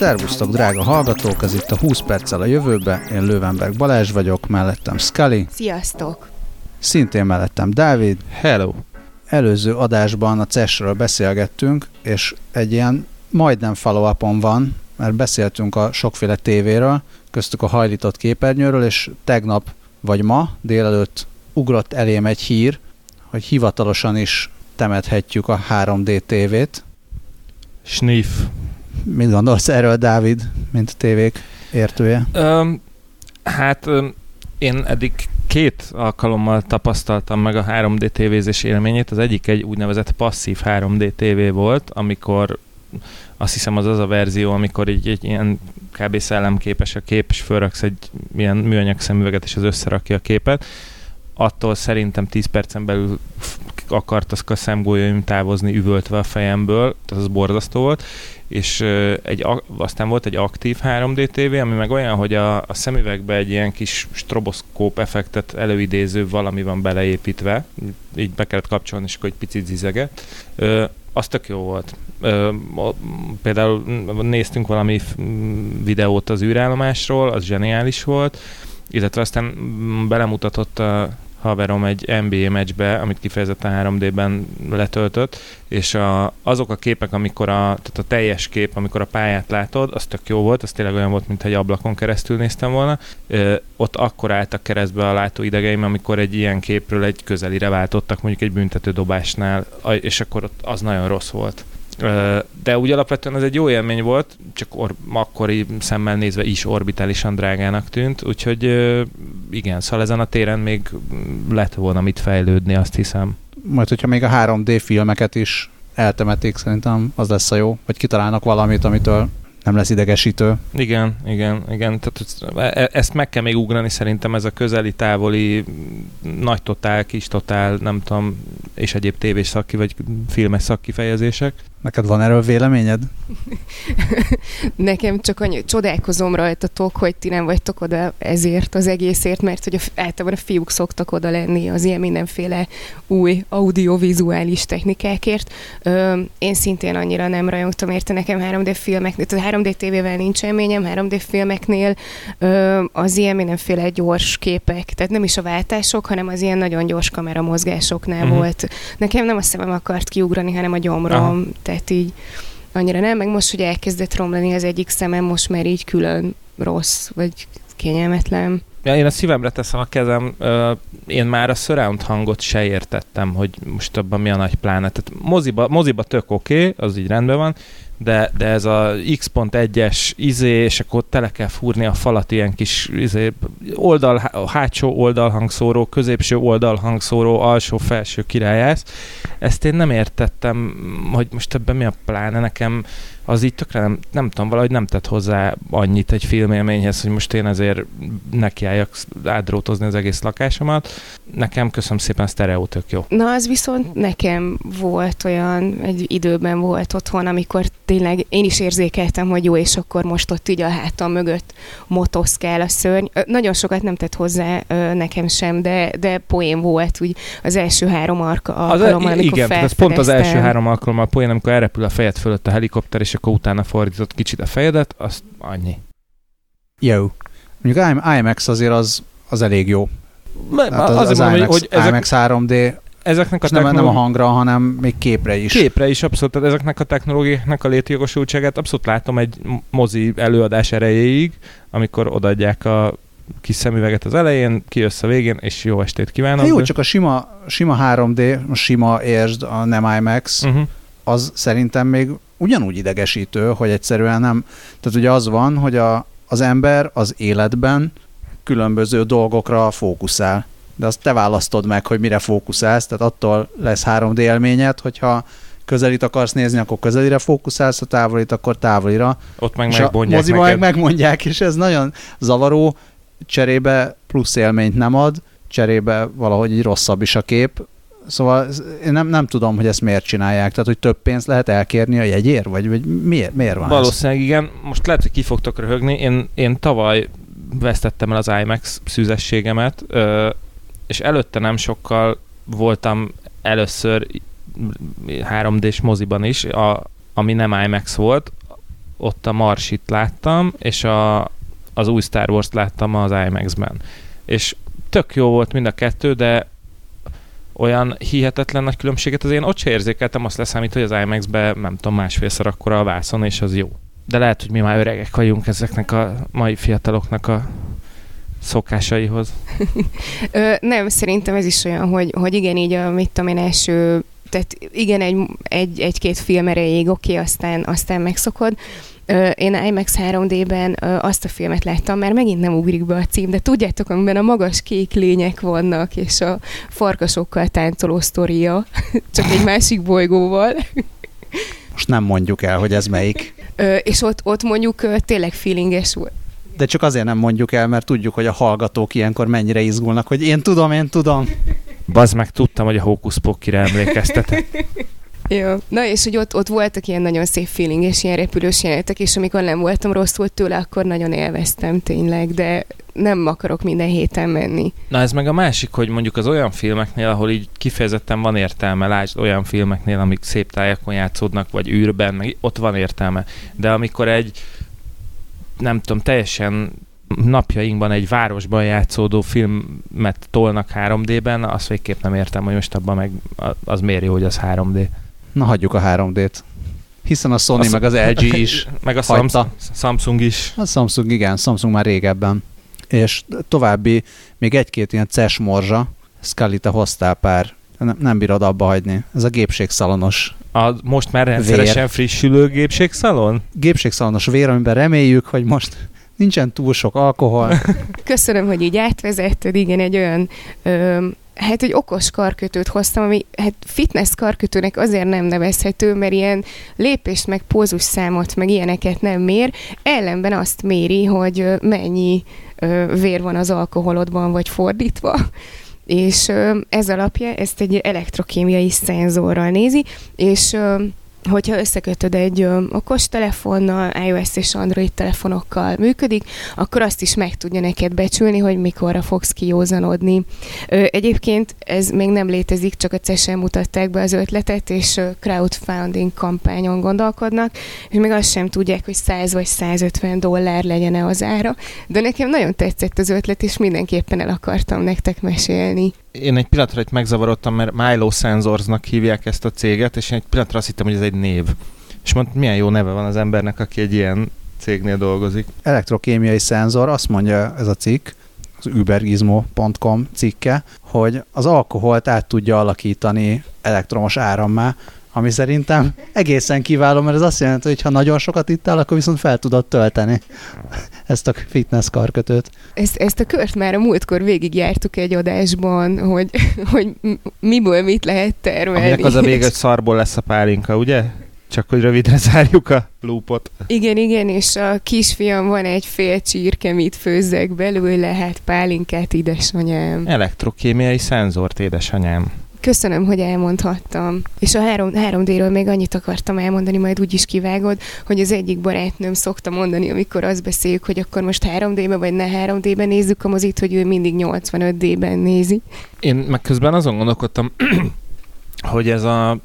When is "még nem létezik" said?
441.88-442.74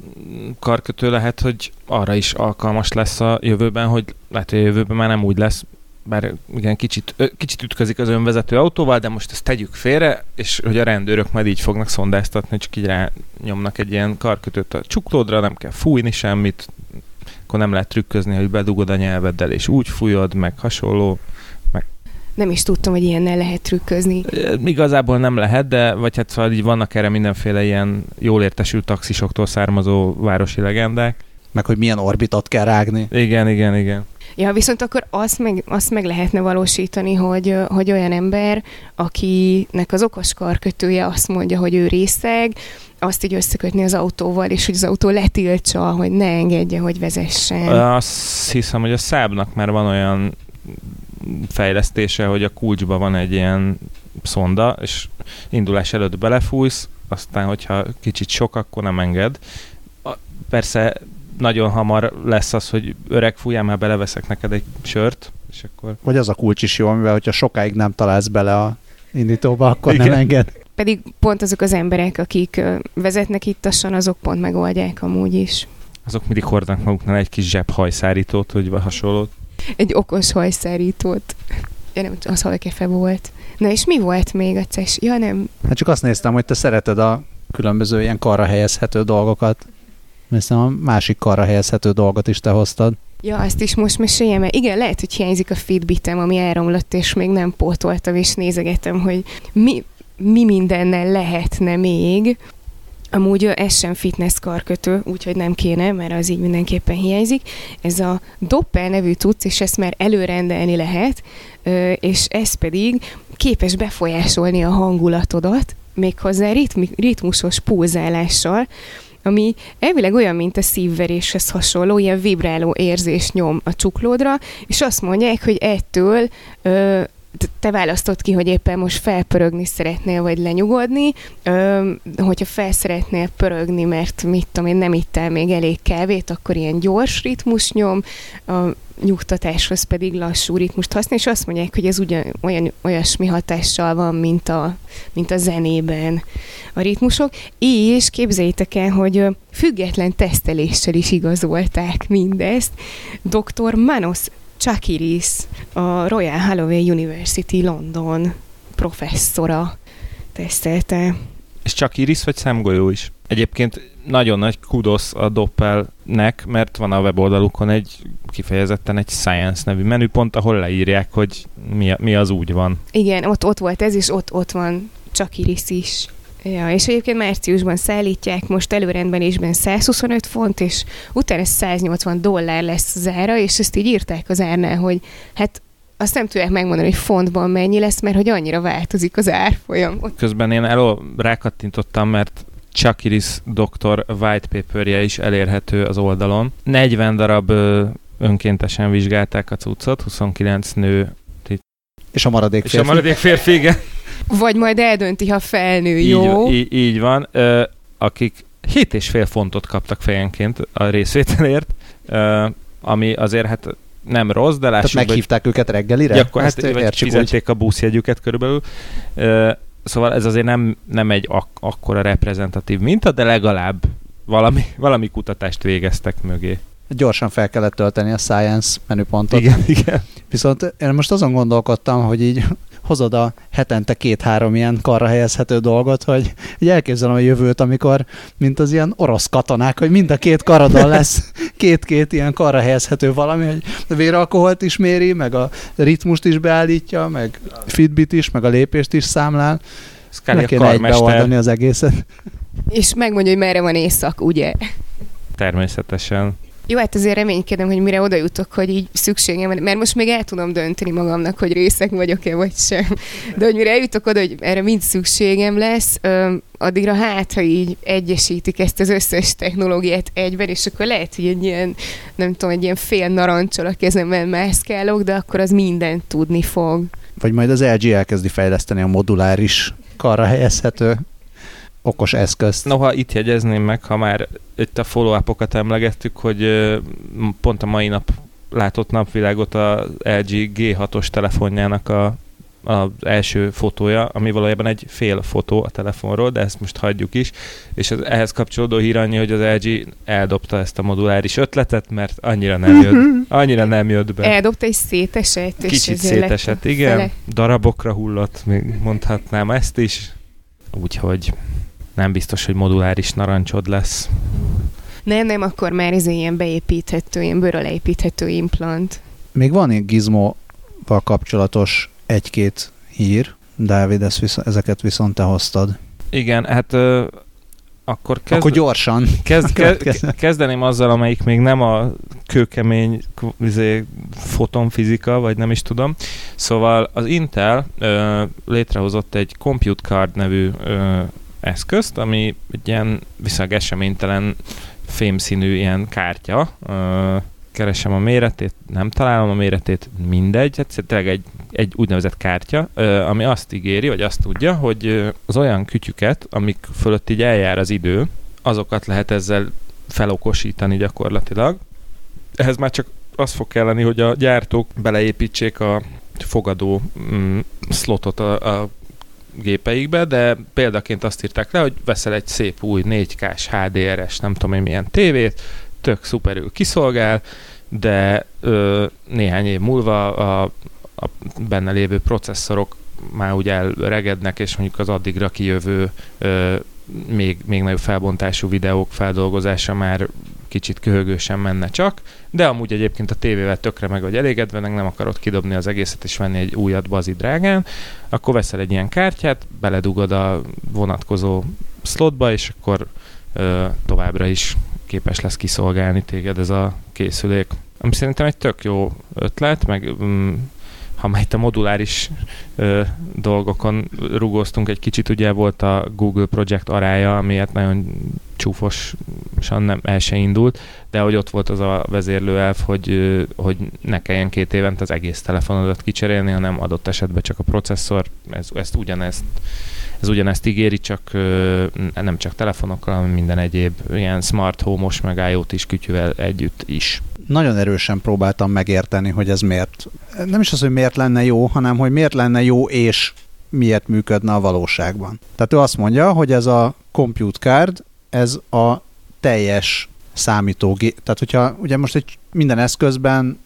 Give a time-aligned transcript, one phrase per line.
[0.60, 5.08] karkötő lehet, hogy arra is alkalmas lesz a jövőben, hogy lehet, hogy a jövőben már
[5.08, 5.66] nem úgy lesz,
[6.10, 10.78] bár igen, kicsit, kicsit ütközik az önvezető autóval, de most ezt tegyük félre, és hogy
[10.78, 13.12] a rendőrök majd így fognak szondáztatni, csak így rá
[13.44, 16.68] nyomnak egy ilyen karkötőt a csuklódra, nem kell fújni semmit,
[17.46, 21.20] akkor nem lehet trükközni, hogy bedugod a nyelveddel, és úgy fújod, meg hasonló.
[21.72, 21.86] Meg...
[22.34, 24.24] Nem is tudtam, hogy ilyennel lehet trükközni.
[24.66, 29.46] Igazából nem lehet, de vagy hát szóval így vannak erre mindenféle ilyen jól értesült taxisoktól
[29.46, 31.24] származó városi legendák.
[31.52, 33.08] Meg hogy milyen orbitot kell rágni.
[33.12, 34.06] Igen, igen, igen.
[34.36, 38.64] Ja, viszont akkor azt meg, azt meg lehetne valósítani, hogy, hogy olyan ember,
[38.96, 42.54] akinek az okos karkötője azt mondja, hogy ő részeg,
[43.00, 47.68] azt így összekötni az autóval, és hogy az autó letiltsa, hogy ne engedje, hogy vezessen.
[47.68, 50.36] Azt hiszem, hogy a szábnak már van olyan
[51.50, 53.80] fejlesztése, hogy a kulcsban van egy ilyen
[54.24, 55.08] szonda, és
[55.50, 59.40] indulás előtt belefújsz, aztán, hogyha kicsit sok, akkor nem enged.
[60.50, 60.98] Persze
[61.38, 65.96] nagyon hamar lesz az, hogy öreg fújjál, már beleveszek neked egy sört, és akkor...
[66.02, 68.78] Vagy az a kulcs is jó, amivel hogyha sokáig nem találsz bele a
[69.14, 70.08] indítóba, akkor Igen.
[70.08, 70.52] nem enged.
[70.76, 72.62] Pedig pont azok az emberek, akik
[72.94, 75.68] vezetnek ittassan, azok pont megoldják amúgy is.
[76.06, 79.32] Azok mindig hordnak maguknál egy kis zsebhajszárítót, vagy hasonlót.
[79.76, 81.36] Egy okos hajszárítót.
[81.94, 83.32] Ja nem, az hajkefe volt.
[83.58, 84.98] Na és mi volt még a ces?
[85.02, 85.50] Ja nem.
[85.68, 89.66] Hát csak azt néztem, hogy te szereted a különböző ilyen karra helyezhető dolgokat.
[90.30, 92.94] Hiszem a másik karra helyezhető dolgot is te hoztad.
[93.22, 94.50] Ja, azt is most meséljem el.
[94.52, 99.24] Igen, lehet, hogy hiányzik a Fitbitem, ami elromlott, és még nem pótoltam, és nézegetem, hogy
[99.54, 99.84] mi,
[100.18, 102.38] mi mindennel lehetne még.
[103.12, 107.42] Amúgy ez sem fitness karkötő, úgyhogy nem kéne, mert az így mindenképpen hiányzik.
[107.82, 111.24] Ez a Doppel nevű cucc, és ezt már előrendelni lehet,
[112.00, 113.02] és ez pedig
[113.36, 118.68] képes befolyásolni a hangulatodat, méghozzá ritmi, ritmusos pulzálással,
[119.26, 125.02] ami elvileg olyan, mint a szívveréshez hasonló, ilyen vibráló érzés nyom a csuklódra, és azt
[125.02, 126.28] mondják, hogy ettől
[126.62, 127.02] ö,
[127.60, 131.14] te választod ki, hogy éppen most felpörögni szeretnél, vagy lenyugodni.
[131.44, 136.56] Ö, hogyha fel szeretnél pörögni, mert mit tudom én, nem ittál még elég kávét, akkor
[136.56, 138.04] ilyen gyors ritmus nyom,
[138.48, 138.54] a
[139.04, 144.16] nyugtatáshoz pedig lassú ritmust használ, és azt mondják, hogy ez ugyan, olyan, olyasmi hatással van,
[144.16, 144.76] mint a,
[145.14, 146.24] mint a zenében
[146.74, 152.72] a ritmusok, és képzeljétek el, hogy független teszteléssel is igazolták mindezt.
[153.22, 153.74] Dr.
[153.74, 154.20] Manos
[154.66, 155.38] Chakiris,
[155.74, 158.34] a Royal Holloway University London
[158.76, 159.78] professzora
[160.32, 161.16] tesztelte.
[161.64, 163.12] És Chakiris vagy szemgolyó is?
[163.28, 169.84] Egyébként nagyon nagy kudosz a Doppelnek, mert van a weboldalukon egy kifejezetten egy Science nevű
[169.84, 172.80] menüpont, ahol leírják, hogy mi, mi az úgy van.
[172.92, 176.08] Igen, ott, ott volt ez, és ott, ott van Chakiris is.
[176.52, 180.84] Ja, és egyébként márciusban szállítják, most előrendelésben 125 font, és
[181.14, 185.00] utána 180 dollár lesz az ára, és ezt így írták az árnál, hogy
[185.34, 185.62] hát
[185.98, 190.00] azt nem tudják megmondani, hogy fontban mennyi lesz, mert hogy annyira változik az árfolyam.
[190.18, 196.54] Közben én elő rákattintottam, mert Chakiris doktor white paperje is elérhető az oldalon.
[196.64, 197.52] 40 darab
[198.18, 201.16] önkéntesen vizsgálták a cuccot, 29 nő.
[202.12, 202.78] És a maradék férfi.
[202.78, 203.76] És a maradék férfi, igen.
[204.28, 206.48] Vagy majd eldönti, ha felnő, jó?
[206.48, 207.28] Így, így, így van.
[207.32, 207.64] Ö,
[207.98, 211.68] akik 7,5 fontot kaptak fejenként a részvételért,
[212.06, 212.48] ö,
[212.82, 213.68] ami azért hát
[214.02, 215.52] nem rossz, de lássuk, Tehát meghívták hogy...
[215.52, 216.16] őket reggelire?
[216.16, 217.50] Gyakor, hát, vagy fizették úgy.
[217.50, 218.62] a buszjegyüket körülbelül.
[219.14, 219.52] Ö,
[219.84, 223.84] szóval ez azért nem, nem egy ak- akkora reprezentatív minta, de legalább
[224.26, 226.60] valami, valami kutatást végeztek mögé.
[226.88, 229.40] Gyorsan fel kellett tölteni a Science menüpontot.
[229.40, 230.02] Igen, igen.
[230.30, 232.44] Viszont én most azon gondolkodtam, hogy így
[232.86, 238.06] hozod a hetente két-három ilyen karra helyezhető dolgot, hogy így elképzelem a jövőt, amikor,
[238.38, 243.14] mint az ilyen orosz katonák, hogy mind a két karadon lesz két-két ilyen karra helyezhető
[243.14, 248.44] valami, hogy a véralkoholt is méri, meg a ritmust is beállítja, meg Fitbit is, meg
[248.44, 249.62] a lépést is számlál.
[250.26, 252.06] Ne kéne egybeoldani az egészet.
[252.70, 254.54] És megmondja, hogy merre van éjszak, ugye?
[255.36, 256.38] Természetesen.
[256.68, 260.24] Jó, hát azért reménykedem, hogy mire oda jutok, hogy így szükségem mert most még el
[260.24, 262.86] tudom dönteni magamnak, hogy részek vagyok-e vagy sem.
[263.38, 266.00] De hogy mire eljutok oda, hogy erre mind szükségem lesz,
[266.58, 271.44] addigra hát, ha így egyesítik ezt az összes technológiát egyben, és akkor lehet, hogy egy
[271.44, 271.76] ilyen,
[272.16, 276.84] nem tudom, egy ilyen fél narancsal a kezemben mászkálok, de akkor az mindent tudni fog.
[277.20, 280.98] Vagy majd az LG elkezdi fejleszteni a moduláris karra helyezhető
[281.86, 282.66] okos eszközt.
[282.66, 286.70] Noha itt jegyezném meg, ha már itt a follow-upokat emlegettük, hogy
[287.42, 288.12] pont a mai nap
[288.50, 292.16] látott napvilágot a LG G6-os telefonjának a,
[292.64, 297.32] az első fotója, ami valójában egy fél fotó a telefonról, de ezt most hagyjuk is,
[297.74, 302.18] és az ehhez kapcsolódó hír annyi, hogy az LG eldobta ezt a moduláris ötletet, mert
[302.22, 304.24] annyira nem jött, annyira nem jött be.
[304.24, 305.64] Eldobta és szétesett.
[305.64, 306.98] És Kicsit szétesett, igen.
[306.98, 307.12] Fele.
[307.28, 310.14] Darabokra hullott, még mondhatnám ezt is.
[310.82, 311.34] Úgyhogy
[311.96, 314.10] nem biztos, hogy moduláris narancsod lesz.
[315.04, 319.02] Nem, nem, akkor már ez ilyen beépíthető, ilyen bőről építhető implant.
[319.32, 325.78] Még van egy gizmoval kapcsolatos egy-két hír, Dávid, ezt visz- ezeket viszont te hoztad.
[326.10, 327.06] Igen, hát ö,
[327.84, 328.40] akkor, kezd...
[328.40, 329.08] akkor gyorsan.
[329.24, 331.92] Kezd, kezd, kezdeném azzal, amelyik még nem a
[332.26, 333.02] kőkemény
[333.42, 333.86] izé,
[334.16, 335.96] fotonfizika, vagy nem is tudom.
[336.36, 341.02] Szóval az Intel ö, létrehozott egy Compute Card nevű ö,
[341.46, 344.36] eszközt, ami egy ilyen viszonylag eseménytelen
[344.86, 346.50] fémszínű ilyen kártya.
[347.52, 350.58] Keresem a méretét, nem találom a méretét, mindegy.
[350.58, 352.70] Hát tényleg egy, egy úgynevezett kártya,
[353.08, 357.70] ami azt ígéri, vagy azt tudja, hogy az olyan kütyüket, amik fölött így eljár az
[357.70, 358.06] idő,
[358.42, 359.52] azokat lehet ezzel
[359.88, 361.58] felokosítani gyakorlatilag.
[362.36, 365.82] Ehhez már csak az fog kelleni, hogy a gyártók beleépítsék a
[366.18, 368.70] fogadó mm, slotot a, a
[369.42, 374.54] gépeikbe, de példaként azt írták le, hogy veszel egy szép új 4K-s HDR-es, nem tudom
[374.54, 375.42] én milyen tévét,
[375.82, 377.22] tök szuperül kiszolgál,
[377.70, 380.52] de ö, néhány év múlva a,
[380.96, 381.08] a
[381.50, 382.76] benne lévő processzorok
[383.12, 386.56] már úgy elregednek, és mondjuk az addigra kijövő ö,
[387.08, 390.08] még, még nagyobb felbontású videók feldolgozása már
[390.48, 395.20] kicsit köhögősen menne csak, de amúgy egyébként a tévével tökre meg vagy elégedve, nem akarod
[395.20, 397.66] kidobni az egészet és venni egy újat bazi drágán,
[398.10, 401.44] akkor veszel egy ilyen kártyát, beledugod a vonatkozó
[401.84, 402.88] slotba, és akkor
[403.34, 407.48] ö, továbbra is képes lesz kiszolgálni téged ez a készülék.
[407.78, 410.38] Ami szerintem egy tök jó ötlet, meg már
[411.14, 412.10] itt a moduláris
[412.56, 412.82] ö,
[413.16, 417.94] dolgokon rugóztunk egy kicsit, ugye volt a Google Project arája, amiért nagyon
[418.36, 420.60] csúfosan nem el se indult,
[420.92, 425.22] de hogy ott volt az a vezérlőelv, hogy, hogy ne kelljen két évent az egész
[425.22, 429.24] telefonodat kicserélni, hanem adott esetben csak a processzor, ez, ezt ugyanezt
[430.02, 431.12] ez ugyanezt ígéri, csak
[431.94, 437.02] nem csak telefonokkal, hanem minden egyéb ilyen smart home-os, meg IoT-s kütyüvel együtt is.
[437.28, 439.88] Nagyon erősen próbáltam megérteni, hogy ez miért.
[440.26, 443.14] Nem is az, hogy miért lenne jó, hanem hogy miért lenne jó és
[443.50, 445.20] miért működne a valóságban.
[445.36, 448.82] Tehát ő azt mondja, hogy ez a compute card, ez a
[449.20, 451.04] teljes számítógép.
[451.04, 453.40] Tehát, hogyha ugye most egy minden eszközben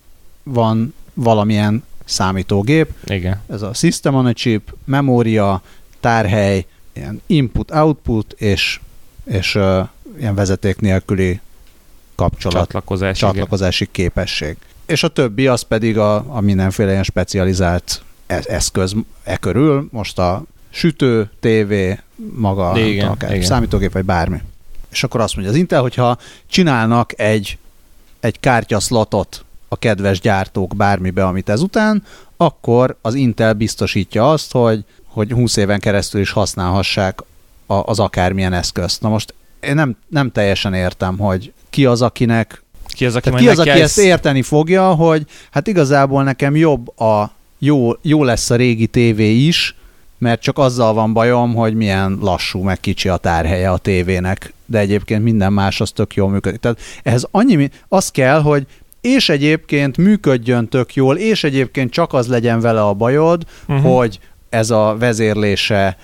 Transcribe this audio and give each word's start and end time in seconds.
van 0.44 0.94
valamilyen 1.14 1.84
számítógép. 2.06 2.92
Igen. 3.06 3.42
Ez 3.50 3.62
a 3.62 3.74
System 3.74 4.16
on 4.16 4.26
a 4.26 4.34
Chip, 4.34 4.74
memória, 4.86 5.62
tárhely, 6.00 6.66
ilyen 6.94 7.22
input-output 7.26 8.32
és, 8.38 8.80
és 9.26 9.56
uh, 9.56 9.88
ilyen 10.20 10.36
vezeték 10.36 10.80
nélküli 10.80 11.40
kapcsolat, 12.16 12.58
Csatlakozás, 12.58 13.18
csatlakozási 13.18 13.84
igen. 13.84 13.94
képesség. 13.94 14.58
És 14.86 15.04
a 15.04 15.08
többi 15.08 15.48
az 15.48 15.62
pedig 15.62 15.98
a, 15.98 16.36
a 16.36 16.40
mindenféle 16.40 16.92
ilyen 16.92 17.04
specializált 17.04 18.02
e, 18.28 18.42
eszköz 18.48 18.96
e 19.24 19.38
körül, 19.38 19.88
most 19.92 20.20
a 20.20 20.44
sütő, 20.70 21.30
tévé, 21.40 22.00
maga, 22.36 22.78
igen, 22.78 23.08
akár 23.08 23.34
igen. 23.34 23.46
számítógép, 23.46 23.92
vagy 23.92 24.06
bármi. 24.06 24.42
És 24.92 25.04
akkor 25.04 25.22
azt 25.22 25.36
mondja 25.36 25.54
az 25.54 25.60
Intel, 25.60 25.82
hogyha 25.82 26.18
csinálnak 26.48 27.20
egy, 27.20 27.58
egy 28.20 28.40
kártyaszlotot 28.40 29.46
a 29.68 29.76
kedves 29.76 30.20
gyártók 30.20 30.76
bármibe, 30.76 31.26
amit 31.26 31.50
ezután, 31.50 32.04
akkor 32.38 32.98
az 33.02 33.14
Intel 33.14 33.54
biztosítja 33.54 34.32
azt, 34.32 34.52
hogy 34.52 34.84
hogy 35.10 35.32
20 35.32 35.58
éven 35.58 35.80
keresztül 35.80 36.22
is 36.22 36.32
használhassák 36.32 37.20
a, 37.66 37.74
az 37.74 38.00
akármilyen 38.00 38.54
eszközt. 38.54 39.02
Na 39.02 39.10
most 39.10 39.34
én 39.60 39.76
nem, 39.76 39.98
nem 40.08 40.32
teljesen 40.32 40.74
értem, 40.74 41.18
hogy 41.18 41.54
ki 41.70 41.86
az, 41.86 42.02
akinek 42.02 42.64
ki 42.88 43.06
az, 43.06 43.16
aki, 43.16 43.30
ki 43.30 43.50
az, 43.50 43.60
aki 43.60 43.70
ezt 43.70 43.98
érteni 43.98 44.42
fogja, 44.42 44.94
hogy 44.94 45.26
hát 45.52 45.68
igazából 45.68 46.24
nekem 46.24 46.56
jobb 46.56 47.00
a 47.00 47.32
jó, 47.60 47.92
jó 48.02 48.24
lesz 48.24 48.50
a 48.50 48.56
régi 48.56 48.88
tévé 48.88 49.32
is, 49.32 49.76
mert 50.18 50.42
csak 50.42 50.58
azzal 50.58 50.94
van 50.94 51.14
bajom, 51.14 51.56
hogy 51.56 51.74
milyen 51.74 52.18
lassú, 52.22 52.62
meg 52.62 52.80
kicsi 52.80 53.10
a 53.10 53.18
tárhelye 53.18 53.72
a 53.72 53.78
tévének, 53.78 54.54
de 54.66 54.80
egyébként 54.80 55.24
minden 55.24 55.54
más 55.54 55.82
az 55.82 55.92
tök 55.92 56.14
jól 56.14 56.30
működik. 56.30 56.60
Tehát 56.60 56.80
ehhez 57.04 57.28
annyi, 57.32 57.70
az 57.88 58.10
kell, 58.10 58.42
hogy 58.42 58.66
és 59.02 59.30
egyébként 59.30 59.98
működjön 59.98 60.68
tök 60.68 60.94
jól, 60.94 61.18
és 61.18 61.44
egyébként 61.44 61.92
csak 61.92 62.14
az 62.14 62.28
legyen 62.28 62.60
vele 62.60 62.82
a 62.82 62.94
bajod, 62.94 63.44
uh-huh. 63.68 63.96
hogy 63.96 64.20
ez 64.50 64.70
a 64.70 64.96
vezérlése 65.00 65.98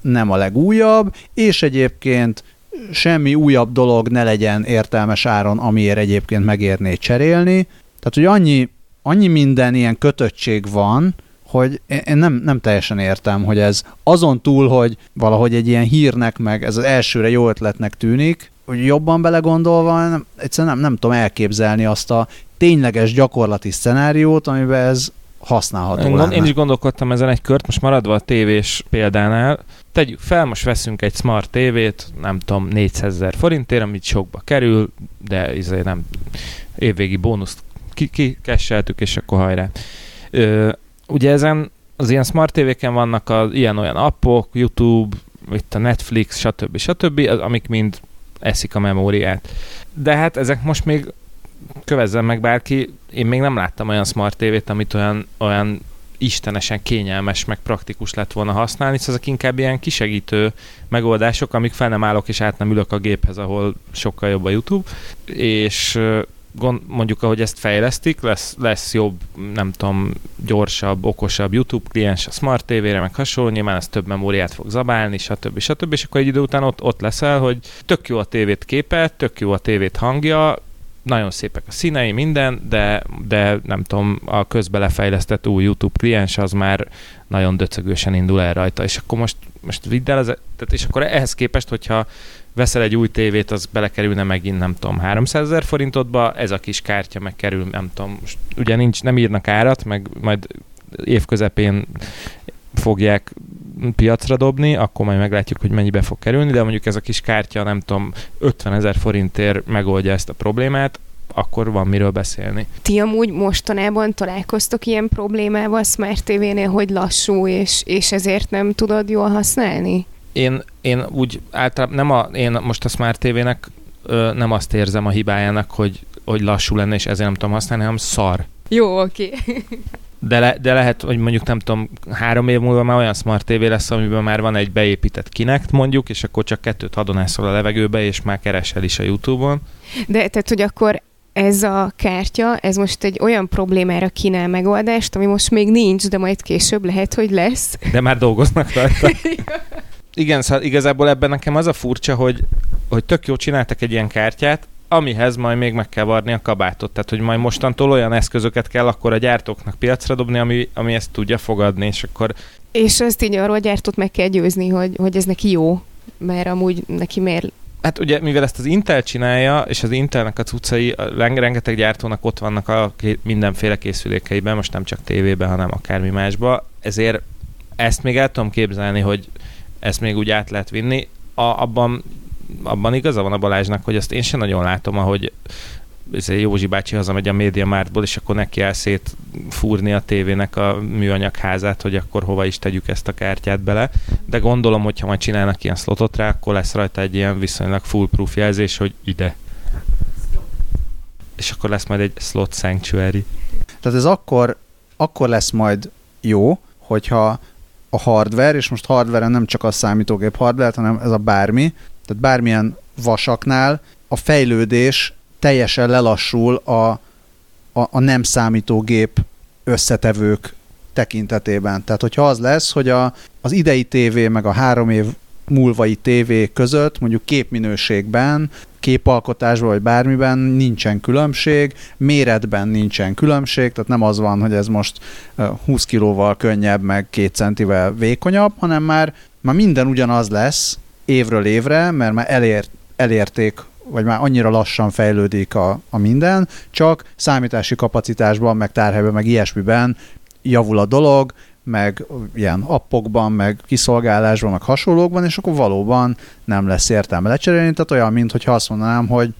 nem 0.00 0.30
a 0.30 0.36
legújabb, 0.36 1.14
és 1.34 1.62
egyébként 1.62 2.44
semmi 2.90 3.34
újabb 3.34 3.72
dolog 3.72 4.08
ne 4.08 4.24
legyen 4.24 4.64
értelmes 4.64 5.26
áron, 5.26 5.58
amiért 5.58 5.98
egyébként 5.98 6.44
megérné 6.44 6.94
cserélni. 6.94 7.62
Tehát, 7.98 8.14
hogy 8.14 8.24
annyi, 8.24 8.68
annyi 9.02 9.26
minden 9.26 9.74
ilyen 9.74 9.98
kötöttség 9.98 10.70
van, 10.70 11.14
hogy 11.46 11.80
én 11.86 12.16
nem, 12.16 12.40
nem 12.44 12.60
teljesen 12.60 12.98
értem, 12.98 13.44
hogy 13.44 13.58
ez 13.58 13.82
azon 14.02 14.40
túl, 14.40 14.68
hogy 14.68 14.96
valahogy 15.12 15.54
egy 15.54 15.68
ilyen 15.68 15.84
hírnek, 15.84 16.38
meg 16.38 16.64
ez 16.64 16.76
az 16.76 16.84
elsőre 16.84 17.30
jó 17.30 17.48
ötletnek 17.48 17.94
tűnik, 17.94 18.50
hogy 18.64 18.84
jobban 18.84 19.22
belegondolva, 19.22 20.08
nem, 20.08 20.26
egyszerűen 20.36 20.74
nem, 20.74 20.82
nem 20.82 20.96
tudom 20.96 21.16
elképzelni 21.16 21.84
azt 21.84 22.10
a 22.10 22.28
tényleges 22.56 23.12
gyakorlati 23.12 23.70
szenáriót, 23.70 24.46
amiben 24.46 24.88
ez 24.88 25.08
használható 25.46 26.08
én, 26.08 26.16
lenne. 26.16 26.34
Én 26.34 26.44
is 26.44 26.54
gondolkodtam 26.54 27.12
ezen 27.12 27.28
egy 27.28 27.40
kört, 27.40 27.66
most 27.66 27.80
maradva 27.80 28.14
a 28.14 28.20
tévés 28.20 28.84
példánál, 28.90 29.58
tegyük 29.92 30.18
fel, 30.18 30.44
most 30.44 30.64
veszünk 30.64 31.02
egy 31.02 31.14
smart 31.14 31.50
tévét, 31.50 32.06
nem 32.20 32.38
tudom, 32.38 32.68
400 32.68 33.14
ezer 33.14 33.34
forintért, 33.34 33.82
amit 33.82 34.02
sokba 34.02 34.40
kerül, 34.44 34.92
de 35.28 35.56
izé 35.56 35.80
nem 35.84 36.06
évvégi 36.76 37.16
bónuszt 37.16 37.58
kikesseltük, 38.10 39.00
és 39.00 39.16
akkor 39.16 39.38
hajrá. 39.38 39.68
Ö, 40.30 40.72
ugye 41.06 41.30
ezen 41.30 41.70
az 41.96 42.10
ilyen 42.10 42.24
smart 42.24 42.52
tévéken 42.52 42.94
vannak 42.94 43.28
az 43.30 43.52
ilyen-olyan 43.52 43.96
appok, 43.96 44.48
YouTube, 44.52 45.16
itt 45.52 45.74
a 45.74 45.78
Netflix, 45.78 46.38
stb. 46.38 46.76
stb., 46.76 47.30
amik 47.40 47.68
mind 47.68 47.98
eszik 48.40 48.74
a 48.74 48.78
memóriát. 48.78 49.48
De 49.94 50.16
hát 50.16 50.36
ezek 50.36 50.62
most 50.62 50.84
még 50.84 51.12
kövezzen 51.84 52.24
meg 52.24 52.40
bárki, 52.40 52.94
én 53.12 53.26
még 53.26 53.40
nem 53.40 53.56
láttam 53.56 53.88
olyan 53.88 54.04
smart 54.04 54.36
tévét, 54.36 54.70
amit 54.70 54.94
olyan, 54.94 55.26
olyan 55.36 55.80
istenesen 56.18 56.82
kényelmes, 56.82 57.44
meg 57.44 57.58
praktikus 57.62 58.14
lett 58.14 58.32
volna 58.32 58.52
használni, 58.52 58.98
szóval 58.98 59.14
ezek 59.14 59.26
inkább 59.26 59.58
ilyen 59.58 59.78
kisegítő 59.78 60.52
megoldások, 60.88 61.54
amik 61.54 61.72
fel 61.72 61.88
nem 61.88 62.04
állok 62.04 62.28
és 62.28 62.40
át 62.40 62.58
nem 62.58 62.70
ülök 62.70 62.92
a 62.92 62.98
géphez, 62.98 63.38
ahol 63.38 63.74
sokkal 63.92 64.28
jobb 64.28 64.44
a 64.44 64.50
YouTube, 64.50 64.90
és 65.34 66.00
gond, 66.52 66.80
mondjuk, 66.86 67.22
ahogy 67.22 67.40
ezt 67.40 67.58
fejlesztik, 67.58 68.20
lesz, 68.20 68.56
lesz 68.58 68.94
jobb, 68.94 69.20
nem 69.54 69.72
tudom, 69.72 70.12
gyorsabb, 70.46 71.04
okosabb 71.04 71.52
YouTube 71.52 71.88
kliens 71.88 72.26
a 72.26 72.30
Smart 72.30 72.64
TV-re, 72.64 73.00
meg 73.00 73.14
hasonló, 73.14 73.50
nyilván 73.50 73.76
ez 73.76 73.88
több 73.88 74.06
memóriát 74.06 74.54
fog 74.54 74.70
zabálni, 74.70 75.18
stb. 75.18 75.58
stb. 75.58 75.92
És 75.92 76.04
akkor 76.04 76.20
egy 76.20 76.26
idő 76.26 76.40
után 76.40 76.62
ott, 76.62 76.82
ott 76.82 77.00
leszel, 77.00 77.38
hogy 77.38 77.58
tök 77.86 78.08
jó 78.08 78.18
a 78.18 78.24
tévét 78.24 78.64
képe, 78.64 79.08
tök 79.08 79.40
jó 79.40 79.52
a 79.52 79.58
tévét 79.58 79.96
hangja, 79.96 80.56
nagyon 81.06 81.30
szépek 81.30 81.62
a 81.66 81.70
színei, 81.70 82.12
minden, 82.12 82.60
de, 82.68 83.02
de 83.28 83.58
nem 83.64 83.82
tudom, 83.82 84.20
a 84.24 84.46
közbelefejlesztett 84.46 85.46
új 85.46 85.64
YouTube 85.64 85.94
kliens 85.98 86.38
az 86.38 86.52
már 86.52 86.88
nagyon 87.26 87.56
döcögősen 87.56 88.14
indul 88.14 88.40
el 88.40 88.52
rajta, 88.52 88.82
és 88.82 88.96
akkor 88.96 89.18
most, 89.18 89.36
most 89.60 89.84
vidd 89.84 90.10
el, 90.10 90.18
az, 90.18 90.26
tehát 90.26 90.72
és 90.72 90.84
akkor 90.84 91.02
ehhez 91.02 91.34
képest, 91.34 91.68
hogyha 91.68 92.06
veszel 92.52 92.82
egy 92.82 92.96
új 92.96 93.10
tévét, 93.10 93.50
az 93.50 93.66
belekerülne 93.66 94.22
megint, 94.22 94.58
nem 94.58 94.74
tudom, 94.78 94.98
300 94.98 95.46
ezer 95.46 95.64
forintodba, 95.64 96.32
ez 96.32 96.50
a 96.50 96.58
kis 96.58 96.80
kártya 96.80 97.20
megkerül, 97.20 97.66
nem 97.70 97.90
tudom, 97.94 98.18
most 98.20 98.38
ugye 98.56 98.76
nincs, 98.76 99.02
nem 99.02 99.18
írnak 99.18 99.48
árat, 99.48 99.84
meg 99.84 100.08
majd 100.20 100.46
év 101.04 101.24
közepén 101.24 101.86
fogják 102.74 103.32
piacra 103.96 104.36
dobni, 104.36 104.76
akkor 104.76 105.06
majd 105.06 105.18
meglátjuk, 105.18 105.60
hogy 105.60 105.70
mennyibe 105.70 106.02
fog 106.02 106.18
kerülni, 106.18 106.52
de 106.52 106.62
mondjuk 106.62 106.86
ez 106.86 106.96
a 106.96 107.00
kis 107.00 107.20
kártya, 107.20 107.62
nem 107.62 107.80
tudom, 107.80 108.12
50 108.38 108.72
ezer 108.72 108.96
forintért 108.96 109.66
megoldja 109.66 110.12
ezt 110.12 110.28
a 110.28 110.32
problémát, 110.32 110.98
akkor 111.34 111.70
van 111.70 111.86
miről 111.86 112.10
beszélni. 112.10 112.66
Ti 112.82 112.98
amúgy 112.98 113.30
mostanában 113.30 114.14
találkoztok 114.14 114.86
ilyen 114.86 115.08
problémával 115.08 115.82
Smart 115.82 116.24
TV-nél, 116.24 116.68
hogy 116.68 116.90
lassú, 116.90 117.46
és, 117.46 117.82
és 117.84 118.12
ezért 118.12 118.50
nem 118.50 118.72
tudod 118.72 119.08
jól 119.08 119.28
használni? 119.28 120.06
Én, 120.32 120.62
én 120.80 121.04
úgy 121.08 121.40
általában 121.50 121.96
nem 121.96 122.10
a, 122.10 122.28
én 122.32 122.58
most 122.62 122.84
a 122.84 122.88
Smart 122.88 123.18
TV-nek 123.18 123.68
ö, 124.02 124.32
nem 124.34 124.52
azt 124.52 124.74
érzem 124.74 125.06
a 125.06 125.10
hibájának, 125.10 125.70
hogy, 125.70 126.00
hogy 126.24 126.40
lassú 126.40 126.76
lenne, 126.76 126.94
és 126.94 127.06
ezért 127.06 127.26
nem 127.26 127.34
tudom 127.34 127.54
használni, 127.54 127.84
hanem 127.84 127.98
szar. 127.98 128.44
Jó, 128.68 129.00
oké. 129.00 129.32
Okay. 129.46 129.64
de, 130.18 130.38
le, 130.38 130.56
de 130.60 130.72
lehet, 130.72 131.02
hogy 131.02 131.18
mondjuk 131.18 131.44
nem 131.44 131.58
tudom, 131.58 131.90
három 132.10 132.48
év 132.48 132.60
múlva 132.60 132.82
már 132.82 132.96
olyan 132.96 133.14
Smart 133.14 133.44
TV 133.44 133.60
lesz, 133.60 133.90
amiben 133.90 134.22
már 134.22 134.40
van 134.40 134.56
egy 134.56 134.72
beépített 134.72 135.28
Kinect 135.28 135.72
mondjuk, 135.72 136.08
és 136.08 136.24
akkor 136.24 136.44
csak 136.44 136.60
kettőt 136.60 136.94
hadonászol 136.94 137.46
a 137.46 137.52
levegőbe, 137.52 138.02
és 138.02 138.22
már 138.22 138.40
keresel 138.40 138.82
is 138.82 138.98
a 138.98 139.02
YouTube-on. 139.02 139.60
De 140.06 140.28
tehát, 140.28 140.48
hogy 140.48 140.60
akkor 140.60 141.02
ez 141.32 141.62
a 141.62 141.92
kártya, 141.96 142.56
ez 142.56 142.76
most 142.76 143.04
egy 143.04 143.18
olyan 143.20 143.48
problémára 143.48 144.08
kínál 144.08 144.48
megoldást, 144.48 145.16
ami 145.16 145.26
most 145.26 145.50
még 145.50 145.70
nincs, 145.70 146.08
de 146.08 146.18
majd 146.18 146.42
később 146.42 146.84
lehet, 146.84 147.14
hogy 147.14 147.30
lesz. 147.30 147.78
De 147.92 148.00
már 148.00 148.18
dolgoznak 148.18 148.72
rajta. 148.72 149.10
Igen, 150.14 150.42
szóval 150.42 150.64
igazából 150.64 151.08
ebben 151.08 151.30
nekem 151.30 151.56
az 151.56 151.66
a 151.66 151.72
furcsa, 151.72 152.14
hogy, 152.14 152.40
hogy 152.88 153.04
tök 153.04 153.26
jó 153.26 153.36
csináltak 153.36 153.82
egy 153.82 153.90
ilyen 153.90 154.08
kártyát, 154.08 154.68
amihez 154.88 155.36
majd 155.36 155.58
még 155.58 155.72
meg 155.72 155.88
kell 155.88 156.04
varni 156.04 156.32
a 156.32 156.42
kabátot. 156.42 156.90
Tehát, 156.90 157.10
hogy 157.10 157.20
majd 157.20 157.40
mostantól 157.40 157.90
olyan 157.90 158.12
eszközöket 158.12 158.68
kell 158.68 158.86
akkor 158.86 159.12
a 159.12 159.16
gyártóknak 159.16 159.74
piacra 159.74 160.14
dobni, 160.14 160.38
ami, 160.38 160.68
ami 160.74 160.94
ezt 160.94 161.10
tudja 161.10 161.38
fogadni, 161.38 161.86
és 161.86 162.02
akkor... 162.02 162.34
És 162.70 163.00
ezt 163.00 163.22
így 163.22 163.36
arról 163.36 163.54
a 163.54 163.58
gyártót 163.58 163.96
meg 163.96 164.10
kell 164.10 164.28
győzni, 164.28 164.68
hogy, 164.68 164.96
hogy 164.96 165.16
ez 165.16 165.24
neki 165.24 165.50
jó, 165.50 165.82
mert 166.18 166.46
amúgy 166.46 166.82
neki 166.86 167.20
miért 167.20 167.52
Hát 167.86 167.98
ugye, 167.98 168.20
mivel 168.20 168.42
ezt 168.42 168.58
az 168.58 168.64
Intel 168.64 169.02
csinálja, 169.02 169.60
és 169.60 169.82
az 169.82 169.90
Intelnek 169.90 170.38
a 170.38 170.42
cuccai, 170.42 170.94
rengeteg 171.16 171.76
gyártónak 171.76 172.24
ott 172.24 172.38
vannak 172.38 172.68
a 172.68 172.94
mindenféle 173.22 173.78
készülékeiben, 173.78 174.56
most 174.56 174.72
nem 174.72 174.84
csak 174.84 174.98
tévében, 175.04 175.48
hanem 175.48 175.68
akármi 175.70 176.10
másba, 176.10 176.68
ezért 176.80 177.22
ezt 177.76 178.02
még 178.02 178.16
el 178.16 178.30
tudom 178.30 178.50
képzelni, 178.50 179.00
hogy 179.00 179.28
ezt 179.78 180.00
még 180.00 180.16
úgy 180.16 180.30
át 180.30 180.50
lehet 180.50 180.70
vinni. 180.70 181.08
A, 181.34 181.42
abban, 181.42 182.02
abban 182.62 182.94
igaza 182.94 183.22
van 183.22 183.32
a 183.32 183.38
Balázsnak, 183.38 183.84
hogy 183.84 183.96
azt 183.96 184.12
én 184.12 184.22
sem 184.22 184.40
nagyon 184.40 184.62
látom, 184.62 184.98
ahogy 184.98 185.32
Józsi 186.26 186.66
bácsi 186.66 186.96
hazamegy 186.96 187.28
a 187.28 187.32
média 187.32 187.66
mártból, 187.66 188.02
és 188.02 188.16
akkor 188.16 188.34
neki 188.34 188.60
el 188.60 188.72
szét 188.72 189.16
fúrni 189.50 189.92
a 189.92 190.00
tévének 190.00 190.56
a 190.56 190.80
műanyag 190.80 191.36
házát, 191.36 191.82
hogy 191.82 191.96
akkor 191.96 192.22
hova 192.22 192.44
is 192.44 192.58
tegyük 192.58 192.88
ezt 192.88 193.08
a 193.08 193.12
kártyát 193.12 193.60
bele. 193.60 193.90
De 194.24 194.38
gondolom, 194.38 194.82
hogy 194.82 195.00
ha 195.00 195.06
majd 195.06 195.18
csinálnak 195.18 195.64
ilyen 195.64 195.76
slotot 195.76 196.16
rá, 196.16 196.28
akkor 196.28 196.54
lesz 196.54 196.74
rajta 196.74 197.00
egy 197.00 197.14
ilyen 197.14 197.38
viszonylag 197.38 197.84
foolproof 197.84 198.36
jelzés, 198.36 198.76
hogy 198.76 198.94
ide. 199.04 199.36
És 201.36 201.50
akkor 201.50 201.70
lesz 201.70 201.86
majd 201.86 202.00
egy 202.00 202.12
slot 202.16 202.54
sanctuary. 202.54 203.24
Tehát 203.80 203.98
ez 203.98 204.04
akkor, 204.04 204.56
akkor 204.96 205.28
lesz 205.28 205.50
majd 205.50 205.90
jó, 206.20 206.58
hogyha 206.78 207.38
a 207.88 207.98
hardware, 207.98 208.56
és 208.56 208.68
most 208.68 208.86
hardware 208.86 209.28
nem 209.28 209.46
csak 209.46 209.64
a 209.64 209.70
számítógép 209.70 210.36
hardware, 210.36 210.72
hanem 210.74 210.98
ez 211.02 211.10
a 211.10 211.16
bármi, 211.16 211.74
tehát 212.06 212.22
bármilyen 212.22 212.76
vasaknál 213.02 213.80
a 214.08 214.16
fejlődés 214.16 215.12
teljesen 215.38 215.88
lelassul 215.88 216.54
a, 216.54 216.72
a, 216.72 217.00
a 217.72 218.00
nem 218.00 218.22
számítógép 218.22 219.20
összetevők 219.64 220.54
tekintetében. 220.92 221.84
Tehát, 221.84 222.00
hogyha 222.00 222.28
az 222.28 222.38
lesz, 222.38 222.72
hogy 222.72 222.88
a, 222.88 223.14
az 223.40 223.52
idei 223.52 223.84
tévé 223.84 224.28
meg 224.28 224.46
a 224.46 224.52
három 224.52 224.90
év 224.90 225.06
múlvai 225.48 225.94
tévé 225.94 226.50
között 226.52 226.98
mondjuk 226.98 227.24
képminőségben, 227.24 228.50
képalkotásban 228.80 229.68
vagy 229.68 229.82
bármiben 229.82 230.38
nincsen 230.38 231.00
különbség, 231.00 231.74
méretben 231.96 232.68
nincsen 232.68 233.14
különbség, 233.14 233.72
tehát 233.72 233.88
nem 233.88 234.02
az 234.02 234.18
van, 234.18 234.40
hogy 234.40 234.52
ez 234.52 234.66
most 234.66 234.98
20 235.64 235.84
kilóval 235.84 236.36
könnyebb, 236.36 236.82
meg 236.82 237.06
két 237.10 237.34
centivel 237.34 237.94
vékonyabb, 237.94 238.52
hanem 238.58 238.82
már, 238.82 239.14
már 239.40 239.54
minden 239.54 239.86
ugyanaz 239.86 240.28
lesz 240.28 240.78
évről 241.06 241.44
évre, 241.44 241.90
mert 241.90 242.12
már 242.12 242.26
elért, 242.28 242.70
elérték 242.96 243.60
vagy 243.88 244.04
már 244.04 244.20
annyira 244.20 244.50
lassan 244.50 244.90
fejlődik 244.90 245.54
a, 245.54 245.80
a 245.90 245.98
minden, 245.98 246.48
csak 246.70 247.04
számítási 247.16 247.74
kapacitásban, 247.74 248.56
meg 248.56 248.72
tárhelyben, 248.72 249.12
meg 249.12 249.26
ilyesmiben 249.26 249.96
javul 250.42 250.78
a 250.78 250.86
dolog, 250.86 251.32
meg 251.62 252.06
ilyen 252.34 252.60
appokban, 252.60 253.32
meg 253.32 253.60
kiszolgálásban, 253.66 254.50
meg 254.50 254.62
hasonlókban, 254.62 255.24
és 255.24 255.38
akkor 255.38 255.54
valóban 255.54 256.16
nem 256.44 256.66
lesz 256.66 256.88
értelme 256.88 257.28
lecserélni, 257.28 257.72
tehát 257.72 257.90
olyan, 257.90 258.12
mintha 258.12 258.52
azt 258.52 258.68
mondanám, 258.68 259.06
hogy 259.06 259.30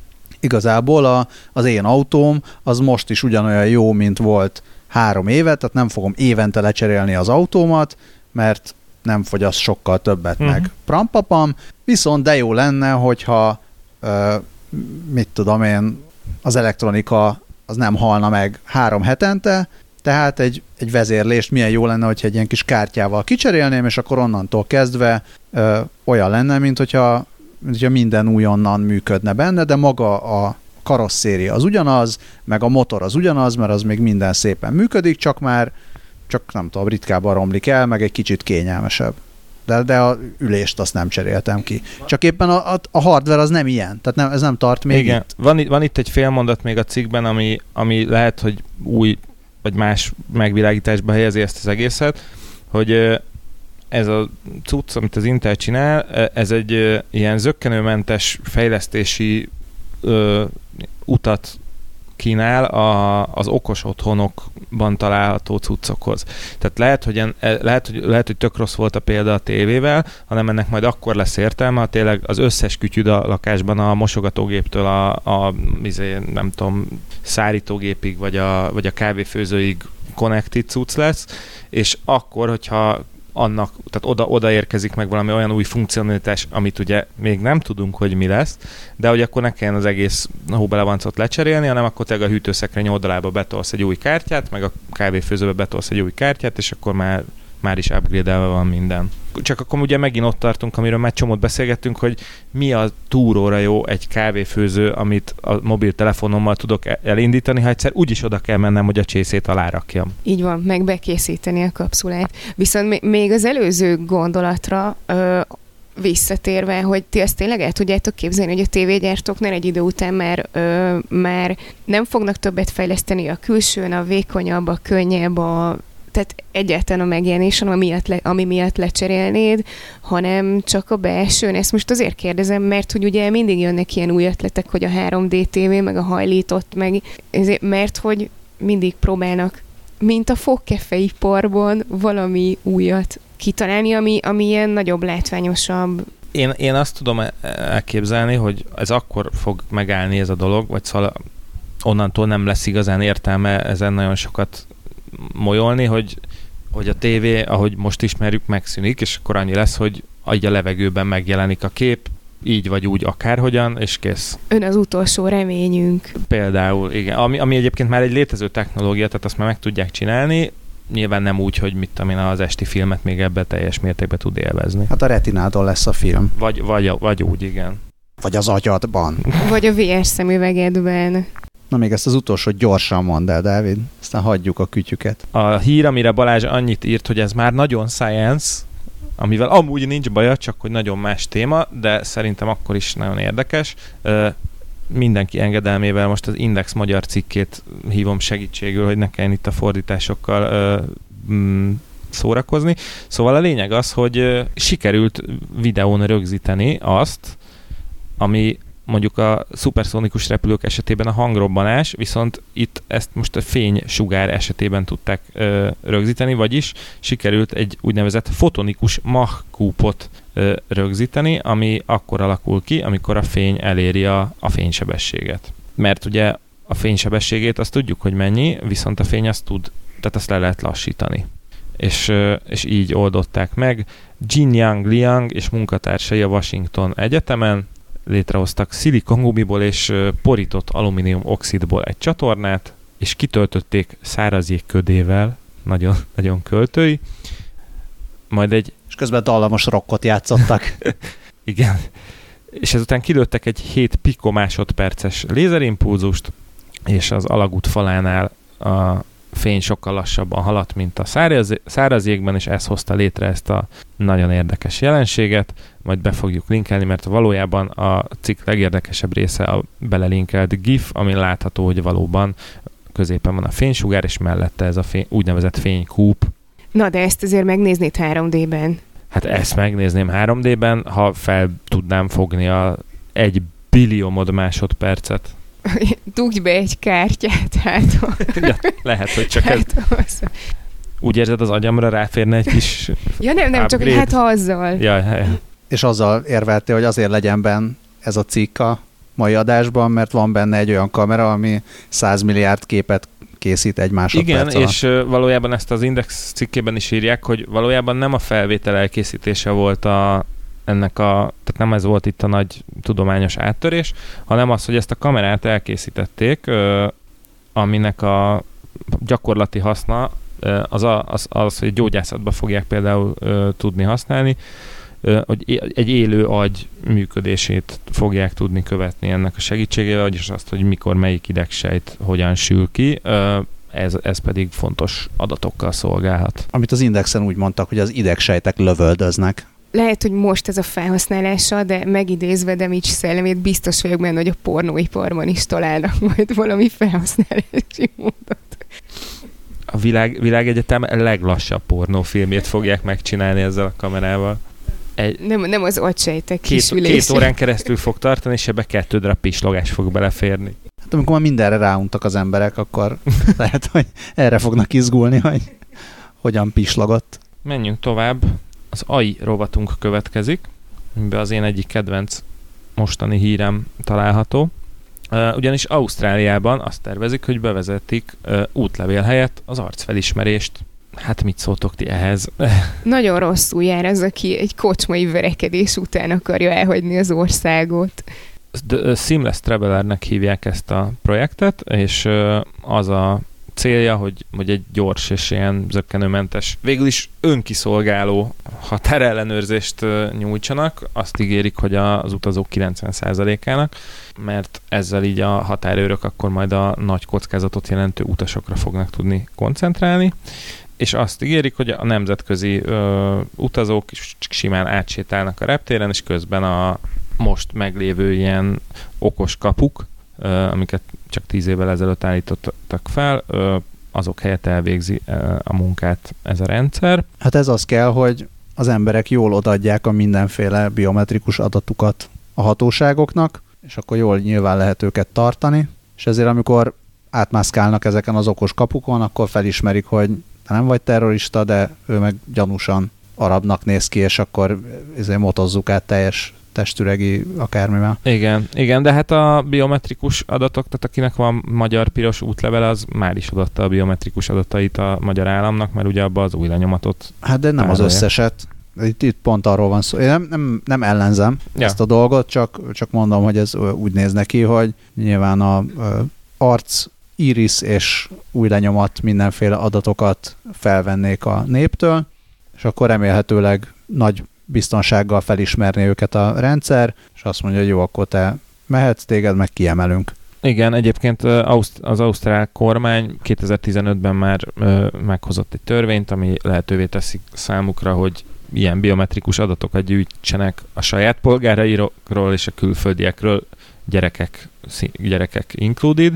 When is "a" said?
1.05-1.29, 30.19-30.57, 32.62-32.69, 39.98-40.18, 42.50-42.72, 42.72-42.80, 42.90-43.00, 46.78-46.84, 54.06-54.28, 62.64-63.22, 68.96-69.00, 69.35-69.38, 73.07-73.26, 73.79-73.94, 74.87-75.12, 75.12-75.55, 78.37-78.72, 78.87-78.90, 92.14-92.29, 94.62-94.72, 102.73-102.88, 105.40-105.61, 108.99-109.05, 111.62-111.71, 118.62-118.66, 123.29-123.37, 123.92-124.05, 124.66-124.79, 125.37-125.79, 127.07-127.09, 130.90-130.96, 134.85-134.88, 135.96-136.02, 140.31-140.35, 150.29-150.35, 156.88-156.94, 160.46-160.50, 161.64-161.70, 175.02-175.07, 175.87-175.92, 179.66-179.74, 184.59-184.66, 185.31-185.57, 199.46-199.50, 203.35-203.40, 209.18-209.46, 211.07-211.12, 213.37-213.40, 223.16-223.22, 224.05-224.35, 224.38-224.51, 226.66-226.75, 229.01-229.05, 236.22-236.27, 258.59-259.05, 260.99-261.05, 263.51-263.68, 267.66-268.05, 269.44-269.62, 273.44-273.51, 274.77-274.83, 282.49-282.79, 298.16-298.22, 298.59-298.81, 308.12-308.18, 309.85-310.24, 310.98-311.33, 312.22-312.26, 314.90-314.98, 318.02-318.42, 320.83-321.05, 329.37-329.40, 340.56-340.62, 344.28-344.34, 349.66-349.76, 353.64-353.72, 390.70-390.90, 392.88-393.20, 405.21-405.29, 406.53-406.75, 411.69-411.85, 415.40-415.45, 416.42-416.79, 425.42-425.57, 426.40-426.46, 429.87-429.90, 432.35-432.42, 449.11-449.45, 453.62-453.69, 454.79-454.99, 461.81-461.85, 465.40-465.57, 465.57-465.64, 471.25-471.45, 476.14-476.35, 490.72-490.80, 492.46-492.52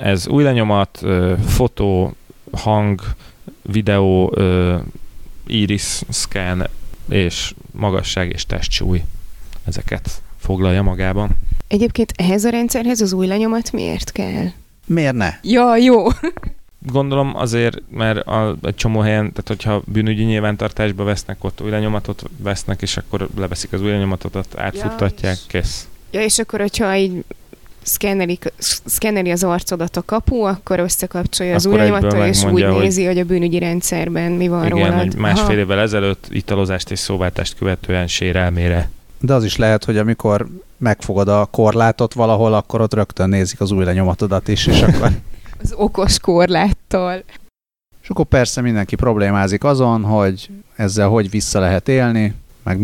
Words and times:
Ez 0.00 0.28
új 0.28 0.42
lenyomat, 0.42 1.02
fotó, 1.46 2.14
hang, 2.52 3.00
videó, 3.62 4.38
iris 5.46 6.02
scan 6.10 6.66
és 7.08 7.54
magasság 7.70 8.30
és 8.30 8.46
testsúly. 8.46 9.02
Ezeket 9.64 10.22
foglalja 10.38 10.82
magában. 10.82 11.30
Egyébként 11.68 12.12
ehhez 12.16 12.44
a 12.44 12.50
rendszerhez 12.50 13.00
az 13.00 13.12
új 13.12 13.26
lenyomat 13.26 13.72
miért 13.72 14.12
kell? 14.12 14.46
Miért 14.86 15.14
ne? 15.14 15.30
Ja, 15.42 15.76
jó. 15.76 16.06
Gondolom 16.92 17.36
azért, 17.36 17.82
mert 17.90 18.26
a, 18.26 18.56
egy 18.62 18.74
csomó 18.74 19.00
helyen, 19.00 19.32
tehát 19.32 19.48
hogyha 19.48 19.82
bűnügyi 19.86 20.24
nyilvántartásba 20.24 21.04
vesznek, 21.04 21.44
ott 21.44 21.60
új 21.60 21.70
lenyomatot 21.70 22.22
vesznek, 22.36 22.82
és 22.82 22.96
akkor 22.96 23.28
leveszik 23.36 23.72
az 23.72 23.80
új 23.80 23.90
lenyomatot, 23.90 24.46
átfuttatják, 24.56 25.36
ja, 25.36 25.60
kész. 25.60 25.88
Ja, 26.10 26.20
és 26.22 26.38
akkor, 26.38 26.60
hogyha 26.60 26.96
így 26.96 27.24
szkennelik, 27.84 28.52
szkenneli 28.84 29.30
az 29.30 29.44
arcodat 29.44 29.96
a 29.96 30.02
kapu, 30.02 30.40
akkor 30.40 30.78
összekapcsolja 30.78 31.54
az 31.54 31.66
újranyomattal, 31.66 32.26
és 32.26 32.44
úgy 32.44 32.62
hogy... 32.62 32.78
nézi, 32.78 33.04
hogy 33.04 33.18
a 33.18 33.24
bűnügyi 33.24 33.58
rendszerben 33.58 34.32
mi 34.32 34.48
van 34.48 34.66
igen, 34.66 34.78
rólad. 34.78 34.98
hogy 34.98 35.16
másfél 35.16 35.58
évvel 35.58 35.78
ezelőtt 35.78 36.26
italozást 36.30 36.90
és 36.90 36.98
szóváltást 36.98 37.54
követően 37.58 38.06
sérelmére. 38.06 38.90
De 39.20 39.34
az 39.34 39.44
is 39.44 39.56
lehet, 39.56 39.84
hogy 39.84 39.96
amikor 39.96 40.46
megfogod 40.76 41.28
a 41.28 41.48
korlátot 41.50 42.14
valahol, 42.14 42.54
akkor 42.54 42.80
ott 42.80 42.94
rögtön 42.94 43.28
nézik 43.28 43.60
az 43.60 43.70
új 43.70 43.84
lenyomatodat 43.84 44.48
is, 44.48 44.66
és 44.66 44.82
akkor... 44.82 45.10
az 45.62 45.72
okos 45.76 46.18
korláttal. 46.18 47.22
És 48.02 48.08
akkor 48.08 48.24
persze 48.24 48.60
mindenki 48.60 48.96
problémázik 48.96 49.64
azon, 49.64 50.02
hogy 50.02 50.48
ezzel 50.76 51.08
hogy 51.08 51.30
vissza 51.30 51.60
lehet 51.60 51.88
élni, 51.88 52.34
meg 52.62 52.78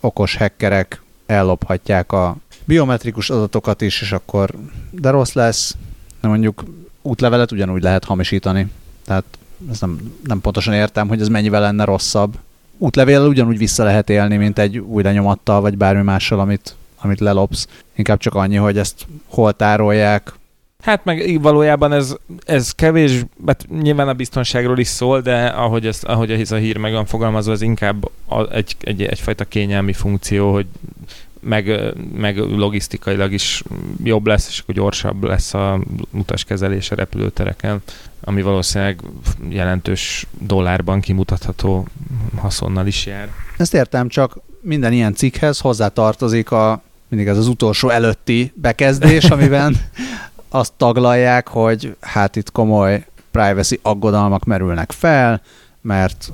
okos 0.00 0.36
hackerek 0.36 1.02
ellophatják 1.26 2.12
a 2.12 2.36
biometrikus 2.66 3.30
adatokat 3.30 3.80
is, 3.80 4.00
és 4.00 4.12
akkor 4.12 4.50
de 4.90 5.10
rossz 5.10 5.32
lesz, 5.32 5.76
de 6.20 6.28
mondjuk 6.28 6.64
útlevelet 7.02 7.52
ugyanúgy 7.52 7.82
lehet 7.82 8.04
hamisítani. 8.04 8.66
Tehát 9.04 9.24
ezt 9.70 9.80
nem, 9.80 10.12
nem 10.24 10.40
pontosan 10.40 10.74
értem, 10.74 11.08
hogy 11.08 11.20
ez 11.20 11.28
mennyivel 11.28 11.60
lenne 11.60 11.84
rosszabb. 11.84 12.38
Útlevéllel 12.78 13.28
ugyanúgy 13.28 13.58
vissza 13.58 13.84
lehet 13.84 14.10
élni, 14.10 14.36
mint 14.36 14.58
egy 14.58 14.78
új 14.78 15.02
lenyomattal, 15.02 15.60
vagy 15.60 15.76
bármi 15.76 16.02
mással, 16.02 16.40
amit, 16.40 16.74
amit 17.00 17.20
lelopsz. 17.20 17.68
Inkább 17.94 18.18
csak 18.18 18.34
annyi, 18.34 18.56
hogy 18.56 18.78
ezt 18.78 19.06
hol 19.26 19.52
tárolják, 19.52 20.34
Hát 20.82 21.04
meg 21.04 21.40
valójában 21.40 21.92
ez, 21.92 22.16
ez 22.44 22.70
kevés, 22.70 23.24
hát 23.46 23.66
nyilván 23.80 24.08
a 24.08 24.12
biztonságról 24.12 24.78
is 24.78 24.86
szól, 24.86 25.20
de 25.20 25.46
ahogy 25.46 25.86
ez, 25.86 26.00
ahogy 26.02 26.30
ez 26.30 26.52
a 26.52 26.56
hír 26.56 26.76
meg 26.76 26.92
van 26.92 27.06
fogalmazva, 27.06 27.52
ez 27.52 27.62
inkább 27.62 28.10
egy, 28.50 28.76
egy, 28.80 29.02
egyfajta 29.02 29.44
kényelmi 29.44 29.92
funkció, 29.92 30.52
hogy 30.52 30.66
meg, 31.46 31.94
meg 32.16 32.38
logisztikailag 32.38 33.32
is 33.32 33.62
jobb 34.02 34.26
lesz, 34.26 34.48
és 34.48 34.58
akkor 34.58 34.74
gyorsabb 34.74 35.24
lesz 35.24 35.54
a 35.54 35.80
utaskezelés 36.10 36.90
a 36.90 36.94
repülőtereken, 36.94 37.82
ami 38.20 38.42
valószínűleg 38.42 39.00
jelentős 39.48 40.26
dollárban 40.40 41.00
kimutatható 41.00 41.86
haszonnal 42.36 42.86
is 42.86 43.06
jár. 43.06 43.28
Ezt 43.56 43.74
értem, 43.74 44.08
csak 44.08 44.38
minden 44.60 44.92
ilyen 44.92 45.14
cikkhez 45.14 45.58
hozzátartozik 45.58 46.50
a 46.50 46.82
mindig 47.08 47.28
ez 47.28 47.36
az 47.36 47.46
utolsó 47.46 47.88
előtti 47.88 48.52
bekezdés, 48.54 49.24
amiben 49.34 49.76
azt 50.48 50.72
taglalják, 50.76 51.48
hogy 51.48 51.96
hát 52.00 52.36
itt 52.36 52.52
komoly 52.52 53.06
privacy 53.30 53.78
aggodalmak 53.82 54.44
merülnek 54.44 54.92
fel, 54.92 55.42
mert 55.80 56.32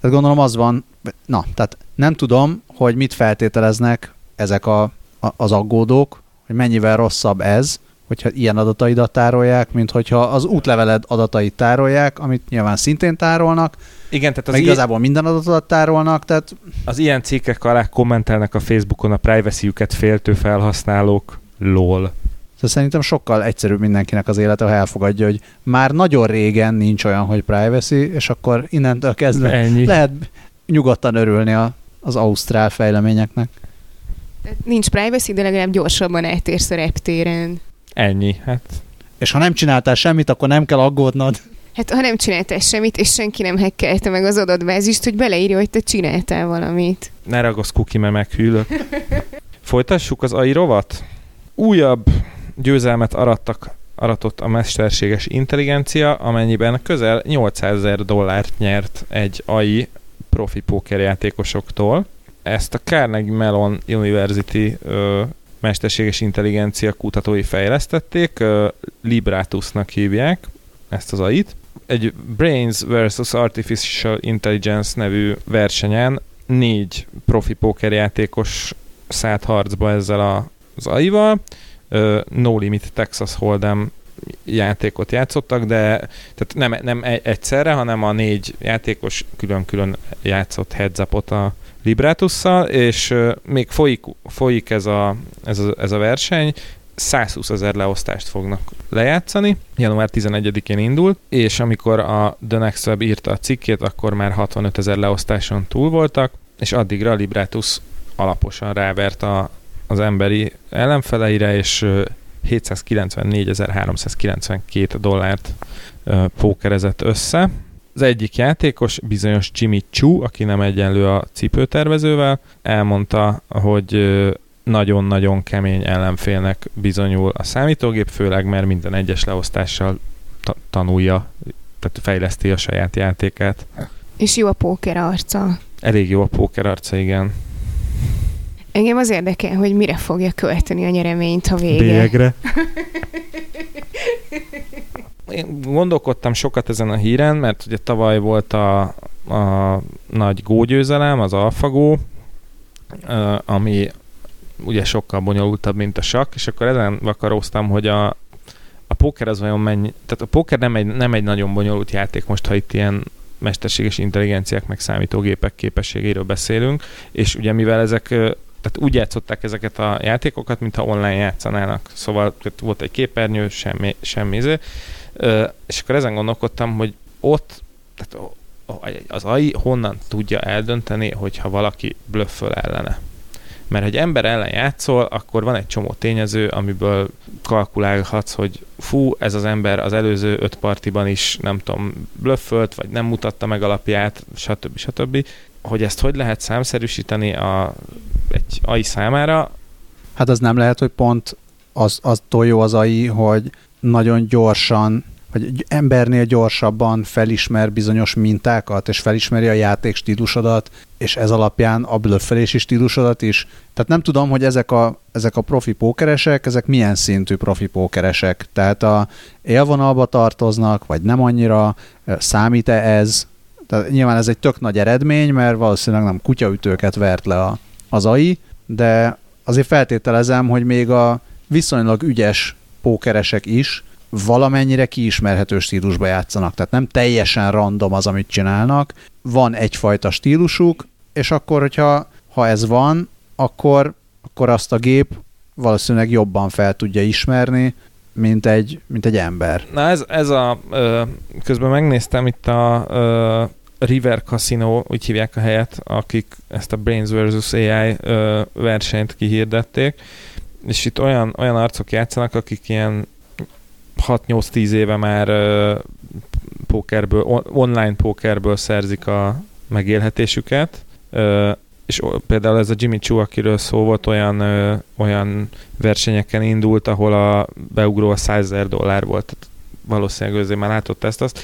tehát 0.00 0.14
gondolom 0.16 0.38
az 0.38 0.56
van, 0.56 0.84
na, 1.26 1.44
tehát 1.54 1.76
nem 1.94 2.14
tudom, 2.14 2.62
hogy 2.66 2.94
mit 2.94 3.14
feltételeznek 3.14 4.14
ezek 4.36 4.66
a, 4.66 4.82
a, 5.20 5.28
az 5.36 5.52
aggódók, 5.52 6.22
hogy 6.46 6.56
mennyivel 6.56 6.96
rosszabb 6.96 7.40
ez, 7.40 7.80
hogyha 8.06 8.30
ilyen 8.32 8.56
adataidat 8.56 9.10
tárolják, 9.10 9.72
mint 9.72 9.90
hogyha 9.90 10.20
az 10.20 10.44
útleveled 10.44 11.04
adatait 11.06 11.52
tárolják, 11.52 12.18
amit 12.18 12.48
nyilván 12.48 12.76
szintén 12.76 13.16
tárolnak, 13.16 13.76
igen, 14.08 14.30
tehát 14.30 14.48
az 14.48 14.54
meg 14.54 14.62
igazából 14.62 14.98
minden 14.98 15.24
adatot 15.24 15.64
tárolnak, 15.64 16.24
tehát... 16.24 16.56
Az 16.84 16.98
ilyen 16.98 17.22
cikkek 17.22 17.64
alá 17.64 17.86
kommentelnek 17.86 18.54
a 18.54 18.60
Facebookon 18.60 19.12
a 19.12 19.16
privacy-üket 19.16 19.94
féltő 19.94 20.32
felhasználók, 20.32 21.38
lol. 21.58 22.12
Szóval 22.54 22.70
szerintem 22.70 23.00
sokkal 23.00 23.44
egyszerűbb 23.44 23.80
mindenkinek 23.80 24.28
az 24.28 24.38
élete, 24.38 24.64
ha 24.64 24.70
elfogadja, 24.70 25.26
hogy 25.26 25.40
már 25.62 25.90
nagyon 25.90 26.26
régen 26.26 26.74
nincs 26.74 27.04
olyan, 27.04 27.24
hogy 27.24 27.42
privacy, 27.42 28.12
és 28.12 28.30
akkor 28.30 28.66
innentől 28.68 29.14
kezdve 29.14 29.50
Ennyi. 29.50 29.86
lehet 29.86 30.10
nyugodtan 30.66 31.14
örülni 31.14 31.52
a, 31.52 31.72
az 32.00 32.16
ausztrál 32.16 32.70
fejleményeknek. 32.70 33.48
Nincs 34.64 34.88
privacy, 34.88 35.32
de 35.32 35.42
legalább 35.42 35.70
gyorsabban 35.70 36.24
eltérsz 36.24 36.70
a 36.70 36.74
reptéren. 36.74 37.60
Ennyi, 37.92 38.36
hát. 38.44 38.62
És 39.18 39.30
ha 39.30 39.38
nem 39.38 39.52
csináltál 39.52 39.94
semmit, 39.94 40.30
akkor 40.30 40.48
nem 40.48 40.64
kell 40.64 40.78
aggódnod. 40.78 41.40
Hát 41.74 41.90
ha 41.90 42.00
nem 42.00 42.16
csináltál 42.16 42.58
semmit, 42.58 42.96
és 42.96 43.12
senki 43.12 43.42
nem 43.42 43.58
hekkelte 43.58 44.10
meg 44.10 44.24
az 44.24 44.36
adatbázist, 44.36 45.04
hogy 45.04 45.14
beleírja, 45.14 45.56
hogy 45.56 45.70
te 45.70 45.80
csináltál 45.80 46.46
valamit. 46.46 47.10
Ne 47.22 47.40
ragasz 47.40 47.70
kuki, 47.70 47.98
mert 47.98 48.12
meghűlök. 48.12 48.66
Folytassuk 49.60 50.22
az 50.22 50.32
AI 50.32 50.52
rovat? 50.52 51.04
Újabb 51.54 52.06
győzelmet 52.54 53.14
arattak, 53.14 53.70
aratott 53.94 54.40
a 54.40 54.48
mesterséges 54.48 55.26
intelligencia, 55.26 56.14
amennyiben 56.14 56.80
közel 56.82 57.22
800 57.26 57.76
ezer 57.76 58.04
dollárt 58.04 58.52
nyert 58.58 59.04
egy 59.08 59.42
AI 59.46 59.88
profi 60.28 60.60
pókerjátékosoktól. 60.60 62.06
Ezt 62.46 62.74
a 62.74 62.80
Carnegie 62.84 63.32
Mellon 63.32 63.80
University 63.88 64.76
ö, 64.82 65.22
mesterséges 65.60 66.20
intelligencia 66.20 66.92
kutatói 66.92 67.42
fejlesztették, 67.42 68.38
ö, 68.38 68.68
Libratusnak 69.02 69.90
hívják 69.90 70.48
ezt 70.88 71.12
az 71.12 71.20
AI-t. 71.20 71.56
Egy 71.86 72.12
Brains 72.36 72.80
vs. 72.88 73.34
Artificial 73.34 74.18
Intelligence 74.20 74.92
nevű 74.94 75.34
versenyen 75.44 76.20
négy 76.46 77.06
profi 77.24 77.54
pókerjátékos 77.54 78.74
szállt 79.08 79.44
harcba 79.44 79.90
ezzel 79.90 80.20
a, 80.20 80.50
az 80.76 80.86
AI-val, 80.86 81.40
No 82.28 82.58
Limit 82.58 82.92
Texas 82.92 83.36
Hold'em 83.40 83.86
játékot 84.44 85.12
játszottak, 85.12 85.64
de 85.64 85.96
tehát 86.34 86.54
nem, 86.54 86.76
nem 86.82 87.02
e- 87.02 87.20
egyszerre, 87.22 87.72
hanem 87.72 88.02
a 88.02 88.12
négy 88.12 88.54
játékos 88.58 89.24
külön-külön 89.36 89.96
játszott 90.22 90.72
heads 90.72 90.98
a 90.98 91.54
Libratusszal, 91.86 92.66
és 92.66 93.14
még 93.42 93.68
folyik, 93.68 94.04
folyik 94.24 94.70
ez, 94.70 94.86
a, 94.86 95.16
ez, 95.44 95.58
a, 95.58 95.74
ez 95.78 95.92
a 95.92 95.98
verseny, 95.98 96.52
120 96.94 97.50
ezer 97.50 97.74
leosztást 97.74 98.28
fognak 98.28 98.60
lejátszani. 98.88 99.56
Január 99.76 100.08
11-én 100.12 100.78
indult, 100.78 101.18
és 101.28 101.60
amikor 101.60 102.00
a 102.00 102.36
The 102.48 102.58
Next 102.58 102.86
Web 102.86 103.02
írta 103.02 103.30
a 103.30 103.36
cikkét, 103.36 103.82
akkor 103.82 104.14
már 104.14 104.32
65 104.32 104.78
ezer 104.78 104.96
leosztáson 104.96 105.64
túl 105.68 105.90
voltak, 105.90 106.32
és 106.58 106.72
addigra 106.72 107.10
a 107.10 107.14
Libratus 107.14 107.80
alaposan 108.16 108.72
rávert 108.72 109.22
a, 109.22 109.50
az 109.86 110.00
emberi 110.00 110.52
ellenfeleire, 110.68 111.56
és 111.56 111.86
794.392 112.48 114.94
dollárt 115.00 115.52
pókerezett 116.36 117.02
össze. 117.02 117.50
Az 117.96 118.02
egyik 118.02 118.36
játékos, 118.36 118.98
bizonyos 119.02 119.50
Jimmy 119.54 119.82
Chu, 119.90 120.22
aki 120.22 120.44
nem 120.44 120.60
egyenlő 120.60 121.06
a 121.06 121.24
cipőtervezővel, 121.32 122.40
elmondta, 122.62 123.42
hogy 123.48 123.98
nagyon-nagyon 124.62 125.42
kemény 125.42 125.86
ellenfélnek 125.86 126.68
bizonyul 126.72 127.30
a 127.34 127.42
számítógép, 127.42 128.08
főleg 128.08 128.44
mert 128.44 128.66
minden 128.66 128.94
egyes 128.94 129.24
leosztással 129.24 129.98
ta- 130.42 130.56
tanulja, 130.70 131.26
tehát 131.78 131.98
fejleszti 132.02 132.50
a 132.50 132.56
saját 132.56 132.96
játékát. 132.96 133.66
És 134.16 134.36
jó 134.36 134.46
a 134.46 134.52
póker 134.52 134.96
arca. 134.96 135.58
Elég 135.80 136.10
jó 136.10 136.22
a 136.22 136.26
póker 136.26 136.66
arca, 136.66 136.96
igen. 136.96 137.32
Engem 138.72 138.96
az 138.96 139.10
érdekel, 139.10 139.56
hogy 139.56 139.74
mire 139.74 139.96
fogja 139.96 140.32
költeni 140.32 140.84
a 140.84 140.90
nyereményt, 140.90 141.46
ha 141.46 141.56
vége. 141.56 141.78
Bélyegre. 141.78 142.34
Én 145.36 145.60
gondolkodtam 145.60 146.32
sokat 146.32 146.68
ezen 146.68 146.90
a 146.90 146.96
híren, 146.96 147.36
mert 147.36 147.66
ugye 147.66 147.76
tavaly 147.76 148.18
volt 148.18 148.52
a, 148.52 148.80
a 149.28 149.80
nagy 150.06 150.42
gógyőzelem, 150.42 151.20
az 151.20 151.32
AlphaGo, 151.32 151.96
ami 153.44 153.90
ugye 154.64 154.84
sokkal 154.84 155.20
bonyolultabb, 155.20 155.76
mint 155.76 155.98
a 155.98 156.02
sakk, 156.02 156.34
és 156.34 156.46
akkor 156.46 156.66
ezen 156.66 156.98
vakaróztam, 157.02 157.68
hogy 157.68 157.86
a, 157.86 158.06
a 158.86 158.94
póker 158.96 159.28
az 159.28 159.40
vajon 159.40 159.60
mennyi, 159.60 159.92
tehát 160.06 160.22
a 160.22 160.26
póker 160.26 160.58
nem 160.58 160.76
egy, 160.76 160.86
nem 160.86 161.14
egy 161.14 161.22
nagyon 161.22 161.54
bonyolult 161.54 161.90
játék 161.90 162.26
most, 162.26 162.46
ha 162.46 162.54
itt 162.54 162.72
ilyen 162.72 163.04
mesterséges 163.38 163.98
intelligenciák 163.98 164.66
meg 164.66 164.80
számítógépek 164.80 165.54
képességéről 165.54 166.24
beszélünk, 166.24 166.82
és 167.10 167.34
ugye 167.34 167.52
mivel 167.52 167.80
ezek 167.80 168.08
tehát 168.60 168.78
úgy 168.78 168.94
játszották 168.94 169.42
ezeket 169.42 169.78
a 169.78 169.98
játékokat, 170.02 170.60
mintha 170.60 170.84
online 170.84 171.14
játszanának. 171.14 171.90
Szóval 171.92 172.34
volt 172.60 172.82
egy 172.82 172.90
képernyő, 172.90 173.48
semmi, 173.48 173.96
semmi 174.00 174.36
izé. 174.36 174.58
És 175.66 175.80
akkor 175.80 175.94
ezen 175.94 176.14
gondolkodtam, 176.14 176.76
hogy 176.76 176.94
ott 177.20 177.62
tehát 177.94 178.28
az 179.08 179.24
AI 179.24 179.54
honnan 179.62 179.98
tudja 180.08 180.40
eldönteni, 180.40 181.10
hogyha 181.10 181.50
valaki 181.50 181.96
blöfföl 182.04 182.52
ellene. 182.52 183.00
Mert 183.68 183.84
hogy 183.84 183.96
ember 183.96 184.24
ellen 184.24 184.48
játszol, 184.48 185.02
akkor 185.02 185.44
van 185.44 185.54
egy 185.54 185.66
csomó 185.66 185.94
tényező, 185.98 186.48
amiből 186.48 187.08
kalkulálhatsz, 187.42 188.32
hogy 188.32 188.64
fú, 188.78 189.12
ez 189.18 189.34
az 189.34 189.44
ember 189.44 189.78
az 189.78 189.92
előző 189.92 190.36
öt 190.40 190.54
partiban 190.54 191.08
is, 191.08 191.38
nem 191.40 191.58
tudom, 191.58 192.08
blöffölt, 192.12 192.74
vagy 192.74 192.88
nem 192.88 193.04
mutatta 193.04 193.46
meg 193.46 193.62
alapját, 193.62 194.24
stb. 194.36 194.76
stb. 194.78 195.26
Hogy 195.62 195.82
ezt 195.82 196.00
hogy 196.00 196.16
lehet 196.16 196.40
számszerűsíteni 196.40 197.34
a, 197.34 197.74
egy 198.30 198.60
AI 198.62 198.82
számára? 198.82 199.50
Hát 200.14 200.28
az 200.28 200.38
nem 200.38 200.56
lehet, 200.56 200.78
hogy 200.78 200.90
pont 200.90 201.36
az, 201.72 201.98
az 202.02 202.22
jó 202.30 202.60
az 202.60 202.74
AI, 202.74 203.06
hogy 203.06 203.50
nagyon 203.80 204.26
gyorsan 204.26 205.04
vagy 205.32 205.64
embernél 205.68 206.24
gyorsabban 206.24 207.02
felismer 207.02 207.72
bizonyos 207.72 208.14
mintákat, 208.14 208.88
és 208.88 208.98
felismeri 208.98 209.48
a 209.48 209.52
játék 209.52 209.96
stílusodat, 209.96 210.70
és 210.98 211.16
ez 211.16 211.30
alapján 211.30 211.82
a 211.82 211.98
blöffelési 211.98 212.58
stílusodat 212.58 213.22
is. 213.22 213.46
Tehát 213.74 213.90
nem 213.90 214.00
tudom, 214.00 214.30
hogy 214.30 214.44
ezek 214.44 214.70
a, 214.70 215.00
ezek 215.12 215.36
a 215.36 215.40
profi 215.40 215.72
pókeresek, 215.72 216.46
ezek 216.46 216.66
milyen 216.66 216.94
szintű 216.94 217.36
profi 217.36 217.66
pókeresek. 217.66 218.46
Tehát 218.52 218.82
a 218.82 219.08
élvonalba 219.42 220.06
tartoznak, 220.06 220.86
vagy 220.86 221.02
nem 221.02 221.22
annyira, 221.22 221.76
számít-e 222.18 222.82
ez? 222.82 223.26
Tehát 223.66 223.90
nyilván 223.90 224.16
ez 224.16 224.28
egy 224.28 224.38
tök 224.38 224.60
nagy 224.60 224.78
eredmény, 224.78 225.32
mert 225.32 225.56
valószínűleg 225.56 226.04
nem 226.04 226.20
kutyaütőket 226.22 226.94
vert 226.94 227.26
le 227.26 227.42
a, 227.42 227.58
az 227.88 228.06
AI, 228.06 228.38
de 228.66 229.18
azért 229.44 229.66
feltételezem, 229.66 230.48
hogy 230.48 230.64
még 230.64 230.90
a 230.90 231.20
viszonylag 231.46 232.02
ügyes 232.02 232.56
pókeresek 232.86 233.46
is 233.46 233.84
valamennyire 234.08 234.86
kiismerhető 234.86 235.58
stílusba 235.58 236.06
játszanak. 236.06 236.54
Tehát 236.54 236.70
nem 236.70 236.86
teljesen 236.86 237.50
random 237.50 237.92
az, 237.92 238.06
amit 238.06 238.28
csinálnak. 238.28 238.92
Van 239.22 239.54
egyfajta 239.54 240.10
stílusuk, 240.10 240.86
és 241.12 241.30
akkor, 241.30 241.60
hogyha 241.60 242.08
ha 242.32 242.46
ez 242.46 242.66
van, 242.66 243.08
akkor, 243.36 243.94
akkor 244.22 244.48
azt 244.48 244.72
a 244.72 244.76
gép 244.76 245.14
valószínűleg 245.54 246.10
jobban 246.10 246.48
fel 246.48 246.74
tudja 246.74 247.02
ismerni, 247.02 247.74
mint 248.12 248.46
egy, 248.46 248.80
mint 248.86 249.06
egy 249.06 249.16
ember. 249.16 249.62
Na 249.72 249.88
ez, 249.88 250.04
ez 250.08 250.28
a, 250.28 250.60
közben 251.44 251.70
megnéztem 251.70 252.26
itt 252.26 252.46
a 252.46 252.86
River 253.78 254.22
Casino, 254.22 254.82
úgy 254.86 255.04
hívják 255.04 255.36
a 255.36 255.40
helyet, 255.40 255.80
akik 255.84 256.26
ezt 256.48 256.72
a 256.72 256.76
Brains 256.76 257.10
vs. 257.10 257.52
AI 257.52 257.96
versenyt 258.52 259.16
kihirdették, 259.16 260.00
és 260.66 260.84
itt 260.84 261.00
olyan, 261.00 261.34
olyan 261.38 261.56
arcok 261.56 261.92
játszanak, 261.92 262.34
akik 262.34 262.68
ilyen 262.68 263.06
6-8-10 264.06 264.70
éve 264.70 264.96
már 264.96 265.28
uh, 265.28 265.78
pókerből, 266.66 267.22
on- 267.22 267.46
online 267.52 267.94
pókerből 267.94 268.56
szerzik 268.56 269.06
a 269.06 269.42
megélhetésüket, 269.66 270.84
uh, 271.10 271.50
és 271.86 272.00
például 272.26 272.58
ez 272.58 272.70
a 272.70 272.74
Jimmy 272.76 272.98
Choo, 272.98 273.18
akiről 273.18 273.58
szó 273.58 273.78
volt, 273.84 274.06
olyan, 274.06 274.40
ö, 274.40 274.74
olyan 274.96 275.48
versenyeken 275.76 276.42
indult, 276.42 276.88
ahol 276.88 277.12
a 277.12 277.46
beugró 277.74 278.10
a 278.10 278.16
100 278.16 278.44
ezer 278.44 278.68
dollár 278.68 279.04
volt. 279.04 279.24
Tehát 279.24 279.46
valószínűleg 279.80 280.40
azért 280.40 280.58
már 280.58 280.68
látott 280.68 281.04
ezt 281.04 281.22
azt. 281.22 281.40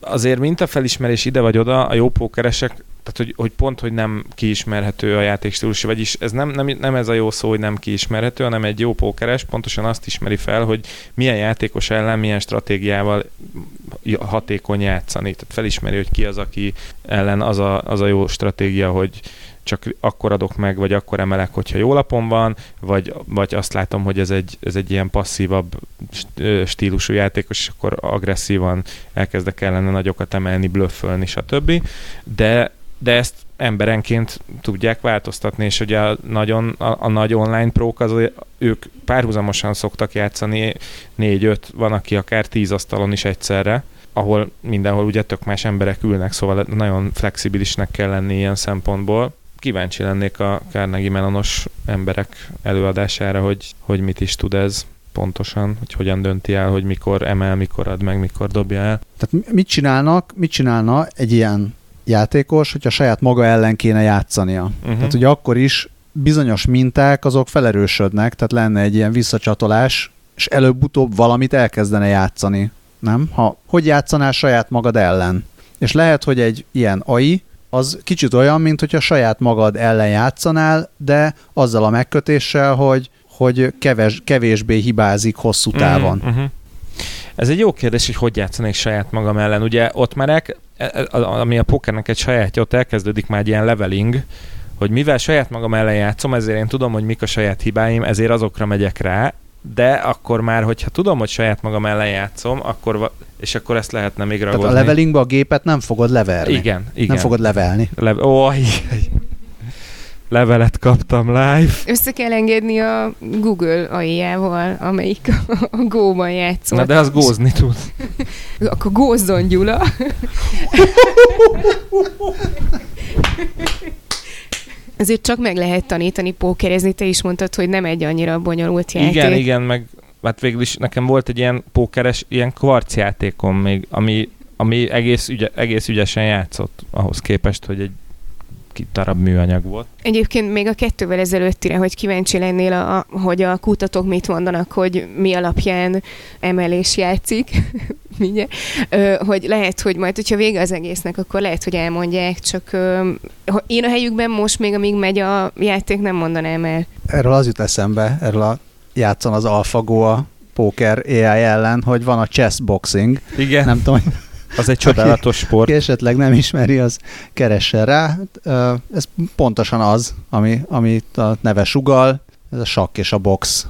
Azért 0.00 0.38
mintafelismerés 0.38 1.24
ide 1.24 1.40
vagy 1.40 1.58
oda, 1.58 1.86
a 1.86 1.94
jó 1.94 2.08
pókeresek 2.10 2.84
tehát 3.02 3.16
hogy, 3.16 3.34
hogy 3.36 3.50
pont, 3.50 3.80
hogy 3.80 3.92
nem 3.92 4.24
kiismerhető 4.34 5.16
a 5.16 5.20
játékstílus, 5.20 5.82
vagyis 5.82 6.14
ez 6.14 6.32
nem, 6.32 6.48
nem, 6.48 6.66
nem 6.80 6.94
ez 6.94 7.08
a 7.08 7.12
jó 7.12 7.30
szó, 7.30 7.48
hogy 7.48 7.58
nem 7.58 7.76
kiismerhető, 7.76 8.44
hanem 8.44 8.64
egy 8.64 8.80
jó 8.80 8.94
pókeres 8.94 9.44
pontosan 9.44 9.84
azt 9.84 10.06
ismeri 10.06 10.36
fel, 10.36 10.64
hogy 10.64 10.86
milyen 11.14 11.36
játékos 11.36 11.90
ellen, 11.90 12.18
milyen 12.18 12.40
stratégiával 12.40 13.24
hatékony 14.20 14.80
játszani. 14.80 15.32
Tehát 15.32 15.54
felismeri, 15.54 15.96
hogy 15.96 16.10
ki 16.10 16.24
az, 16.24 16.38
aki 16.38 16.74
ellen 17.02 17.40
az 17.40 17.58
a, 17.58 17.82
az 17.82 18.00
a 18.00 18.06
jó 18.06 18.26
stratégia, 18.26 18.90
hogy 18.90 19.20
csak 19.62 19.84
akkor 20.00 20.32
adok 20.32 20.56
meg, 20.56 20.76
vagy 20.76 20.92
akkor 20.92 21.20
emelek, 21.20 21.54
hogyha 21.54 21.78
jó 21.78 21.92
lapon 21.94 22.28
van, 22.28 22.56
vagy, 22.80 23.14
vagy 23.24 23.54
azt 23.54 23.72
látom, 23.72 24.04
hogy 24.04 24.18
ez 24.18 24.30
egy, 24.30 24.58
ez 24.60 24.76
egy 24.76 24.90
ilyen 24.90 25.10
passzívabb 25.10 25.78
stílusú 26.66 27.12
játékos, 27.12 27.58
és 27.58 27.68
akkor 27.76 27.96
agresszívan 28.00 28.84
elkezdek 29.12 29.60
ellene 29.60 29.90
nagyokat 29.90 30.34
emelni, 30.34 30.66
blöffölni, 30.66 31.26
stb. 31.26 31.82
De 32.24 32.72
de 33.02 33.12
ezt 33.12 33.34
emberenként 33.56 34.40
tudják 34.60 35.00
változtatni, 35.00 35.64
és 35.64 35.80
ugye 35.80 35.98
a, 35.98 36.16
nagyon, 36.28 36.68
a, 36.68 36.96
a 37.04 37.08
nagy 37.08 37.34
online 37.34 37.70
prók, 37.70 38.00
az, 38.00 38.12
ők 38.58 38.84
párhuzamosan 39.04 39.74
szoktak 39.74 40.12
játszani, 40.12 40.74
négy-öt, 41.14 41.72
van, 41.74 41.92
aki 41.92 42.16
akár 42.16 42.46
tíz 42.46 42.72
asztalon 42.72 43.12
is 43.12 43.24
egyszerre, 43.24 43.84
ahol 44.12 44.50
mindenhol 44.60 45.04
ugye 45.04 45.22
tök 45.22 45.44
más 45.44 45.64
emberek 45.64 46.02
ülnek, 46.02 46.32
szóval 46.32 46.66
nagyon 46.68 47.10
flexibilisnek 47.14 47.90
kell 47.90 48.08
lenni 48.08 48.36
ilyen 48.36 48.54
szempontból. 48.54 49.34
Kíváncsi 49.62 50.02
lennék 50.02 50.40
a 50.40 50.60
Carnegie 50.70 51.10
Melonos 51.10 51.66
emberek 51.86 52.50
előadására, 52.62 53.40
hogy, 53.40 53.74
hogy 53.78 54.00
mit 54.00 54.20
is 54.20 54.34
tud 54.34 54.54
ez 54.54 54.86
pontosan, 55.12 55.76
hogy 55.78 55.92
hogyan 55.92 56.22
dönti 56.22 56.54
el, 56.54 56.70
hogy 56.70 56.84
mikor 56.84 57.22
emel, 57.22 57.56
mikor 57.56 57.88
ad 57.88 58.02
meg, 58.02 58.18
mikor 58.18 58.48
dobja 58.48 58.80
el. 58.80 59.00
Tehát 59.18 59.52
mit 59.52 59.66
csinálnak, 59.66 60.32
mit 60.34 60.50
csinálna 60.50 61.06
egy 61.06 61.32
ilyen 61.32 61.74
játékos, 62.04 62.72
hogyha 62.72 62.90
saját 62.90 63.20
maga 63.20 63.44
ellen 63.44 63.76
kéne 63.76 64.02
játszania. 64.02 64.70
Uh-huh. 64.80 64.96
Tehát 64.96 65.14
ugye 65.14 65.28
akkor 65.28 65.56
is 65.56 65.88
bizonyos 66.12 66.66
minták 66.66 67.24
azok 67.24 67.48
felerősödnek, 67.48 68.34
tehát 68.34 68.52
lenne 68.52 68.80
egy 68.80 68.94
ilyen 68.94 69.12
visszacsatolás, 69.12 70.10
és 70.36 70.46
előbb-utóbb 70.46 71.16
valamit 71.16 71.52
elkezdene 71.52 72.06
játszani. 72.06 72.70
Nem? 72.98 73.30
Ha 73.32 73.56
hogy 73.66 73.86
játszanál 73.86 74.32
saját 74.32 74.70
magad 74.70 74.96
ellen? 74.96 75.44
És 75.78 75.92
lehet, 75.92 76.24
hogy 76.24 76.40
egy 76.40 76.64
ilyen 76.70 77.02
AI, 77.04 77.42
az 77.74 77.98
kicsit 78.04 78.34
olyan, 78.34 78.60
mint 78.60 78.80
hogyha 78.80 79.00
saját 79.00 79.40
magad 79.40 79.76
ellen 79.76 80.08
játszanál, 80.08 80.90
de 80.96 81.34
azzal 81.52 81.84
a 81.84 81.90
megkötéssel, 81.90 82.74
hogy, 82.74 83.10
hogy 83.28 83.74
keves, 83.78 84.20
kevésbé 84.24 84.78
hibázik 84.78 85.36
hosszú 85.36 85.70
mhm, 85.70 85.78
távon. 85.78 86.22
Uh-huh. 86.24 86.44
Ez 87.34 87.48
egy 87.48 87.58
jó 87.58 87.72
kérdés, 87.72 88.06
hogy 88.06 88.14
hogy 88.14 88.36
játszanék 88.36 88.74
saját 88.74 89.10
magam 89.10 89.38
ellen. 89.38 89.62
Ugye 89.62 89.90
ott 89.92 90.14
már 90.14 90.28
e, 90.28 90.42
e, 90.76 91.06
ami 91.20 91.58
a 91.58 91.62
pokernek 91.62 92.08
egy 92.08 92.18
sajátja, 92.18 92.62
ott 92.62 92.72
elkezdődik 92.72 93.26
már 93.26 93.40
egy 93.40 93.48
ilyen 93.48 93.64
leveling, 93.64 94.22
hogy 94.78 94.90
mivel 94.90 95.18
saját 95.18 95.50
magam 95.50 95.74
ellen 95.74 95.94
játszom, 95.94 96.34
ezért 96.34 96.58
én 96.58 96.66
tudom, 96.66 96.92
hogy 96.92 97.04
mik 97.04 97.22
a 97.22 97.26
saját 97.26 97.62
hibáim, 97.62 98.02
ezért 98.02 98.30
azokra 98.30 98.66
megyek 98.66 98.98
rá, 98.98 99.34
de 99.74 99.92
akkor 99.92 100.40
már, 100.40 100.62
hogyha 100.62 100.90
tudom, 100.90 101.18
hogy 101.18 101.28
saját 101.28 101.62
magam 101.62 101.86
ellen 101.86 102.08
játszom, 102.08 102.60
akkor, 102.62 103.10
és 103.40 103.54
akkor 103.54 103.76
ezt 103.76 103.92
lehetne 103.92 104.24
még 104.24 104.42
ragozni. 104.42 104.62
Tehát 104.62 104.76
a 104.76 104.80
levelingbe 104.80 105.18
a 105.18 105.24
gépet 105.24 105.64
nem 105.64 105.80
fogod 105.80 106.10
leverni. 106.10 106.52
Igen, 106.52 106.86
igen. 106.94 107.06
Nem 107.08 107.16
fogod 107.16 107.40
levelni. 107.40 107.90
Le- 107.96 108.14
oh, 108.24 108.54
levelet 110.28 110.78
kaptam 110.78 111.26
live. 111.26 111.72
Össze 111.86 112.10
kell 112.10 112.32
engedni 112.32 112.78
a 112.78 113.12
Google 113.18 113.88
AI-jával, 113.90 114.76
amelyik 114.80 115.28
a 115.70 115.76
Go-ban 115.88 116.30
játszott. 116.30 116.78
Na 116.78 116.84
de 116.84 116.96
az 116.98 117.10
gózni 117.10 117.52
tud. 117.52 117.76
Akkor 118.72 118.92
gózzon 118.92 119.48
Gyula. 119.48 119.82
Ezért 125.02 125.22
csak 125.22 125.38
meg 125.38 125.56
lehet 125.56 125.84
tanítani 125.84 126.32
pókerezni. 126.32 126.92
Te 126.92 127.04
is 127.04 127.22
mondtad, 127.22 127.54
hogy 127.54 127.68
nem 127.68 127.84
egy 127.84 128.02
annyira 128.02 128.38
bonyolult 128.38 128.92
játék. 128.92 129.10
Igen, 129.10 129.32
igen, 129.32 129.62
meg 129.62 129.86
hát 130.22 130.40
végül 130.40 130.60
is 130.60 130.76
nekem 130.76 131.06
volt 131.06 131.28
egy 131.28 131.38
ilyen 131.38 131.64
pókeres, 131.72 132.24
ilyen 132.28 132.52
kvarcjátékom 132.52 133.56
még, 133.56 133.86
ami, 133.90 134.28
ami 134.56 134.90
egész, 134.90 135.28
ügye, 135.28 135.48
egész 135.54 135.88
ügyesen 135.88 136.24
játszott 136.24 136.84
ahhoz 136.90 137.18
képest, 137.18 137.64
hogy 137.64 137.80
egy 137.80 137.90
darab 138.92 139.18
műanyag 139.18 139.64
volt. 139.64 139.86
Egyébként 140.02 140.52
még 140.52 140.66
a 140.66 140.72
kettővel 140.72 141.18
ezelőttire, 141.18 141.76
hogy 141.76 141.94
kíváncsi 141.94 142.38
lennél, 142.38 142.72
a, 142.72 143.06
hogy 143.10 143.42
a 143.42 143.56
kutatók 143.56 144.06
mit 144.06 144.28
mondanak, 144.28 144.72
hogy 144.72 145.08
mi 145.16 145.34
alapján 145.34 146.02
emelés 146.40 146.96
játszik, 146.96 147.50
ö, 148.88 149.14
hogy 149.26 149.42
lehet, 149.42 149.80
hogy 149.80 149.96
majd, 149.96 150.14
hogyha 150.14 150.36
vége 150.36 150.60
az 150.60 150.72
egésznek, 150.72 151.18
akkor 151.18 151.40
lehet, 151.40 151.64
hogy 151.64 151.74
elmondják, 151.74 152.38
csak 152.38 152.72
ö, 152.72 153.10
én 153.66 153.84
a 153.84 153.88
helyükben 153.88 154.30
most 154.30 154.58
még, 154.58 154.74
amíg 154.74 154.94
megy 154.94 155.18
a 155.18 155.52
játék, 155.56 156.00
nem 156.00 156.16
mondanám 156.16 156.64
el. 156.64 156.86
Erről 157.06 157.32
az 157.32 157.46
jut 157.46 157.60
eszembe, 157.60 158.18
erről 158.20 158.42
a 158.42 158.58
játszan 158.92 159.32
az 159.32 159.44
AlphaGo 159.44 160.00
a 160.00 160.24
poker 160.54 161.02
AI 161.06 161.22
ellen, 161.22 161.82
hogy 161.86 162.04
van 162.04 162.18
a 162.18 162.26
chess 162.26 162.60
boxing. 162.60 163.20
Igen. 163.36 163.64
Nem 163.64 163.82
tudom, 163.82 164.02
az 164.56 164.68
egy 164.68 164.78
csodálatos 164.78 165.36
sport. 165.36 165.68
Aki 165.68 165.78
esetleg 165.78 166.16
nem 166.16 166.32
ismeri, 166.32 166.78
az 166.78 166.98
keressen 167.32 167.84
rá. 167.84 168.18
Ez 168.94 169.04
pontosan 169.36 169.80
az, 169.80 170.14
ami, 170.30 170.60
amit 170.68 171.16
a 171.16 171.36
neve 171.40 171.64
sugal, 171.64 172.20
ez 172.52 172.58
a 172.58 172.64
sakk 172.64 172.98
és 172.98 173.12
a 173.12 173.18
box 173.18 173.66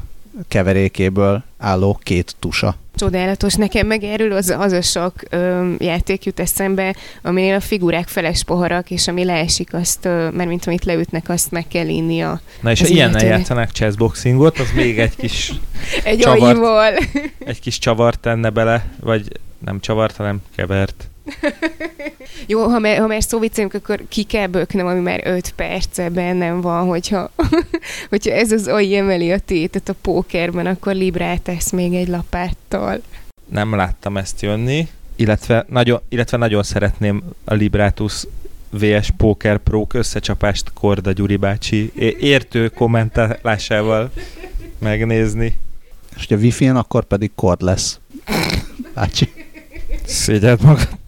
keverékéből 0.48 1.44
álló 1.58 2.00
két 2.02 2.36
tusa. 2.38 2.76
Csodálatos. 2.94 3.54
Nekem 3.54 3.86
meg 3.86 4.02
erről 4.04 4.32
az, 4.32 4.54
az 4.58 4.72
a 4.72 4.82
sok 4.82 5.14
ö, 5.30 5.72
játék 5.78 6.24
jut 6.24 6.40
eszembe, 6.40 6.94
aminél 7.22 7.54
a 7.54 7.60
figurák 7.60 8.08
feles 8.08 8.44
poharak, 8.44 8.90
és 8.90 9.08
ami 9.08 9.24
leesik, 9.24 9.74
azt, 9.74 10.04
ö, 10.04 10.30
mert 10.30 10.48
mint 10.48 10.66
amit 10.66 10.84
leütnek, 10.84 11.28
azt 11.28 11.50
meg 11.50 11.68
kell 11.68 11.88
inni 11.88 12.20
a 12.20 12.40
Na 12.60 12.70
és 12.70 12.80
ha 12.80 12.86
ilyennel 12.86 13.24
játszanak 13.24 13.70
chessboxingot, 13.70 14.58
az 14.58 14.70
még 14.74 14.98
egy 14.98 15.16
kis 15.16 15.52
egy 16.04 16.18
csavart, 16.18 17.08
egy 17.38 17.60
kis 17.60 17.78
csavart 17.78 18.20
tenne 18.20 18.50
bele, 18.50 18.84
vagy 19.00 19.28
nem 19.64 19.80
csavart, 19.80 20.16
hanem 20.16 20.42
kevert. 20.56 21.10
Jó, 22.46 22.62
ha 22.62 22.78
már, 22.78 22.98
ha 22.98 23.06
már 23.06 23.22
szó 23.22 23.40
akkor 23.54 24.00
ki 24.08 24.22
kell 24.22 24.46
böknem, 24.46 24.86
ami 24.86 25.00
már 25.00 25.20
5 25.24 25.52
perce 25.56 26.10
bennem 26.10 26.60
van, 26.60 26.86
hogyha, 26.86 27.30
hogyha 28.10 28.32
ez 28.32 28.52
az 28.52 28.66
AI 28.66 28.96
emeli 28.96 29.32
a 29.32 29.38
tétet 29.38 29.88
a 29.88 29.94
pókerben, 30.00 30.66
akkor 30.66 30.94
Librát 30.94 31.40
tesz 31.40 31.70
még 31.70 31.94
egy 31.94 32.08
lapáttal. 32.08 33.00
Nem 33.48 33.74
láttam 33.74 34.16
ezt 34.16 34.42
jönni, 34.42 34.88
illetve 35.16 35.66
nagyon, 35.68 36.00
illetve 36.08 36.36
nagyon 36.36 36.62
szeretném 36.62 37.22
a 37.44 37.54
Libratus 37.54 38.26
VS 38.70 39.10
Poker 39.16 39.58
Pro 39.58 39.86
összecsapást 39.92 40.72
Korda 40.74 41.12
Gyuri 41.12 41.36
bácsi 41.36 41.92
értő 42.20 42.68
kommentálásával 42.68 44.10
megnézni. 44.78 45.58
És 46.16 46.24
ugye 46.24 46.36
wifi-n 46.36 46.76
akkor 46.76 47.04
pedig 47.04 47.30
kord 47.34 47.62
lesz. 47.62 48.00
Bácsi. 48.94 49.32
Szégyed 50.04 50.62
magad. 50.62 51.00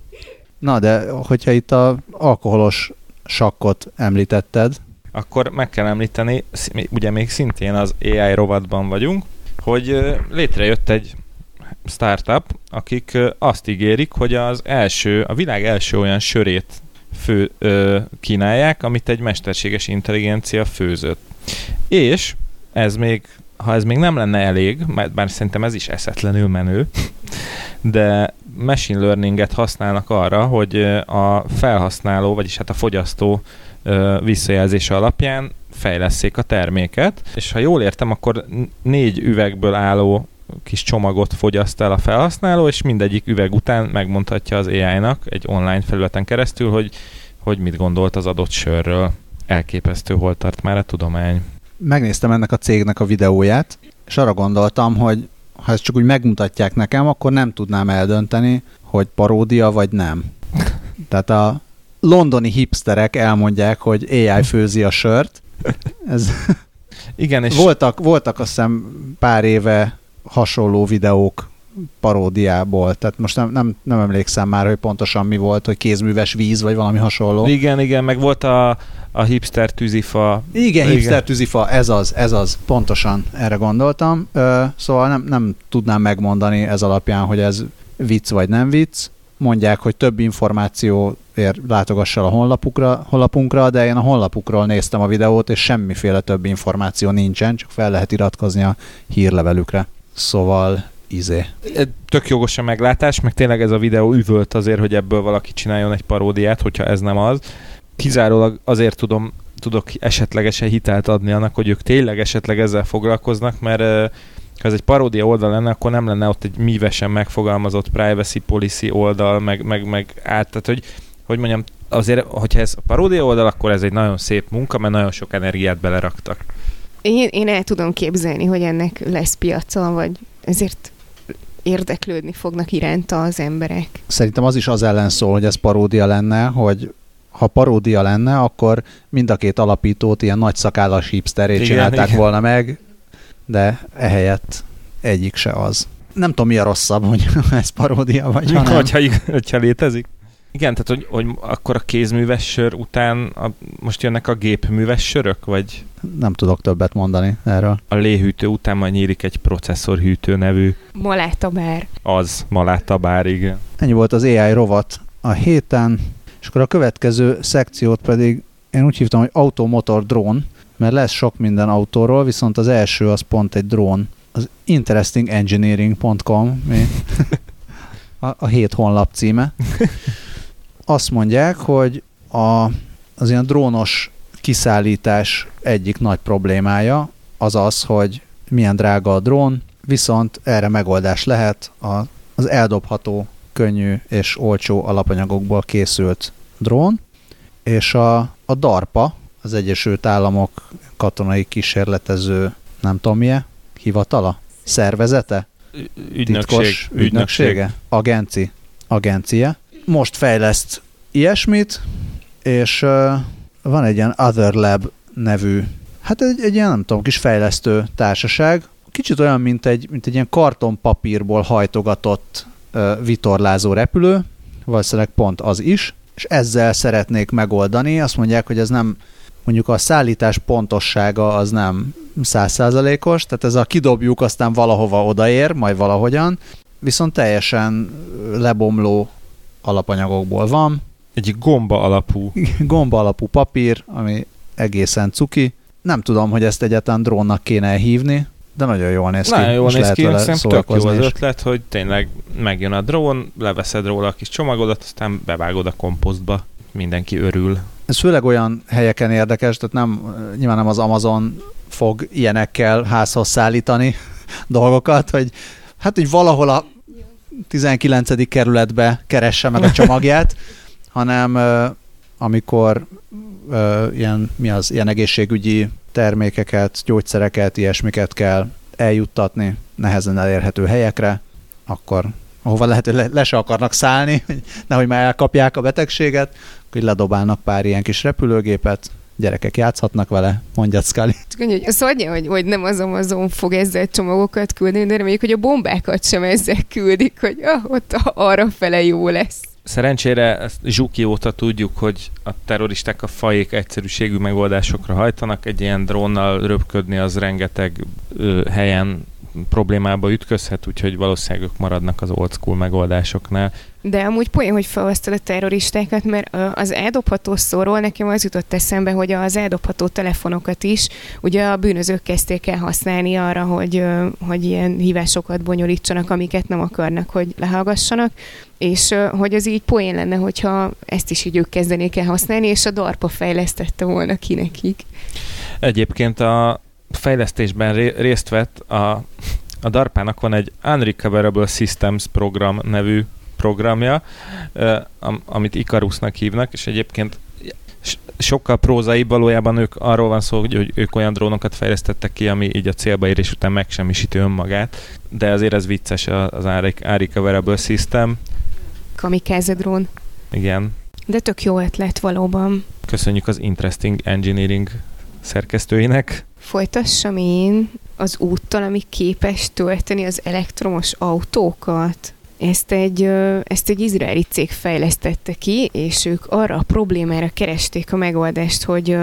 Na, 0.64 0.78
de 0.78 1.10
hogyha 1.10 1.50
itt 1.50 1.70
a 1.70 1.96
alkoholos 2.10 2.92
sakkot 3.24 3.92
említetted, 3.96 4.76
akkor 5.12 5.48
meg 5.48 5.70
kell 5.70 5.86
említeni, 5.86 6.44
ugye 6.90 7.10
még 7.10 7.30
szintén 7.30 7.74
az 7.74 7.94
AI 8.02 8.34
rovatban 8.34 8.88
vagyunk, 8.88 9.24
hogy 9.58 10.14
létrejött 10.30 10.88
egy 10.88 11.14
startup, 11.84 12.58
akik 12.68 13.18
azt 13.38 13.68
ígérik, 13.68 14.12
hogy 14.12 14.34
az 14.34 14.60
első, 14.64 15.22
a 15.22 15.34
világ 15.34 15.64
első 15.64 15.98
olyan 15.98 16.18
sörét 16.18 16.82
fő, 17.16 17.50
ö, 17.58 18.00
kínálják, 18.20 18.82
amit 18.82 19.08
egy 19.08 19.20
mesterséges 19.20 19.88
intelligencia 19.88 20.64
főzött. 20.64 21.20
És 21.88 22.34
ez 22.72 22.96
még, 22.96 23.22
ha 23.56 23.74
ez 23.74 23.84
még 23.84 23.96
nem 23.96 24.16
lenne 24.16 24.38
elég, 24.38 24.84
mert 24.86 25.12
bár 25.12 25.30
szerintem 25.30 25.64
ez 25.64 25.74
is 25.74 25.88
eszetlenül 25.88 26.48
menő, 26.48 26.86
de 27.80 28.34
machine 28.56 29.00
learninget 29.00 29.52
használnak 29.52 30.10
arra, 30.10 30.44
hogy 30.44 30.82
a 31.06 31.44
felhasználó, 31.48 32.34
vagyis 32.34 32.56
hát 32.56 32.70
a 32.70 32.74
fogyasztó 32.74 33.42
visszajelzése 34.22 34.96
alapján 34.96 35.50
fejleszék 35.70 36.36
a 36.36 36.42
terméket, 36.42 37.22
és 37.34 37.52
ha 37.52 37.58
jól 37.58 37.82
értem, 37.82 38.10
akkor 38.10 38.44
négy 38.82 39.18
üvegből 39.18 39.74
álló 39.74 40.28
kis 40.62 40.82
csomagot 40.82 41.32
fogyaszt 41.32 41.80
el 41.80 41.92
a 41.92 41.98
felhasználó, 41.98 42.68
és 42.68 42.82
mindegyik 42.82 43.26
üveg 43.26 43.54
után 43.54 43.84
megmondhatja 43.84 44.58
az 44.58 44.66
AI-nak 44.66 45.22
egy 45.28 45.44
online 45.46 45.80
felületen 45.80 46.24
keresztül, 46.24 46.70
hogy, 46.70 46.90
hogy 47.38 47.58
mit 47.58 47.76
gondolt 47.76 48.16
az 48.16 48.26
adott 48.26 48.50
sörről. 48.50 49.10
Elképesztő, 49.46 50.14
hol 50.14 50.34
tart 50.34 50.62
már 50.62 50.76
a 50.76 50.82
tudomány. 50.82 51.42
Megnéztem 51.76 52.30
ennek 52.30 52.52
a 52.52 52.56
cégnek 52.56 53.00
a 53.00 53.04
videóját, 53.04 53.78
és 54.06 54.16
arra 54.16 54.34
gondoltam, 54.34 54.96
hogy 54.96 55.28
ha 55.62 55.72
ezt 55.72 55.82
csak 55.82 55.96
úgy 55.96 56.04
megmutatják 56.04 56.74
nekem, 56.74 57.06
akkor 57.06 57.32
nem 57.32 57.52
tudnám 57.52 57.88
eldönteni, 57.88 58.62
hogy 58.82 59.06
paródia 59.14 59.70
vagy 59.70 59.90
nem. 59.90 60.24
Tehát 61.08 61.30
a 61.30 61.60
londoni 62.00 62.50
hipsterek 62.50 63.16
elmondják, 63.16 63.80
hogy 63.80 64.06
AI 64.10 64.42
főzi 64.42 64.82
a 64.82 64.90
sört. 64.90 65.42
Ez 66.06 66.30
Igen, 67.16 67.44
és... 67.44 67.56
Voltak, 67.56 68.00
voltak 68.00 68.38
azt 68.38 68.48
hiszem 68.48 68.84
pár 69.18 69.44
éve 69.44 69.98
hasonló 70.24 70.84
videók 70.84 71.50
paródiából, 72.00 72.94
tehát 72.94 73.18
most 73.18 73.36
nem, 73.36 73.50
nem, 73.50 73.76
nem 73.82 74.00
emlékszem 74.00 74.48
már, 74.48 74.66
hogy 74.66 74.76
pontosan 74.76 75.26
mi 75.26 75.36
volt, 75.36 75.66
hogy 75.66 75.76
kézműves 75.76 76.32
víz, 76.32 76.62
vagy 76.62 76.74
valami 76.74 76.98
hasonló. 76.98 77.46
Igen, 77.46 77.80
igen, 77.80 78.04
meg 78.04 78.20
volt 78.20 78.44
a, 78.44 78.76
a 79.12 79.22
hipster 79.22 79.70
tűzifa. 79.70 80.42
Igen, 80.52 80.86
igen, 80.86 80.86
hipster 80.86 81.22
tűzifa, 81.22 81.70
ez 81.70 81.88
az, 81.88 82.14
ez 82.14 82.32
az, 82.32 82.58
pontosan 82.66 83.24
erre 83.32 83.54
gondoltam. 83.54 84.28
Szóval 84.76 85.08
nem, 85.08 85.24
nem 85.28 85.56
tudnám 85.68 86.00
megmondani 86.00 86.62
ez 86.62 86.82
alapján, 86.82 87.24
hogy 87.24 87.38
ez 87.38 87.64
vicc 87.96 88.30
vagy 88.30 88.48
nem 88.48 88.70
vicc. 88.70 89.06
Mondják, 89.36 89.78
hogy 89.78 89.96
több 89.96 90.18
információért 90.18 91.58
látogassa 91.68 92.24
a 92.26 92.28
honlapukra, 92.28 93.06
honlapunkra, 93.08 93.70
de 93.70 93.86
én 93.86 93.96
a 93.96 94.00
honlapukról 94.00 94.66
néztem 94.66 95.00
a 95.00 95.06
videót, 95.06 95.50
és 95.50 95.62
semmiféle 95.62 96.20
több 96.20 96.44
információ 96.44 97.10
nincsen, 97.10 97.56
csak 97.56 97.70
fel 97.70 97.90
lehet 97.90 98.12
iratkozni 98.12 98.62
a 98.62 98.76
hírlevelükre. 99.08 99.86
Szóval 100.12 100.84
izé. 101.06 101.46
Tök 102.08 102.28
jogos 102.28 102.58
a 102.58 102.62
meglátás, 102.62 103.20
meg 103.20 103.32
tényleg 103.34 103.62
ez 103.62 103.70
a 103.70 103.78
videó 103.78 104.12
üvölt 104.14 104.54
azért, 104.54 104.78
hogy 104.78 104.94
ebből 104.94 105.20
valaki 105.20 105.52
csináljon 105.52 105.92
egy 105.92 106.02
paródiát, 106.02 106.60
hogyha 106.60 106.84
ez 106.84 107.00
nem 107.00 107.16
az. 107.16 107.38
Kizárólag 107.96 108.58
azért 108.64 108.96
tudom, 108.96 109.32
tudok 109.58 109.88
esetlegesen 109.98 110.68
hitelt 110.68 111.08
adni 111.08 111.32
annak, 111.32 111.54
hogy 111.54 111.68
ők 111.68 111.82
tényleg 111.82 112.20
esetleg 112.20 112.60
ezzel 112.60 112.84
foglalkoznak, 112.84 113.60
mert 113.60 113.80
ha 114.60 114.68
ez 114.68 114.72
egy 114.72 114.80
paródia 114.80 115.26
oldal 115.26 115.50
lenne, 115.50 115.70
akkor 115.70 115.90
nem 115.90 116.06
lenne 116.06 116.28
ott 116.28 116.44
egy 116.44 116.56
mívesen 116.56 117.10
megfogalmazott 117.10 117.88
privacy 117.88 118.38
policy 118.38 118.90
oldal, 118.90 119.40
meg, 119.40 119.62
meg, 119.62 119.88
meg 119.88 120.06
át, 120.22 120.48
tehát 120.48 120.66
hogy, 120.66 120.82
hogy 121.24 121.38
mondjam, 121.38 121.64
azért, 121.88 122.26
hogyha 122.28 122.60
ez 122.60 122.74
a 122.76 122.80
paródia 122.86 123.24
oldal, 123.24 123.46
akkor 123.46 123.70
ez 123.70 123.82
egy 123.82 123.92
nagyon 123.92 124.16
szép 124.18 124.50
munka, 124.50 124.78
mert 124.78 124.92
nagyon 124.92 125.10
sok 125.10 125.32
energiát 125.32 125.78
beleraktak. 125.78 126.44
Én, 127.02 127.28
én 127.30 127.48
el 127.48 127.62
tudom 127.62 127.92
képzelni, 127.92 128.44
hogy 128.44 128.62
ennek 128.62 129.02
lesz 129.06 129.34
piaca, 129.34 129.90
vagy 129.92 130.10
ezért 130.40 130.92
érdeklődni 131.64 132.32
fognak 132.32 132.72
iránta 132.72 133.22
az 133.22 133.40
emberek. 133.40 133.88
Szerintem 134.06 134.44
az 134.44 134.56
is 134.56 134.68
az 134.68 134.82
ellen 134.82 135.08
szól, 135.08 135.32
hogy 135.32 135.44
ez 135.44 135.54
paródia 135.54 136.06
lenne, 136.06 136.44
hogy 136.44 136.92
ha 137.30 137.46
paródia 137.46 138.02
lenne, 138.02 138.38
akkor 138.38 138.82
mind 139.08 139.30
a 139.30 139.36
két 139.36 139.58
alapítót 139.58 140.22
ilyen 140.22 140.38
nagy 140.38 140.56
szakállas 140.56 141.08
hipsterét 141.08 141.64
csinálták 141.64 142.06
igen. 142.06 142.18
volna 142.18 142.40
meg, 142.40 142.78
de 143.46 143.86
ehelyett 143.96 144.64
egyik 145.00 145.36
se 145.36 145.50
az. 145.50 145.86
Nem 146.12 146.30
tudom, 146.30 146.46
mi 146.46 146.56
a 146.56 146.64
rosszabb, 146.64 147.04
hogy 147.04 147.26
ez 147.50 147.68
paródia 147.68 148.30
vagy, 148.30 148.52
ha 148.52 148.62
nem. 148.62 148.74
Hogyha, 148.74 148.98
hogyha 149.26 149.58
létezik. 149.58 150.06
Igen, 150.58 150.74
tehát 150.74 150.88
hogy, 150.88 151.06
hogy 151.10 151.36
akkor 151.40 151.76
a 151.76 151.78
kézműves 151.78 152.50
sör 152.50 152.74
után 152.74 153.26
a, 153.26 153.50
most 153.80 154.02
jönnek 154.02 154.28
a 154.28 154.34
gépműves 154.34 155.08
sörök, 155.08 155.44
vagy? 155.44 155.84
Nem 156.18 156.32
tudok 156.32 156.60
többet 156.60 156.92
mondani 156.92 157.36
erről. 157.44 157.78
A 157.88 157.94
léhűtő 157.94 158.46
után 158.46 158.76
majd 158.76 158.92
nyílik 158.92 159.22
egy 159.22 159.36
processzorhűtő 159.36 160.36
nevű. 160.36 160.74
Malátabár. 160.92 161.86
Az, 162.02 162.46
malátabár, 162.48 163.26
igen. 163.26 163.58
Ennyi 163.76 163.92
volt 163.92 164.12
az 164.12 164.22
AI 164.22 164.52
rovat 164.52 165.00
a 165.20 165.30
héten, 165.30 166.00
és 166.40 166.46
akkor 166.46 166.60
a 166.60 166.66
következő 166.66 167.38
szekciót 167.42 168.00
pedig 168.00 168.42
én 168.70 168.84
úgy 168.84 168.96
hívtam, 168.96 169.20
hogy 169.20 169.30
automotor 169.32 170.06
drón, 170.06 170.46
mert 170.76 170.92
lesz 170.92 171.12
sok 171.12 171.38
minden 171.38 171.68
autóról, 171.68 172.24
viszont 172.24 172.58
az 172.58 172.68
első 172.68 173.08
az 173.08 173.20
pont 173.20 173.54
egy 173.54 173.66
drón. 173.66 174.08
Az 174.32 174.48
interestingengineering.com, 174.64 176.62
mi? 176.66 176.86
a, 178.28 178.34
a 178.38 178.46
hét 178.46 178.72
honlap 178.72 179.08
címe. 179.12 179.52
Azt 180.84 181.10
mondják, 181.10 181.56
hogy 181.56 182.02
a, 182.28 182.64
az 183.14 183.30
ilyen 183.30 183.46
drónos 183.46 184.10
kiszállítás 184.40 185.46
egyik 185.62 185.98
nagy 185.98 186.18
problémája 186.18 187.10
az 187.38 187.54
az, 187.54 187.82
hogy 187.82 188.22
milyen 188.48 188.76
drága 188.76 189.14
a 189.14 189.20
drón, 189.20 189.62
viszont 189.80 190.40
erre 190.42 190.68
megoldás 190.68 191.24
lehet 191.24 191.70
a, 191.80 191.92
az 192.34 192.48
eldobható, 192.48 193.26
könnyű 193.52 193.94
és 194.08 194.38
olcsó 194.38 194.86
alapanyagokból 194.86 195.62
készült 195.62 196.32
drón, 196.58 197.00
és 197.62 197.94
a, 197.94 198.18
a 198.44 198.54
DARPA, 198.54 199.14
az 199.42 199.54
Egyesült 199.54 200.06
Államok 200.06 200.68
katonai 200.96 201.44
kísérletező, 201.44 202.54
nem 202.80 203.00
tudom 203.00 203.18
milyen, 203.18 203.44
hivatala? 203.80 204.40
Szervezete? 204.62 205.46
Ügynökség. 206.12 206.58
Titkos 206.58 206.88
ügynöksége? 206.92 207.74
Agenci. 207.88 208.50
Agencia 208.86 209.56
most 209.86 210.16
fejleszt 210.16 210.82
ilyesmit, 211.10 211.80
és 212.42 212.82
uh, 212.82 213.12
van 213.62 213.84
egy 213.84 213.94
ilyen 213.94 214.14
Other 214.16 214.54
Lab 214.54 214.90
nevű, 215.14 215.62
hát 216.00 216.20
egy, 216.20 216.40
egy 216.42 216.54
ilyen, 216.54 216.68
nem 216.68 216.84
tudom, 216.84 217.02
kis 217.02 217.16
fejlesztő 217.16 217.84
társaság, 217.94 218.62
kicsit 218.90 219.20
olyan, 219.20 219.40
mint 219.40 219.66
egy, 219.66 219.90
mint 219.90 220.06
egy 220.06 220.12
ilyen 220.12 220.28
kartonpapírból 220.30 221.42
hajtogatott 221.42 222.46
uh, 222.74 223.04
vitorlázó 223.04 223.72
repülő, 223.72 224.24
valószínűleg 224.64 225.10
pont 225.14 225.40
az 225.40 225.60
is, 225.60 225.94
és 226.14 226.24
ezzel 226.24 226.72
szeretnék 226.72 227.30
megoldani. 227.30 228.00
Azt 228.00 228.16
mondják, 228.16 228.46
hogy 228.46 228.58
ez 228.58 228.68
nem, 228.68 228.96
mondjuk 229.44 229.68
a 229.68 229.78
szállítás 229.78 230.38
pontossága 230.38 231.36
az 231.36 231.50
nem 231.50 231.94
százszázalékos, 232.22 233.24
tehát 233.24 233.44
ez 233.44 233.54
a 233.54 233.64
kidobjuk, 233.64 234.20
aztán 234.20 234.52
valahova 234.52 235.04
odaér, 235.04 235.52
majd 235.52 235.76
valahogyan, 235.76 236.38
viszont 236.78 237.12
teljesen 237.12 237.90
lebomló 238.32 239.08
alapanyagokból 239.64 240.46
van. 240.46 240.82
Egy 241.14 241.38
gomba 241.38 241.82
alapú. 241.82 242.32
Gomba 242.58 242.98
alapú 242.98 243.26
papír, 243.26 243.84
ami 243.86 244.26
egészen 244.54 245.12
cuki. 245.12 245.54
Nem 245.82 246.00
tudom, 246.00 246.30
hogy 246.30 246.44
ezt 246.44 246.62
egyáltalán 246.62 247.02
drónnak 247.02 247.42
kéne 247.42 247.76
hívni, 247.76 248.26
de 248.52 248.64
nagyon 248.64 248.90
jól 248.90 249.10
néz 249.10 249.28
ki. 249.28 249.38
Nagyon 249.38 249.52
jól 249.52 249.70
néz 249.72 249.90
ki, 249.90 250.02
szerintem 250.02 250.50
tök 250.50 250.64
jó 250.68 250.88
az 250.88 250.98
ötlet, 250.98 251.40
hogy 251.40 251.60
tényleg 251.60 252.08
megjön 252.38 252.72
a 252.72 252.80
drón, 252.80 253.32
leveszed 253.38 253.86
róla 253.86 254.06
a 254.06 254.12
kis 254.12 254.28
csomagodat, 254.28 254.82
aztán 254.82 255.20
bevágod 255.24 255.66
a 255.66 255.72
komposztba. 255.76 256.44
Mindenki 256.72 257.16
örül. 257.16 257.58
Ez 257.86 257.98
főleg 257.98 258.24
olyan 258.24 258.62
helyeken 258.66 259.10
érdekes, 259.10 259.56
tehát 259.56 259.74
nem, 259.74 260.14
nyilván 260.38 260.56
nem 260.56 260.68
az 260.68 260.78
Amazon 260.78 261.42
fog 261.68 262.08
ilyenekkel 262.12 262.82
házhoz 262.82 263.28
szállítani 263.28 263.94
dolgokat, 264.46 265.10
hogy 265.10 265.30
hát, 265.76 265.94
hogy 265.94 266.10
valahol 266.10 266.48
a 266.48 266.64
19. 267.48 268.28
kerületbe 268.28 269.02
keresse 269.06 269.48
meg 269.48 269.62
a 269.62 269.72
csomagját, 269.78 270.36
hanem 270.88 271.38
amikor 272.18 272.86
ilyen, 273.92 274.30
mi 274.36 274.50
az, 274.50 274.70
ilyen 274.70 274.88
egészségügyi 274.88 275.68
termékeket, 275.92 276.82
gyógyszereket, 276.84 277.56
ilyesmiket 277.56 278.12
kell 278.12 278.50
eljuttatni 278.76 279.56
nehezen 279.74 280.18
elérhető 280.18 280.66
helyekre, 280.66 281.20
akkor 281.66 282.04
ahova 282.42 282.66
lehet, 282.66 282.84
hogy 282.84 282.94
le, 282.94 283.08
le 283.12 283.24
se 283.24 283.36
akarnak 283.36 283.72
szállni, 283.72 284.24
nehogy 284.66 284.86
már 284.86 285.04
elkapják 285.04 285.56
a 285.56 285.60
betegséget, 285.60 286.36
akkor 286.68 286.82
ledobálnak 286.82 287.40
pár 287.40 287.66
ilyen 287.66 287.82
kis 287.82 288.02
repülőgépet, 288.02 288.90
gyerekek 289.16 289.56
játszhatnak 289.56 290.08
vele, 290.08 290.42
mondja 290.54 290.80
Scully. 290.80 291.12
Csak 291.28 291.66
azt 291.66 291.80
mondja, 291.80 292.10
hogy, 292.10 292.26
hogy 292.26 292.44
nem 292.44 292.64
az 292.64 292.80
Amazon 292.80 293.28
fog 293.28 293.52
ezzel 293.52 293.86
csomagokat 293.86 294.52
küldeni, 294.52 294.86
de 294.86 294.96
reméljük, 294.96 295.20
hogy 295.20 295.30
a 295.30 295.36
bombákat 295.36 296.04
sem 296.04 296.22
ezzel 296.22 296.58
küldik, 296.68 297.20
hogy 297.20 297.36
ah, 297.42 297.70
ott 297.70 297.96
arra 298.14 298.50
fele 298.50 298.82
jó 298.82 299.08
lesz. 299.08 299.40
Szerencsére 299.64 300.38
ezt 300.38 300.60
Zsuki 300.64 301.04
óta 301.04 301.30
tudjuk, 301.30 301.76
hogy 301.76 302.10
a 302.24 302.30
terroristák 302.44 303.02
a 303.02 303.06
fajék 303.06 303.52
egyszerűségű 303.52 304.16
megoldásokra 304.16 304.94
hajtanak. 304.94 305.46
Egy 305.46 305.60
ilyen 305.60 305.84
drónnal 305.84 306.46
röpködni 306.46 306.96
az 306.96 307.18
rengeteg 307.18 307.84
ö, 308.16 308.42
helyen 308.50 309.06
problémába 309.48 310.12
ütközhet, 310.12 310.66
úgyhogy 310.66 310.96
valószínűleg 310.96 311.48
ők 311.48 311.58
maradnak 311.58 312.02
az 312.02 312.10
old 312.10 312.32
school 312.32 312.56
megoldásoknál. 312.56 313.52
De 313.80 314.00
amúgy 314.00 314.28
poén, 314.28 314.52
hogy 314.52 314.66
felhoztad 314.66 315.12
a 315.12 315.18
terroristákat, 315.18 316.04
mert 316.04 316.36
az 316.54 316.72
eldobható 316.72 317.36
szóról 317.36 317.80
nekem 317.80 318.08
az 318.08 318.22
jutott 318.22 318.52
eszembe, 318.52 318.90
hogy 318.90 319.12
az 319.12 319.36
eldobható 319.36 319.88
telefonokat 319.88 320.64
is 320.64 320.88
ugye 321.20 321.46
a 321.46 321.56
bűnözők 321.56 322.02
kezdték 322.02 322.46
el 322.46 322.58
használni 322.58 323.16
arra, 323.16 323.44
hogy, 323.44 323.84
hogy 324.26 324.44
ilyen 324.44 324.76
hívásokat 324.76 325.42
bonyolítsanak, 325.42 326.10
amiket 326.10 326.48
nem 326.48 326.60
akarnak, 326.60 327.10
hogy 327.10 327.34
lehallgassanak, 327.38 328.12
és 328.58 328.94
hogy 329.10 329.34
az 329.34 329.46
így 329.48 329.62
poén 329.62 329.94
lenne, 329.94 330.16
hogyha 330.16 330.70
ezt 330.84 331.10
is 331.10 331.24
így 331.24 331.36
ők 331.36 331.48
kezdenék 331.48 331.96
el 331.96 332.04
használni, 332.04 332.46
és 332.46 332.66
a 332.66 332.70
DARPA 332.70 333.08
fejlesztette 333.08 333.84
volna 333.84 334.16
ki 334.16 334.34
nekik. 334.34 334.82
Egyébként 335.60 336.20
a 336.20 336.60
fejlesztésben 336.96 337.74
részt 337.74 338.28
vett 338.28 338.58
a, 338.58 339.04
a 339.60 339.68
DARPA-nak 339.68 340.20
van 340.20 340.34
egy 340.34 340.52
Unrecoverable 340.64 341.46
Systems 341.46 342.06
program 342.06 342.60
nevű 342.62 343.04
programja, 343.36 344.02
amit 345.24 345.54
Icarusnak 345.54 346.14
hívnak, 346.14 346.52
és 346.52 346.66
egyébként 346.66 347.18
sokkal 348.18 348.56
prózai, 348.56 349.02
valójában 349.02 349.56
ők 349.56 349.76
arról 349.76 350.08
van 350.08 350.20
szó, 350.20 350.40
hogy 350.40 350.72
ők 350.74 350.96
olyan 350.96 351.12
drónokat 351.12 351.54
fejlesztettek 351.54 352.12
ki, 352.12 352.28
ami 352.28 352.50
így 352.52 352.68
a 352.68 352.72
célba 352.72 353.08
érés 353.08 353.32
után 353.32 353.52
megsemmisíti 353.52 354.18
önmagát, 354.18 354.98
de 355.08 355.30
azért 355.30 355.52
ez 355.52 355.66
vicces 355.66 356.06
az 356.06 356.44
Unrecoverable 356.44 357.56
System. 357.56 358.18
Kamikaze 358.94 359.54
drón. 359.54 359.88
Igen. 360.30 360.74
De 361.06 361.18
tök 361.18 361.42
jó 361.42 361.60
ötlet 361.60 361.98
valóban. 361.98 362.64
Köszönjük 362.86 363.28
az 363.28 363.40
Interesting 363.40 364.00
Engineering 364.04 364.70
szerkesztőinek. 365.20 366.24
Folytassam 366.44 367.16
én 367.16 367.70
az 367.96 368.16
úttal, 368.18 368.62
ami 368.62 368.82
képes 368.88 369.50
tölteni 369.54 370.04
az 370.04 370.20
elektromos 370.24 370.92
autókat. 370.98 372.14
Ezt 372.38 372.72
egy, 372.72 373.02
ezt 373.42 373.68
egy 373.68 373.80
izraeli 373.80 374.24
cég 374.28 374.50
fejlesztette 374.50 375.32
ki, 375.32 375.70
és 375.72 376.04
ők 376.04 376.26
arra 376.26 376.56
a 376.56 376.62
problémára 376.62 377.30
keresték 377.34 377.92
a 377.92 377.96
megoldást, 377.96 378.64
hogy, 378.64 378.96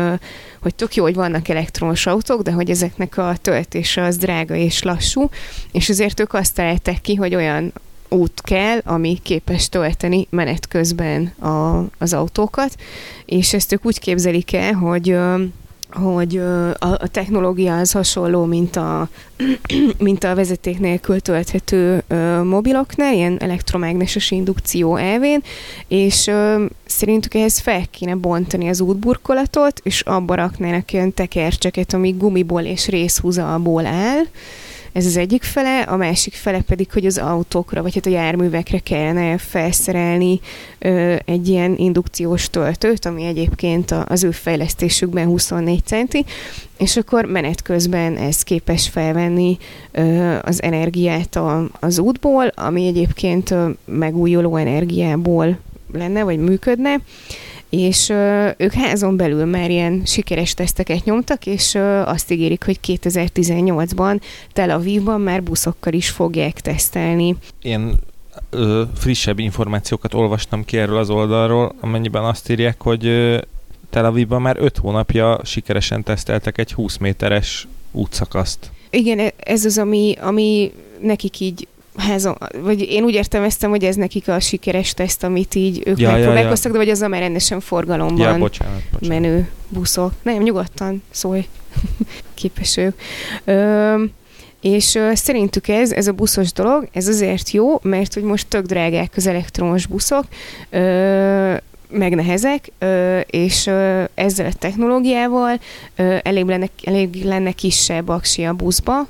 hogy 0.61 0.75
tök 0.75 0.95
jó, 0.95 1.03
hogy 1.03 1.15
vannak 1.15 1.47
elektromos 1.47 2.05
autók, 2.05 2.41
de 2.41 2.51
hogy 2.51 2.69
ezeknek 2.69 3.17
a 3.17 3.35
töltése 3.41 4.03
az 4.03 4.17
drága 4.17 4.55
és 4.55 4.83
lassú, 4.83 5.29
és 5.71 5.89
ezért 5.89 6.19
ők 6.19 6.33
azt 6.33 6.55
találták 6.55 7.01
ki, 7.01 7.15
hogy 7.15 7.35
olyan 7.35 7.73
út 8.09 8.41
kell, 8.41 8.79
ami 8.83 9.19
képes 9.23 9.69
tölteni 9.69 10.27
menet 10.29 10.67
közben 10.67 11.25
a, 11.25 11.85
az 11.97 12.13
autókat, 12.13 12.75
és 13.25 13.53
ezt 13.53 13.71
ők 13.71 13.85
úgy 13.85 13.99
képzelik 13.99 14.53
el, 14.53 14.73
hogy 14.73 15.17
hogy 15.91 16.37
a, 16.37 16.69
a 16.79 17.07
technológia 17.07 17.77
az 17.77 17.91
hasonló, 17.91 18.45
mint 18.45 18.75
a, 18.75 19.09
mint 19.97 20.23
a 20.23 20.35
vezeték 20.35 20.79
nélkül 20.79 21.19
tölthető 21.19 22.03
mobiloknál, 22.43 23.13
ilyen 23.13 23.37
elektromágneses 23.39 24.31
indukció 24.31 24.95
elvén, 24.95 25.43
és 25.87 26.31
szerintük 26.85 27.33
ehhez 27.33 27.59
fel 27.59 27.85
kéne 27.89 28.15
bontani 28.15 28.69
az 28.69 28.81
útburkolatot, 28.81 29.79
és 29.83 30.01
abba 30.01 30.35
raknának 30.35 30.93
ilyen 30.93 31.13
tekercseket, 31.13 31.93
ami 31.93 32.11
gumiból 32.11 32.61
és 32.61 32.87
részhúzalból 32.87 33.85
áll, 33.85 34.23
ez 34.93 35.05
az 35.05 35.17
egyik 35.17 35.43
fele, 35.43 35.81
a 35.81 35.95
másik 35.95 36.33
fele 36.33 36.61
pedig, 36.61 36.91
hogy 36.91 37.05
az 37.05 37.17
autókra, 37.17 37.81
vagy 37.81 37.93
hát 37.93 38.05
a 38.05 38.09
járművekre 38.09 38.79
kellene 38.79 39.37
felszerelni 39.37 40.39
ö, 40.79 41.15
egy 41.25 41.47
ilyen 41.47 41.75
indukciós 41.77 42.49
töltőt, 42.49 43.05
ami 43.05 43.23
egyébként 43.23 43.91
a, 43.91 44.05
az 44.07 44.23
ő 44.23 44.31
fejlesztésükben 44.31 45.25
24 45.25 45.81
centi, 45.85 46.25
és 46.77 46.97
akkor 46.97 47.25
menet 47.25 47.61
közben 47.61 48.17
ez 48.17 48.43
képes 48.43 48.89
felvenni 48.89 49.57
ö, 49.91 50.35
az 50.43 50.63
energiát 50.63 51.35
a, 51.35 51.67
az 51.79 51.99
útból, 51.99 52.47
ami 52.55 52.87
egyébként 52.87 53.51
ö, 53.51 53.69
megújuló 53.85 54.55
energiából 54.55 55.57
lenne, 55.93 56.23
vagy 56.23 56.39
működne, 56.39 56.95
és 57.71 58.09
ö, 58.09 58.49
ők 58.57 58.73
házon 58.73 59.17
belül 59.17 59.45
már 59.45 59.69
ilyen 59.69 60.01
sikeres 60.05 60.53
teszteket 60.53 61.03
nyomtak, 61.03 61.45
és 61.45 61.73
ö, 61.73 61.99
azt 61.99 62.31
ígérik, 62.31 62.63
hogy 62.63 62.79
2018-ban 62.87 64.21
Tel 64.53 64.69
Avivban 64.69 65.21
már 65.21 65.43
buszokkal 65.43 65.93
is 65.93 66.09
fogják 66.09 66.59
tesztelni. 66.59 67.35
Én 67.61 67.99
ö, 68.49 68.83
frissebb 68.95 69.39
információkat 69.39 70.13
olvastam 70.13 70.65
ki 70.65 70.77
erről 70.77 70.97
az 70.97 71.09
oldalról, 71.09 71.75
amennyiben 71.79 72.23
azt 72.23 72.49
írják, 72.49 72.81
hogy 72.81 73.05
ö, 73.05 73.37
Tel 73.89 74.05
Avivban 74.05 74.41
már 74.41 74.57
5 74.59 74.77
hónapja 74.77 75.39
sikeresen 75.43 76.03
teszteltek 76.03 76.57
egy 76.57 76.73
20 76.73 76.97
méteres 76.97 77.67
útszakaszt. 77.91 78.71
Igen, 78.89 79.19
e, 79.19 79.33
ez 79.37 79.65
az, 79.65 79.77
ami, 79.77 80.15
ami 80.21 80.71
nekik 81.01 81.39
így 81.39 81.67
házon, 81.95 82.37
vagy 82.61 82.81
én 82.81 83.03
úgy 83.03 83.13
értelmeztem, 83.13 83.69
hogy 83.69 83.83
ez 83.83 83.95
nekik 83.95 84.27
a 84.27 84.39
sikeres 84.39 84.93
teszt, 84.93 85.23
amit 85.23 85.55
így 85.55 85.81
ők 85.85 85.99
ja, 85.99 86.11
megpróbálkoztak, 86.11 86.71
ja, 86.71 86.77
ja. 86.77 86.85
de 86.85 86.85
vagy 86.85 86.89
az 86.89 87.09
már 87.09 87.21
rendesen 87.21 87.59
forgalomban 87.59 88.31
ja, 88.31 88.37
bocsánat, 88.37 88.81
bocsánat. 88.91 89.07
menő 89.07 89.49
buszok. 89.69 90.13
Nem, 90.21 90.43
nyugodtan 90.43 91.03
szólj, 91.09 91.47
képes 92.33 92.77
ők. 92.77 92.99
Ö, 93.43 94.03
és 94.61 94.95
ö, 94.95 95.11
szerintük 95.13 95.67
ez, 95.67 95.91
ez 95.91 96.07
a 96.07 96.11
buszos 96.11 96.53
dolog, 96.53 96.87
ez 96.91 97.07
azért 97.07 97.51
jó, 97.51 97.79
mert 97.81 98.13
hogy 98.13 98.23
most 98.23 98.47
tök 98.47 98.65
drágák 98.65 99.13
az 99.15 99.27
elektromos 99.27 99.85
buszok, 99.85 100.23
ö, 100.69 101.53
meg 101.91 102.15
nehezek, 102.15 102.71
és 103.25 103.69
ezzel 104.13 104.45
a 104.45 104.53
technológiával 104.59 105.59
elég 106.21 106.45
lenne, 106.45 106.69
elég 106.83 107.23
lenne 107.23 107.51
kisebb 107.51 108.09
aksi 108.09 108.43
a 108.43 108.53
buszba, 108.53 109.07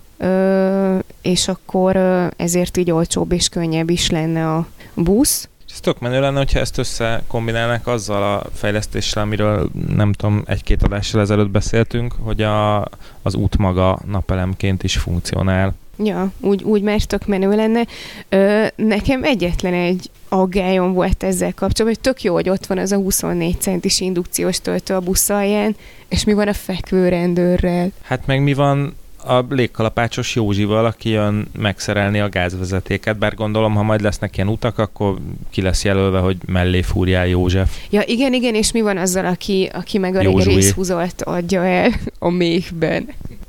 és 1.22 1.48
akkor 1.48 1.96
ezért 2.36 2.78
így 2.78 2.92
olcsóbb 2.92 3.32
és 3.32 3.50
könnyebb 3.50 3.90
is 3.90 4.10
lenne 4.10 4.54
a 4.54 4.68
busz. 4.94 5.50
Ez 5.72 5.80
tök 5.80 6.00
menő 6.00 6.20
lenne, 6.20 6.38
hogyha 6.38 6.60
ezt 6.60 6.78
összekombinálnak 6.78 7.88
azzal 7.88 8.24
a 8.24 8.44
fejlesztéssel, 8.54 9.24
amiről 9.24 9.70
nem 9.96 10.14
tudom, 10.14 10.44
egy-két 10.46 10.84
adással 10.84 11.22
ezelőtt 11.22 11.50
beszéltünk, 11.50 12.14
hogy 12.20 12.42
a, 12.42 12.88
az 13.22 13.36
út 13.36 13.58
maga 13.58 14.00
napelemként 14.08 14.84
is 14.84 14.98
funkcionál. 14.98 15.74
Ja, 16.04 16.32
úgy, 16.40 16.64
úgy 16.64 16.82
már 16.82 17.02
tök 17.02 17.28
menő 17.28 17.56
lenne. 17.56 17.86
Ö, 18.30 18.66
nekem 18.76 19.24
egyetlen 19.24 19.74
egy 19.74 20.10
aggályom 20.30 20.94
volt 20.94 21.24
ezzel 21.24 21.54
kapcsolatban, 21.54 21.86
hogy 21.86 22.00
tök 22.00 22.24
jó, 22.24 22.34
hogy 22.34 22.50
ott 22.50 22.66
van 22.66 22.78
az 22.78 22.92
a 22.92 22.98
24 22.98 23.60
centis 23.60 24.00
indukciós 24.00 24.60
töltő 24.60 24.94
a 24.94 25.00
busz 25.00 25.30
alján, 25.30 25.76
és 26.08 26.24
mi 26.24 26.34
van 26.34 26.48
a 26.48 26.54
fekvő 26.54 27.10
rendőrrel? 27.10 27.92
Hát 28.02 28.26
meg 28.26 28.44
mi 28.44 28.54
van 28.54 28.96
a 29.24 29.46
légkalapácsos 29.50 30.36
Józsival, 30.36 30.86
aki 30.86 31.10
jön 31.10 31.48
megszerelni 31.58 32.20
a 32.20 32.30
gázvezetéket, 32.30 33.18
bár 33.18 33.34
gondolom, 33.34 33.74
ha 33.74 33.84
majd 33.84 34.02
lesznek 34.02 34.38
ilyen 34.38 34.50
utak, 34.50 34.78
akkor 34.78 35.18
ki 35.50 35.62
lesz 35.62 35.84
jelölve, 35.84 36.20
hogy 36.20 36.38
mellé 36.46 36.82
fúrjál 36.82 37.28
József. 37.28 37.78
Ja, 37.90 38.02
igen, 38.06 38.34
igen, 38.34 38.56
és 38.56 38.72
mi 38.72 38.82
van 38.82 38.98
azzal, 38.98 39.26
aki, 39.26 39.70
aki 39.74 39.98
meg 39.98 40.16
a 40.16 40.44
részhúzolt 40.44 41.22
adja 41.22 41.66
el 41.66 41.92
a 42.20 42.30
méhben? 42.30 43.08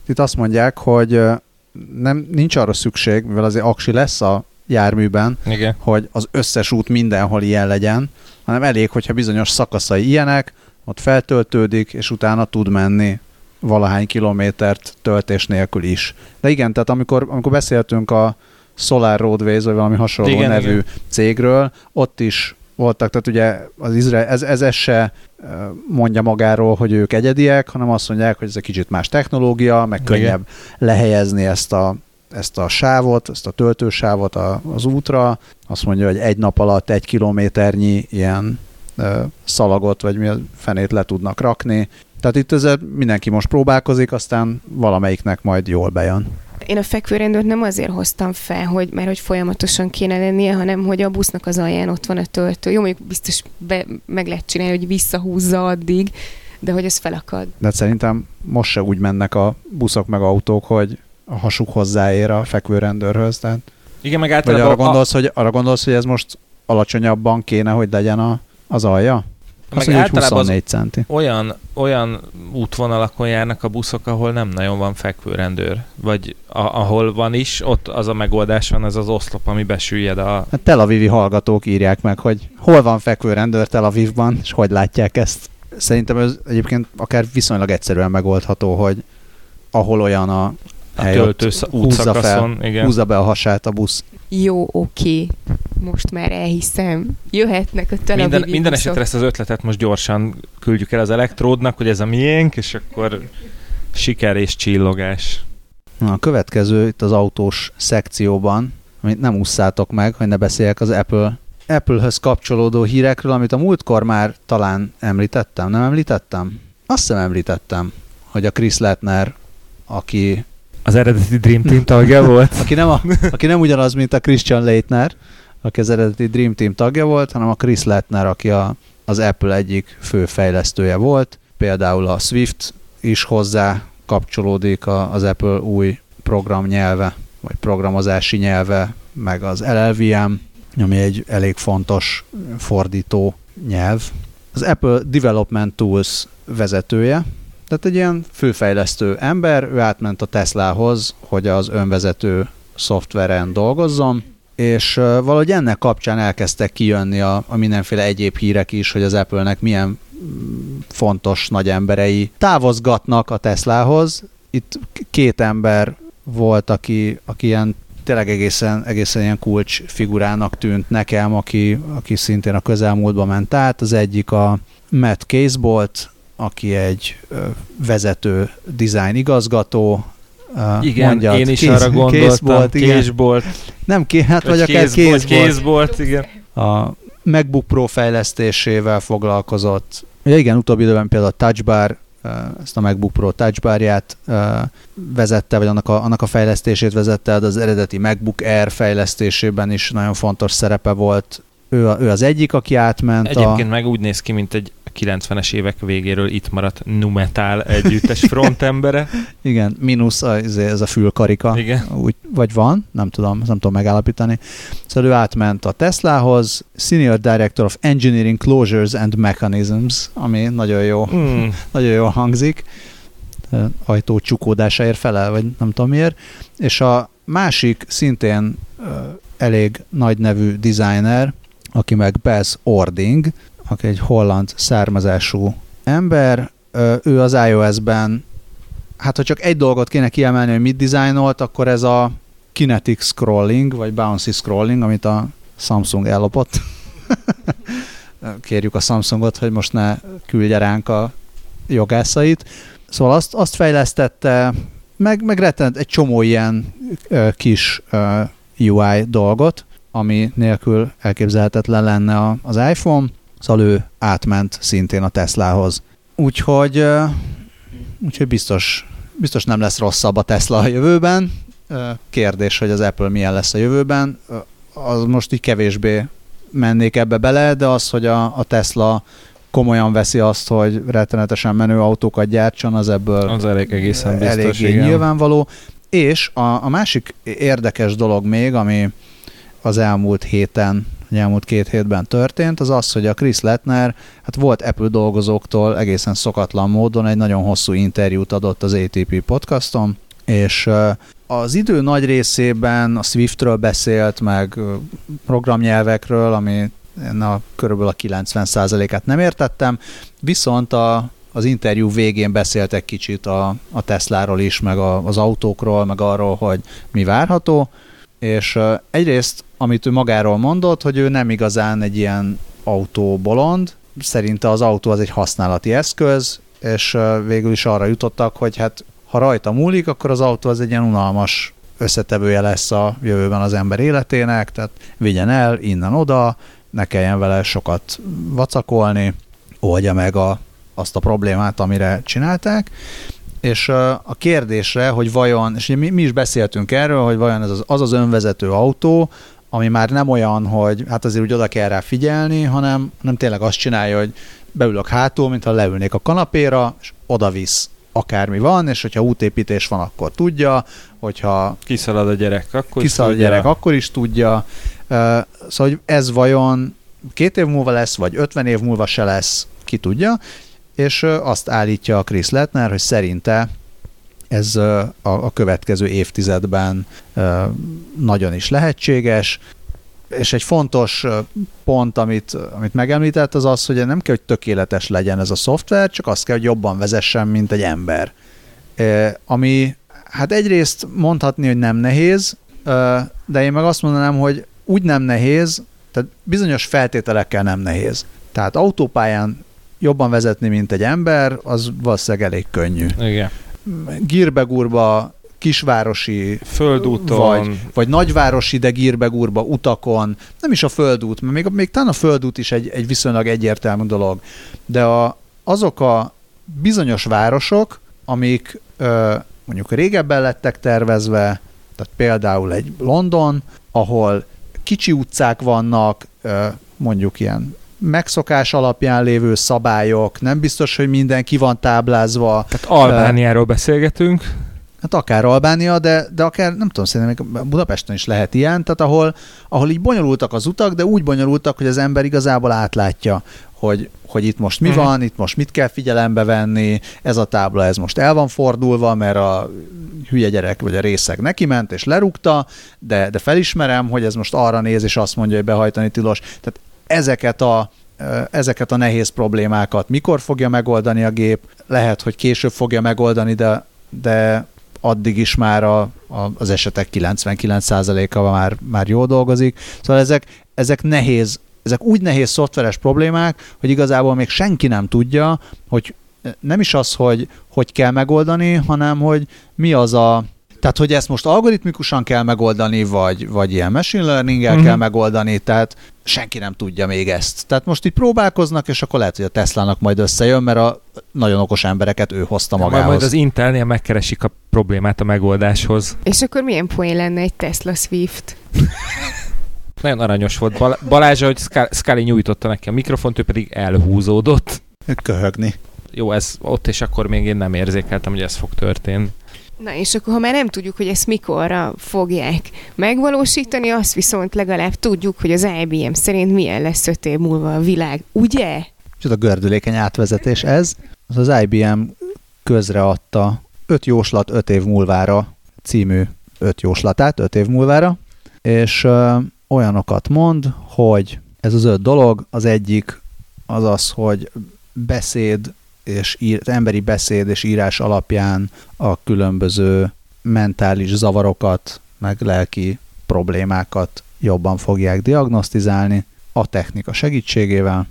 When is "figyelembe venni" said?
445.69-446.81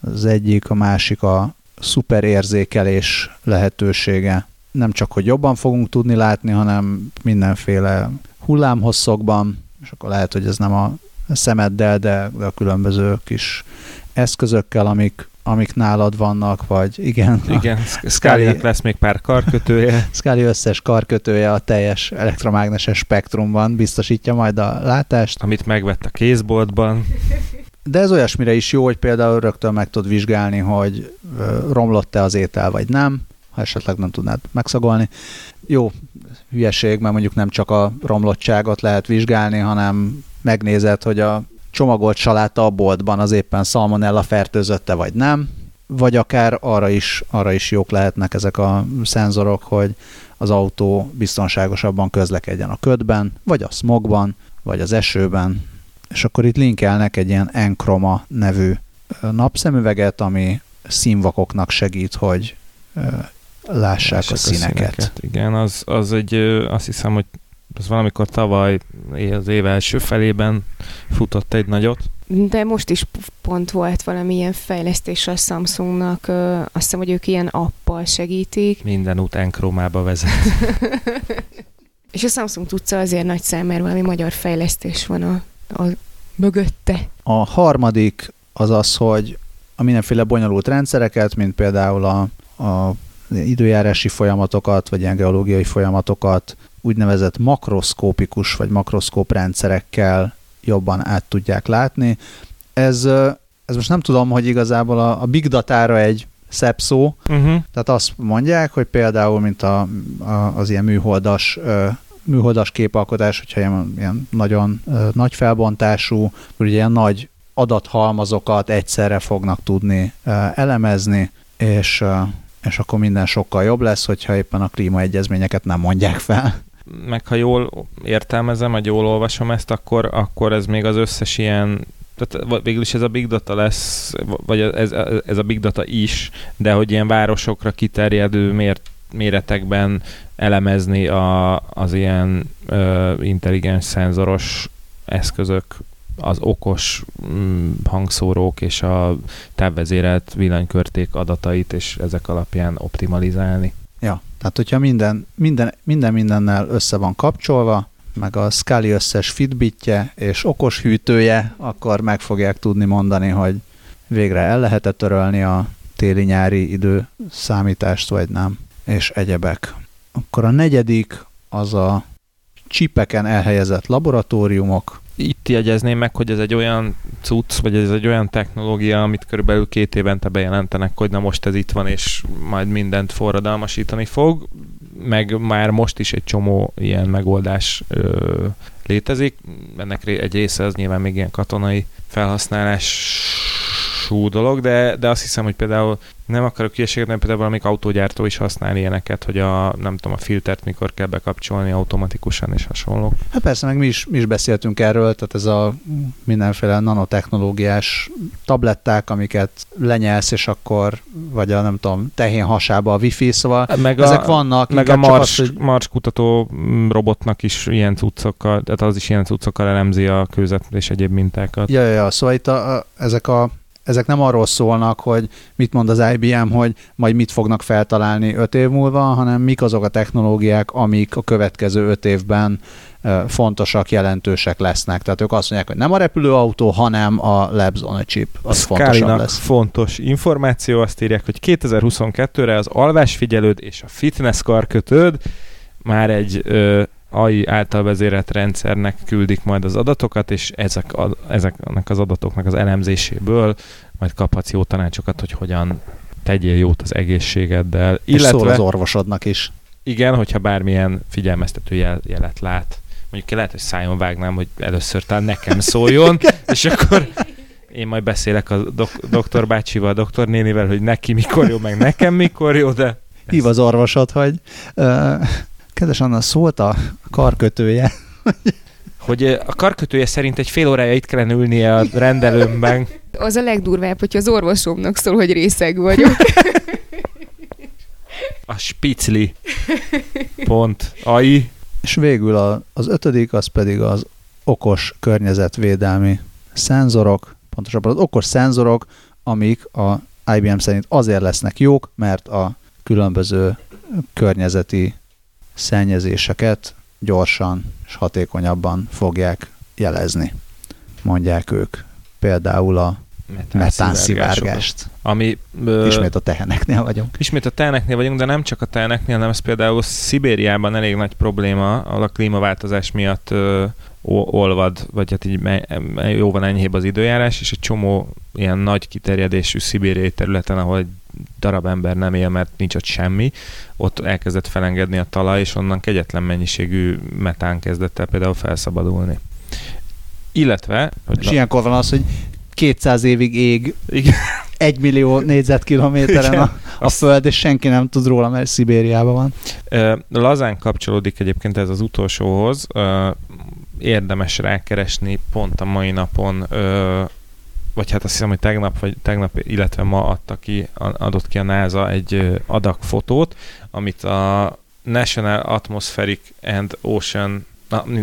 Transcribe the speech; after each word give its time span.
Az 0.00 0.24
egyik, 0.24 0.70
a 0.70 0.74
másik 0.74 1.22
a 1.22 1.54
szuperérzékelés 1.80 3.30
lehetősége. 3.44 4.46
Nem 4.70 4.92
csak, 4.92 5.12
hogy 5.12 5.26
jobban 5.26 5.54
fogunk 5.54 5.88
tudni 5.88 6.14
látni, 6.14 6.50
hanem 6.50 7.12
mindenféle 7.22 8.10
hullámhosszokban, 8.38 9.64
és 9.82 9.90
akkor 9.90 10.08
lehet, 10.08 10.32
hogy 10.32 10.46
ez 10.46 10.56
nem 10.56 10.72
a 10.72 10.96
szemeddel, 11.28 11.98
de, 11.98 12.30
a 12.40 12.50
különböző 12.50 13.18
kis 13.24 13.64
eszközökkel, 14.12 14.86
amik 14.86 15.28
amik 15.42 15.74
nálad 15.74 16.16
vannak, 16.16 16.66
vagy 16.66 17.06
igen. 17.06 17.42
Igen, 17.48 17.78
Scully 18.04 18.56
lesz 18.62 18.80
még 18.80 18.94
pár 18.94 19.20
karkötője. 19.20 20.08
Scully 20.12 20.42
összes 20.42 20.80
karkötője 20.80 21.52
a 21.52 21.58
teljes 21.58 22.10
elektromágneses 22.12 22.98
spektrumban 22.98 23.76
biztosítja 23.76 24.34
majd 24.34 24.58
a 24.58 24.80
látást. 24.82 25.42
Amit 25.42 25.66
megvett 25.66 26.04
a 26.04 26.08
kézboltban. 26.08 27.06
De 27.82 27.98
ez 27.98 28.12
olyasmire 28.12 28.54
is 28.54 28.72
jó, 28.72 28.84
hogy 28.84 28.96
például 28.96 29.40
rögtön 29.40 29.72
meg 29.72 29.90
tud 29.90 30.08
vizsgálni, 30.08 30.58
hogy 30.58 31.16
romlott-e 31.72 32.22
az 32.22 32.34
étel, 32.34 32.70
vagy 32.70 32.88
nem, 32.88 33.20
ha 33.50 33.60
esetleg 33.60 33.96
nem 33.96 34.10
tudnád 34.10 34.38
megszagolni. 34.50 35.08
Jó, 35.66 35.92
hülyeség, 36.50 36.98
mert 37.00 37.12
mondjuk 37.12 37.34
nem 37.34 37.48
csak 37.48 37.70
a 37.70 37.92
romlottságot 38.02 38.80
lehet 38.80 39.06
vizsgálni, 39.06 39.58
hanem 39.58 40.24
megnézed, 40.42 41.02
hogy 41.02 41.20
a 41.20 41.42
csomagolt 41.70 42.16
saláta 42.16 42.64
a 42.64 42.70
boltban 42.70 43.18
az 43.18 43.32
éppen 43.32 43.64
szalmonella 43.64 44.22
fertőzötte 44.22 44.94
vagy 44.94 45.12
nem, 45.12 45.48
vagy 45.86 46.16
akár 46.16 46.58
arra 46.60 46.88
is, 46.88 47.24
arra 47.30 47.52
is 47.52 47.70
jók 47.70 47.90
lehetnek 47.90 48.34
ezek 48.34 48.58
a 48.58 48.86
szenzorok, 49.04 49.62
hogy 49.62 49.94
az 50.36 50.50
autó 50.50 51.10
biztonságosabban 51.14 52.10
közlekedjen 52.10 52.70
a 52.70 52.76
ködben, 52.80 53.32
vagy 53.42 53.62
a 53.62 53.70
smogban, 53.70 54.36
vagy 54.62 54.80
az 54.80 54.92
esőben, 54.92 55.68
és 56.08 56.24
akkor 56.24 56.44
itt 56.44 56.56
linkelnek 56.56 57.16
egy 57.16 57.28
ilyen 57.28 57.50
Enchroma 57.52 58.24
nevű 58.26 58.72
napszemüveget, 59.20 60.20
ami 60.20 60.60
színvakoknak 60.88 61.70
segít, 61.70 62.14
hogy 62.14 62.56
lássák, 63.62 64.10
lássák 64.10 64.30
a, 64.30 64.36
színeket. 64.36 64.98
a 64.98 65.02
színeket. 65.02 65.12
Igen, 65.20 65.54
az, 65.54 65.82
az 65.86 66.12
egy, 66.12 66.34
azt 66.68 66.86
hiszem, 66.86 67.14
hogy 67.14 67.24
az 67.74 67.88
valamikor 67.88 68.28
tavaly 68.28 68.78
az 69.32 69.48
év 69.48 69.66
első 69.66 69.98
felében 69.98 70.64
futott 71.10 71.54
egy 71.54 71.66
nagyot. 71.66 71.98
De 72.26 72.64
most 72.64 72.90
is 72.90 73.04
pont 73.40 73.70
volt 73.70 74.02
valamilyen 74.02 74.52
fejlesztés 74.52 75.26
a 75.26 75.36
Samsungnak, 75.36 76.28
azt 76.72 76.84
hiszem, 76.84 76.98
hogy 76.98 77.10
ők 77.10 77.26
ilyen 77.26 77.46
appal 77.46 78.04
segítik. 78.04 78.84
Minden 78.84 79.20
út 79.20 79.34
enkromába 79.34 80.02
vezet. 80.02 80.30
És 82.12 82.24
a 82.24 82.28
Samsung 82.28 82.66
tudca 82.66 82.98
azért 82.98 83.24
nagy 83.24 83.42
szám, 83.42 83.66
mert 83.66 83.80
valami 83.80 84.00
magyar 84.00 84.32
fejlesztés 84.32 85.06
van 85.06 85.22
a, 85.22 85.42
a 85.82 85.86
mögötte. 86.34 87.08
A 87.22 87.32
harmadik 87.32 88.32
az 88.52 88.70
az, 88.70 88.96
hogy 88.96 89.38
a 89.74 89.82
mindenféle 89.82 90.24
bonyolult 90.24 90.68
rendszereket, 90.68 91.34
mint 91.34 91.54
például 91.54 92.04
a, 92.04 92.28
a 92.64 92.94
időjárási 93.34 94.08
folyamatokat, 94.08 94.88
vagy 94.88 95.00
ilyen 95.00 95.16
geológiai 95.16 95.64
folyamatokat 95.64 96.56
úgynevezett 96.80 97.38
makroszkópikus 97.38 98.54
vagy 98.54 98.68
makroszkóp 98.68 99.32
rendszerekkel 99.32 100.34
jobban 100.60 101.06
át 101.06 101.24
tudják 101.28 101.66
látni. 101.66 102.18
Ez, 102.72 103.04
ez 103.64 103.74
most 103.74 103.88
nem 103.88 104.00
tudom, 104.00 104.30
hogy 104.30 104.46
igazából 104.46 104.98
a, 104.98 105.22
a 105.22 105.26
big 105.26 105.48
datára 105.48 105.98
egy 105.98 106.26
szebb 106.48 106.80
szó, 106.80 107.14
uh-huh. 107.28 107.62
tehát 107.72 107.88
azt 107.88 108.12
mondják, 108.16 108.72
hogy 108.72 108.86
például, 108.86 109.40
mint 109.40 109.62
a, 109.62 109.88
a, 110.18 110.32
az 110.56 110.70
ilyen 110.70 110.84
műholdas 110.84 111.58
műholdas 112.22 112.70
képalkotás, 112.70 113.38
hogyha 113.38 113.60
ilyen, 113.60 113.94
ilyen 113.96 114.28
nagyon 114.30 114.80
uh, 114.84 115.12
nagy 115.12 115.34
felbontású, 115.34 116.32
ugye 116.56 116.70
ilyen 116.70 116.92
nagy 116.92 117.28
adathalmazokat 117.54 118.70
egyszerre 118.70 119.18
fognak 119.18 119.62
tudni 119.62 120.12
uh, 120.24 120.58
elemezni, 120.58 121.30
és, 121.56 122.00
uh, 122.00 122.28
és 122.62 122.78
akkor 122.78 122.98
minden 122.98 123.26
sokkal 123.26 123.62
jobb 123.62 123.80
lesz, 123.80 124.06
hogyha 124.06 124.36
éppen 124.36 124.62
a 124.62 124.68
klímaegyezményeket 124.68 125.64
nem 125.64 125.80
mondják 125.80 126.18
fel. 126.18 126.62
Meg 127.06 127.26
ha 127.26 127.34
jól 127.34 127.86
értelmezem, 128.04 128.70
vagy 128.70 128.86
jól 128.86 129.06
olvasom 129.06 129.50
ezt, 129.50 129.70
akkor, 129.70 130.08
akkor 130.12 130.52
ez 130.52 130.66
még 130.66 130.84
az 130.84 130.96
összes 130.96 131.38
ilyen 131.38 131.86
tehát 132.26 132.62
végül 132.62 132.80
is 132.80 132.94
ez 132.94 133.02
a 133.02 133.08
big 133.08 133.26
data 133.26 133.54
lesz, 133.54 134.12
vagy 134.46 134.60
ez, 134.60 134.92
ez 135.26 135.38
a 135.38 135.42
big 135.42 135.60
data 135.60 135.84
is, 135.84 136.30
de 136.56 136.72
hogy 136.72 136.90
ilyen 136.90 137.06
városokra 137.06 137.70
kiterjedő 137.70 138.52
mért, 138.52 138.90
méretekben 139.12 140.02
elemezni 140.36 141.06
a, 141.06 141.56
az 141.68 141.92
ilyen 141.92 142.50
ö, 142.66 143.14
intelligens 143.22 143.84
szenzoros 143.84 144.68
eszközök, 145.04 145.64
az 146.16 146.38
okos 146.40 147.04
mm, 147.26 147.70
hangszórók 147.84 148.60
és 148.60 148.82
a 148.82 149.16
távvezérelt 149.54 150.34
villanykörték 150.34 151.14
adatait, 151.14 151.72
és 151.72 151.96
ezek 151.96 152.28
alapján 152.28 152.74
optimalizálni. 152.78 153.72
Ja, 154.00 154.22
tehát 154.40 154.56
hogyha 154.56 154.78
minden, 154.78 155.26
minden, 155.34 155.74
minden 155.84 156.12
mindennel 156.12 156.68
össze 156.68 156.96
van 156.96 157.14
kapcsolva, 157.14 157.88
meg 158.14 158.36
a 158.36 158.50
Scully 158.50 158.90
összes 158.90 159.30
fitbitje 159.30 160.12
és 160.14 160.44
okos 160.44 160.80
hűtője, 160.80 161.54
akkor 161.56 162.00
meg 162.00 162.20
fogják 162.20 162.58
tudni 162.58 162.84
mondani, 162.84 163.28
hogy 163.28 163.56
végre 164.06 164.40
el 164.40 164.60
lehet 164.60 164.94
törölni 164.96 165.42
a 165.42 165.68
téli-nyári 165.96 166.72
idő 166.72 167.08
számítást, 167.30 168.08
vagy 168.08 168.28
nem, 168.28 168.58
és 168.84 169.10
egyebek. 169.10 169.74
Akkor 170.12 170.44
a 170.44 170.50
negyedik 170.50 171.24
az 171.48 171.74
a 171.74 172.04
csipeken 172.66 173.26
elhelyezett 173.26 173.86
laboratóriumok. 173.86 175.00
Itt 175.14 175.48
jegyezném 175.48 175.98
meg, 175.98 176.16
hogy 176.16 176.30
ez 176.30 176.38
egy 176.38 176.54
olyan 176.54 176.96
cucc, 177.20 177.56
vagy 177.56 177.76
ez 177.76 177.90
egy 177.90 178.06
olyan 178.06 178.28
technológia, 178.28 179.02
amit 179.02 179.26
körülbelül 179.26 179.68
két 179.68 179.94
évente 179.94 180.28
bejelentenek, 180.28 180.92
hogy 180.94 181.10
na 181.10 181.20
most 181.20 181.46
ez 181.46 181.54
itt 181.54 181.70
van, 181.70 181.86
és 181.86 182.24
majd 182.48 182.68
mindent 182.68 183.12
forradalmasítani 183.12 184.04
fog 184.04 184.48
meg 185.04 185.38
már 185.38 185.70
most 185.70 185.98
is 185.98 186.12
egy 186.12 186.24
csomó 186.24 186.72
ilyen 186.76 187.08
megoldás 187.08 187.82
ö, 187.88 188.46
létezik. 188.86 189.38
Ennek 189.76 190.06
egy 190.06 190.32
része 190.32 190.64
az 190.64 190.74
nyilván 190.74 191.00
még 191.00 191.14
ilyen 191.14 191.30
katonai 191.30 191.86
felhasználású 194.10 194.28
dolog, 194.28 194.60
de, 194.60 194.96
de 194.96 195.08
azt 195.08 195.22
hiszem, 195.22 195.44
hogy 195.44 195.54
például 195.54 195.98
nem 196.26 196.44
akarok 196.44 196.74
hülyeséget, 196.74 197.08
nem 197.08 197.18
például 197.18 197.38
valamik 197.38 197.64
autógyártó 197.64 198.24
is 198.24 198.36
használ 198.36 198.76
ilyeneket, 198.76 199.24
hogy 199.24 199.38
a, 199.38 199.74
nem 199.80 199.96
tudom, 199.96 200.12
a 200.12 200.20
filtert 200.20 200.64
mikor 200.64 200.94
kell 200.94 201.06
bekapcsolni 201.06 201.70
automatikusan 201.70 202.52
és 202.52 202.66
hasonló. 202.66 203.12
Hát 203.32 203.42
persze, 203.42 203.66
meg 203.66 203.76
mi 203.76 203.86
is, 203.86 204.06
mi 204.06 204.18
is 204.18 204.26
beszéltünk 204.26 204.80
erről, 204.80 205.14
tehát 205.14 205.34
ez 205.34 205.44
a 205.44 205.74
mindenféle 206.24 206.80
nanotechnológiás 206.80 208.10
tabletták, 208.44 209.10
amiket 209.10 209.50
lenyelsz, 209.78 210.30
és 210.30 210.48
akkor, 210.48 210.98
vagy 211.30 211.52
a 211.52 211.62
nem 211.62 211.78
tudom, 211.80 212.12
tehén 212.14 212.44
hasába 212.44 212.94
a 212.94 212.98
wifi, 212.98 213.32
szóval 213.32 213.66
meg 213.76 214.00
ezek 214.00 214.22
a, 214.22 214.26
vannak. 214.26 214.72
Meg 214.72 214.88
a 214.88 214.96
Mars, 214.96 215.38
az, 215.38 215.46
hogy... 215.46 215.58
Mars 215.58 215.88
kutató 215.88 216.50
robotnak 216.88 217.42
is 217.42 217.66
ilyen 217.66 217.96
cuccokkal, 217.96 218.62
tehát 218.62 218.80
az 218.80 218.96
is 218.96 219.08
ilyen 219.08 219.24
cuccokkal 219.24 219.68
elemzi 219.68 220.06
a 220.06 220.26
kőzet 220.30 220.64
és 220.70 220.90
egyéb 220.90 221.12
mintákat. 221.12 221.70
Ja, 221.70 221.82
ja, 221.82 221.92
ja 221.92 222.10
szóval 222.10 222.34
itt 222.34 222.46
a, 222.46 222.76
a, 222.76 222.86
ezek 222.96 223.28
a 223.28 223.50
ezek 223.90 224.06
nem 224.06 224.20
arról 224.20 224.46
szólnak, 224.46 225.00
hogy 225.00 225.28
mit 225.56 225.72
mond 225.72 225.88
az 225.88 226.02
IBM, 226.12 226.48
hogy 226.48 226.74
majd 226.94 227.14
mit 227.14 227.30
fognak 227.30 227.62
feltalálni 227.62 228.34
öt 228.34 228.54
év 228.54 228.68
múlva, 228.68 229.00
hanem 229.00 229.42
mik 229.42 229.62
azok 229.62 229.84
a 229.84 229.88
technológiák, 229.88 230.70
amik 230.70 231.16
a 231.16 231.22
következő 231.22 231.88
öt 231.88 232.04
évben 232.04 232.60
fontosak, 233.28 233.90
jelentősek 233.90 234.58
lesznek. 234.58 235.02
Tehát 235.02 235.20
ők 235.20 235.32
azt 235.32 235.50
mondják, 235.50 235.70
hogy 235.70 235.78
nem 235.78 235.92
a 235.92 235.96
repülőautó, 235.96 236.70
hanem 236.70 237.24
a 237.24 237.48
Labs 237.52 237.82
on 237.82 237.94
a 237.94 238.04
chip. 238.04 238.28
Az 238.42 238.62
fontosabb 238.62 239.18
lesz. 239.18 239.38
fontos 239.38 239.98
információ, 239.98 240.80
azt 240.80 241.02
írják, 241.02 241.24
hogy 241.24 241.38
2022-re 241.46 242.56
az 242.56 242.66
alvásfigyelőd 242.66 243.58
és 243.60 243.82
a 243.82 243.88
fitness 243.88 244.42
karkötőd 244.42 245.16
már 245.82 246.10
egy 246.10 246.40
ö, 246.44 246.82
AI 247.10 247.46
által 247.46 247.82
vezérelt 247.82 248.30
rendszernek 248.30 248.96
küldik 249.06 249.44
majd 249.44 249.64
az 249.64 249.76
adatokat, 249.76 250.30
és 250.30 250.52
ezek 250.56 250.92
a, 250.92 251.16
ezeknek 251.28 251.90
az 251.90 251.98
adatoknak 251.98 252.46
az 252.46 252.54
elemzéséből 252.54 253.54
majd 253.98 254.14
kaphatsz 254.14 254.50
jó 254.50 254.64
tanácsokat, 254.64 255.20
hogy 255.20 255.32
hogyan 255.32 255.80
tegyél 256.22 256.56
jót 256.56 256.82
az 256.82 256.94
egészségeddel. 256.94 257.94
És 258.04 258.14
illetve, 258.14 258.38
szól 258.38 258.48
az 258.48 258.58
orvosodnak 258.58 259.24
is. 259.24 259.52
Igen, 259.82 260.14
hogyha 260.14 260.38
bármilyen 260.38 261.00
figyelmeztető 261.08 261.74
jel, 261.74 262.00
jelet 262.04 262.40
lát. 262.40 262.80
Mondjuk 263.10 263.32
lehet, 263.32 263.50
hogy 263.50 263.60
szájon 263.60 263.98
vágnám, 263.98 264.34
hogy 264.34 264.48
először 264.58 265.04
talán 265.04 265.24
nekem 265.24 265.60
szóljon, 265.60 266.18
és 266.46 266.64
akkor 266.64 267.08
én 267.72 267.86
majd 267.86 268.02
beszélek 268.02 268.50
a 268.50 268.70
dok- 268.70 269.08
doktor 269.08 269.46
bácsival, 269.46 269.88
a 269.88 269.92
doktor 269.92 270.28
nénivel, 270.28 270.66
hogy 270.66 270.80
neki 270.80 271.12
mikor 271.12 271.48
jó, 271.48 271.58
meg 271.58 271.78
nekem 271.78 272.14
mikor 272.14 272.56
jó, 272.56 272.70
de... 272.72 273.00
Hív 273.28 273.46
az 273.46 273.58
orvosod, 273.58 274.10
hogy 274.10 274.34
uh, 274.74 275.20
Kedves 275.80 276.00
Anna, 276.00 276.20
szólt 276.20 276.58
a 276.60 276.76
karkötője. 277.10 277.92
hogy 278.98 279.24
a 279.24 279.54
karkötője 279.54 280.06
szerint 280.06 280.38
egy 280.38 280.50
fél 280.50 280.68
órája 280.68 280.92
itt 280.92 281.04
kellene 281.06 281.32
ülnie 281.32 281.76
a 281.76 281.84
rendelőmben. 281.92 282.86
Az 283.18 283.36
a 283.36 283.42
legdurvább, 283.42 283.98
hogyha 283.98 284.18
az 284.18 284.28
orvosomnak 284.28 284.96
szól, 284.96 285.14
hogy 285.14 285.32
részeg 285.32 285.76
vagyok. 285.78 286.16
A 288.44 288.58
spicli. 288.58 289.34
Pont. 290.44 290.94
AI. 291.04 291.50
És 291.82 291.94
végül 291.94 292.36
a, 292.36 292.62
az 292.72 292.88
ötödik, 292.88 293.32
az 293.32 293.46
pedig 293.46 293.80
az 293.80 294.06
okos 294.44 294.94
környezetvédelmi 294.98 296.20
szenzorok, 296.52 297.36
pontosabban 297.50 297.92
az 297.92 297.98
okos 297.98 298.24
szenzorok, 298.24 298.86
amik 299.22 299.64
a 299.64 300.00
IBM 300.34 300.56
szerint 300.56 300.84
azért 300.88 301.22
lesznek 301.22 301.60
jók, 301.60 301.90
mert 301.94 302.28
a 302.28 302.56
különböző 302.82 303.58
környezeti 304.12 304.94
szennyezéseket 305.54 306.74
gyorsan 306.98 307.72
és 307.86 307.94
hatékonyabban 307.94 308.88
fogják 308.90 309.50
jelezni, 309.76 310.34
mondják 311.02 311.50
ők. 311.50 311.76
Például 312.18 312.78
a 312.78 312.98
metánszivárgást. 313.52 314.90
Ami, 315.02 315.38
ö, 315.64 315.86
ismét 315.86 316.14
a 316.14 316.18
teheneknél 316.18 316.82
vagyunk. 316.82 317.16
Ismét 317.18 317.46
a 317.46 317.50
teheneknél 317.50 317.96
vagyunk, 317.96 318.18
de 318.18 318.24
nem 318.24 318.42
csak 318.42 318.62
a 318.62 318.66
teheneknél, 318.66 319.14
hanem 319.14 319.30
ez 319.30 319.38
például 319.38 319.82
Szibériában 319.82 320.76
elég 320.76 320.94
nagy 320.94 321.14
probléma, 321.14 321.80
a 321.80 322.08
klímaváltozás 322.08 322.90
miatt 322.90 323.30
ö, 323.30 323.64
olvad, 324.02 324.86
vagy 324.90 325.10
hát 325.10 325.24
így 325.24 325.40
jóval 326.16 326.44
enyhébb 326.44 326.74
az 326.74 326.84
időjárás, 326.84 327.40
és 327.40 327.52
egy 327.52 327.58
csomó 327.58 328.08
ilyen 328.34 328.58
nagy 328.58 328.88
kiterjedésű 328.88 329.58
szibériai 329.58 330.10
területen, 330.10 330.58
ahol 330.58 330.78
egy 330.78 330.86
darab 331.38 331.66
ember 331.66 331.96
nem 331.96 332.14
él, 332.14 332.28
mert 332.28 332.50
nincs 332.56 332.74
ott 332.74 332.84
semmi, 332.84 333.32
ott 333.76 333.98
elkezdett 333.98 334.46
felengedni 334.46 334.98
a 334.98 335.06
talaj, 335.10 335.40
és 335.40 335.54
onnan 335.54 335.80
kegyetlen 335.80 336.22
mennyiségű 336.22 336.98
metán 337.18 337.58
kezdett 337.58 337.98
el 337.98 338.06
például 338.06 338.34
felszabadulni. 338.34 339.18
Illetve... 340.32 340.90
Hogy 341.06 341.18
és 341.18 341.26
la... 341.26 341.32
ilyenkor 341.32 341.62
van 341.62 341.72
az, 341.72 341.90
hogy 341.90 342.04
200 342.50 343.04
évig 343.04 343.36
ég 343.36 343.74
Igen. 343.88 344.14
egy 344.56 344.80
millió 344.80 345.18
négyzetkilométeren 345.18 346.40
a, 346.40 346.58
a 346.78 346.88
föld, 346.88 347.24
és 347.24 347.38
senki 347.38 347.68
nem 347.68 347.88
tud 347.88 348.06
róla, 348.06 348.28
mert 348.28 348.46
Szibériában 348.46 349.14
van. 349.14 349.32
Lazán 350.08 350.58
kapcsolódik 350.58 351.20
egyébként 351.20 351.56
ez 351.56 351.68
az 351.68 351.80
utolsóhoz. 351.80 352.66
Érdemes 353.78 354.38
rákeresni 354.38 355.18
pont 355.32 355.60
a 355.60 355.64
mai 355.64 355.90
napon 355.90 356.46
vagy 357.74 357.90
hát 357.90 358.04
azt 358.04 358.12
hiszem, 358.12 358.28
hogy 358.28 358.38
tegnap, 358.38 358.78
vagy 358.78 358.96
tegnap, 359.02 359.38
illetve 359.38 359.82
ma 359.82 360.06
adta 360.06 360.36
ki, 360.36 360.68
adott 360.74 361.28
ki 361.28 361.38
a 361.38 361.42
NASA 361.42 361.90
egy 361.90 362.40
adagfotót, 362.46 363.36
amit 363.70 364.04
a 364.04 364.58
National 364.82 365.40
Atmospheric 365.40 366.20
and 366.42 366.76
Ocean 366.80 367.46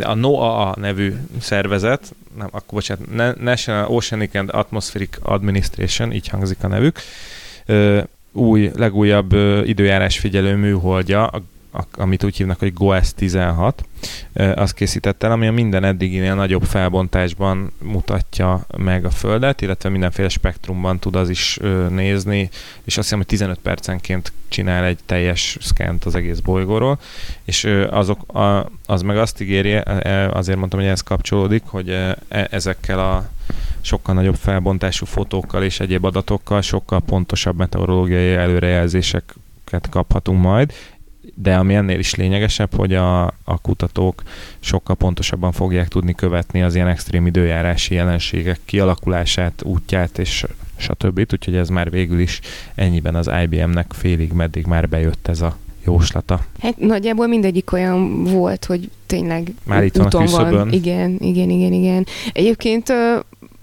a 0.02 0.14
NOAA 0.14 0.76
nevű 0.80 1.16
szervezet, 1.40 2.16
nem, 2.38 2.48
akkor 2.52 2.74
bocsánat, 2.74 3.40
National 3.40 3.88
Oceanic 3.88 4.36
and 4.36 4.50
Atmospheric 4.54 5.18
Administration, 5.22 6.12
így 6.14 6.28
hangzik 6.28 6.64
a 6.64 6.68
nevük, 6.68 7.00
új, 8.32 8.72
legújabb 8.76 9.34
időjárás 9.66 10.20
figyelő 10.20 10.56
műholdja, 10.56 11.26
a, 11.28 11.42
amit 11.94 12.24
úgy 12.24 12.38
hívnak, 12.38 12.60
hogy 12.60 12.74
GOES 12.74 13.14
16, 13.14 13.84
azt 14.56 14.74
készített 14.74 15.24
el, 15.24 15.32
ami 15.32 15.48
a 15.48 15.52
minden 15.52 15.84
eddiginél 15.84 16.36
nagyobb 16.36 16.64
felbontásban 16.64 17.72
mutatja 17.82 18.66
meg 18.78 19.06
a 19.06 19.10
Földet, 19.10 19.62
illetve 19.62 19.90
mindenféle 19.90 20.30
spektrumban 20.30 21.00
tud 21.00 21.16
az 21.16 21.30
is 21.30 21.60
nézni, 21.90 22.50
és 22.84 22.98
azt 22.98 23.06
hiszem, 23.06 23.18
hogy 23.18 23.28
15 23.28 23.60
percenként 23.60 24.32
csinál 24.48 24.84
egy 24.84 25.00
teljes 25.06 25.58
szkent 25.62 26.06
az 26.06 26.16
egész 26.16 26.40
bolygóról, 26.40 27.00
és 27.46 27.64
azok, 27.90 28.20
az 28.86 29.02
meg 29.02 29.18
azt 29.18 29.42
ígéri, 29.42 29.76
azért 30.30 30.58
mondtam, 30.58 30.80
hogy 30.80 30.90
ez 30.90 31.02
kapcsolódik, 31.02 31.64
hogy 31.66 31.90
e, 31.90 32.18
ezekkel 32.30 33.00
a 33.00 33.30
sokkal 33.82 34.16
nagyobb 34.16 34.36
felbontású 34.36 35.06
fotókkal 35.06 35.64
és 35.64 35.80
egyéb 35.80 36.06
adatokkal 36.06 36.62
sokkal 36.62 37.00
pontosabb 37.00 37.58
meteorológiai 37.58 38.34
előrejelzéseket 38.34 39.90
kaphatunk 39.90 40.42
majd, 40.42 40.74
de 41.42 41.56
ami 41.56 41.76
ennél 41.76 42.00
is 42.00 42.16
lényegesebb, 42.16 42.76
hogy 42.76 42.94
a, 42.94 43.24
a 43.26 43.58
kutatók 43.62 44.24
sokkal 44.60 44.96
pontosabban 44.96 45.52
fogják 45.52 45.88
tudni 45.88 46.16
követni 46.16 46.62
az 46.62 46.76
ilyen 46.76 46.88
extrém 46.88 47.26
időjárási 47.26 47.94
jelenségek 47.94 48.60
kialakulását, 48.66 49.64
útját 49.64 50.18
és 50.18 50.46
stb. 50.78 51.20
Úgyhogy 51.34 51.56
ez 51.56 51.70
már 51.70 51.90
végül 51.90 52.20
is 52.20 52.40
ennyiben 52.76 53.16
az 53.16 53.30
IBM-nek 53.44 53.94
félig 53.94 54.32
meddig 54.32 54.66
már 54.66 54.90
bejött 54.90 55.28
ez 55.28 55.42
a 55.42 55.58
jóslata. 55.86 56.46
Hát 56.60 56.78
nagyjából 56.78 57.28
mindegyik 57.28 57.72
olyan 57.72 58.24
volt, 58.24 58.66
hogy 58.66 58.90
tényleg 59.06 59.54
már 59.64 59.84
itt 59.84 59.96
van 59.96 60.08
a 60.08 60.50
van. 60.52 60.72
Igen, 60.72 61.18
igen, 61.20 61.50
igen, 61.50 61.74
igen. 61.74 62.06
Egyébként 62.34 62.94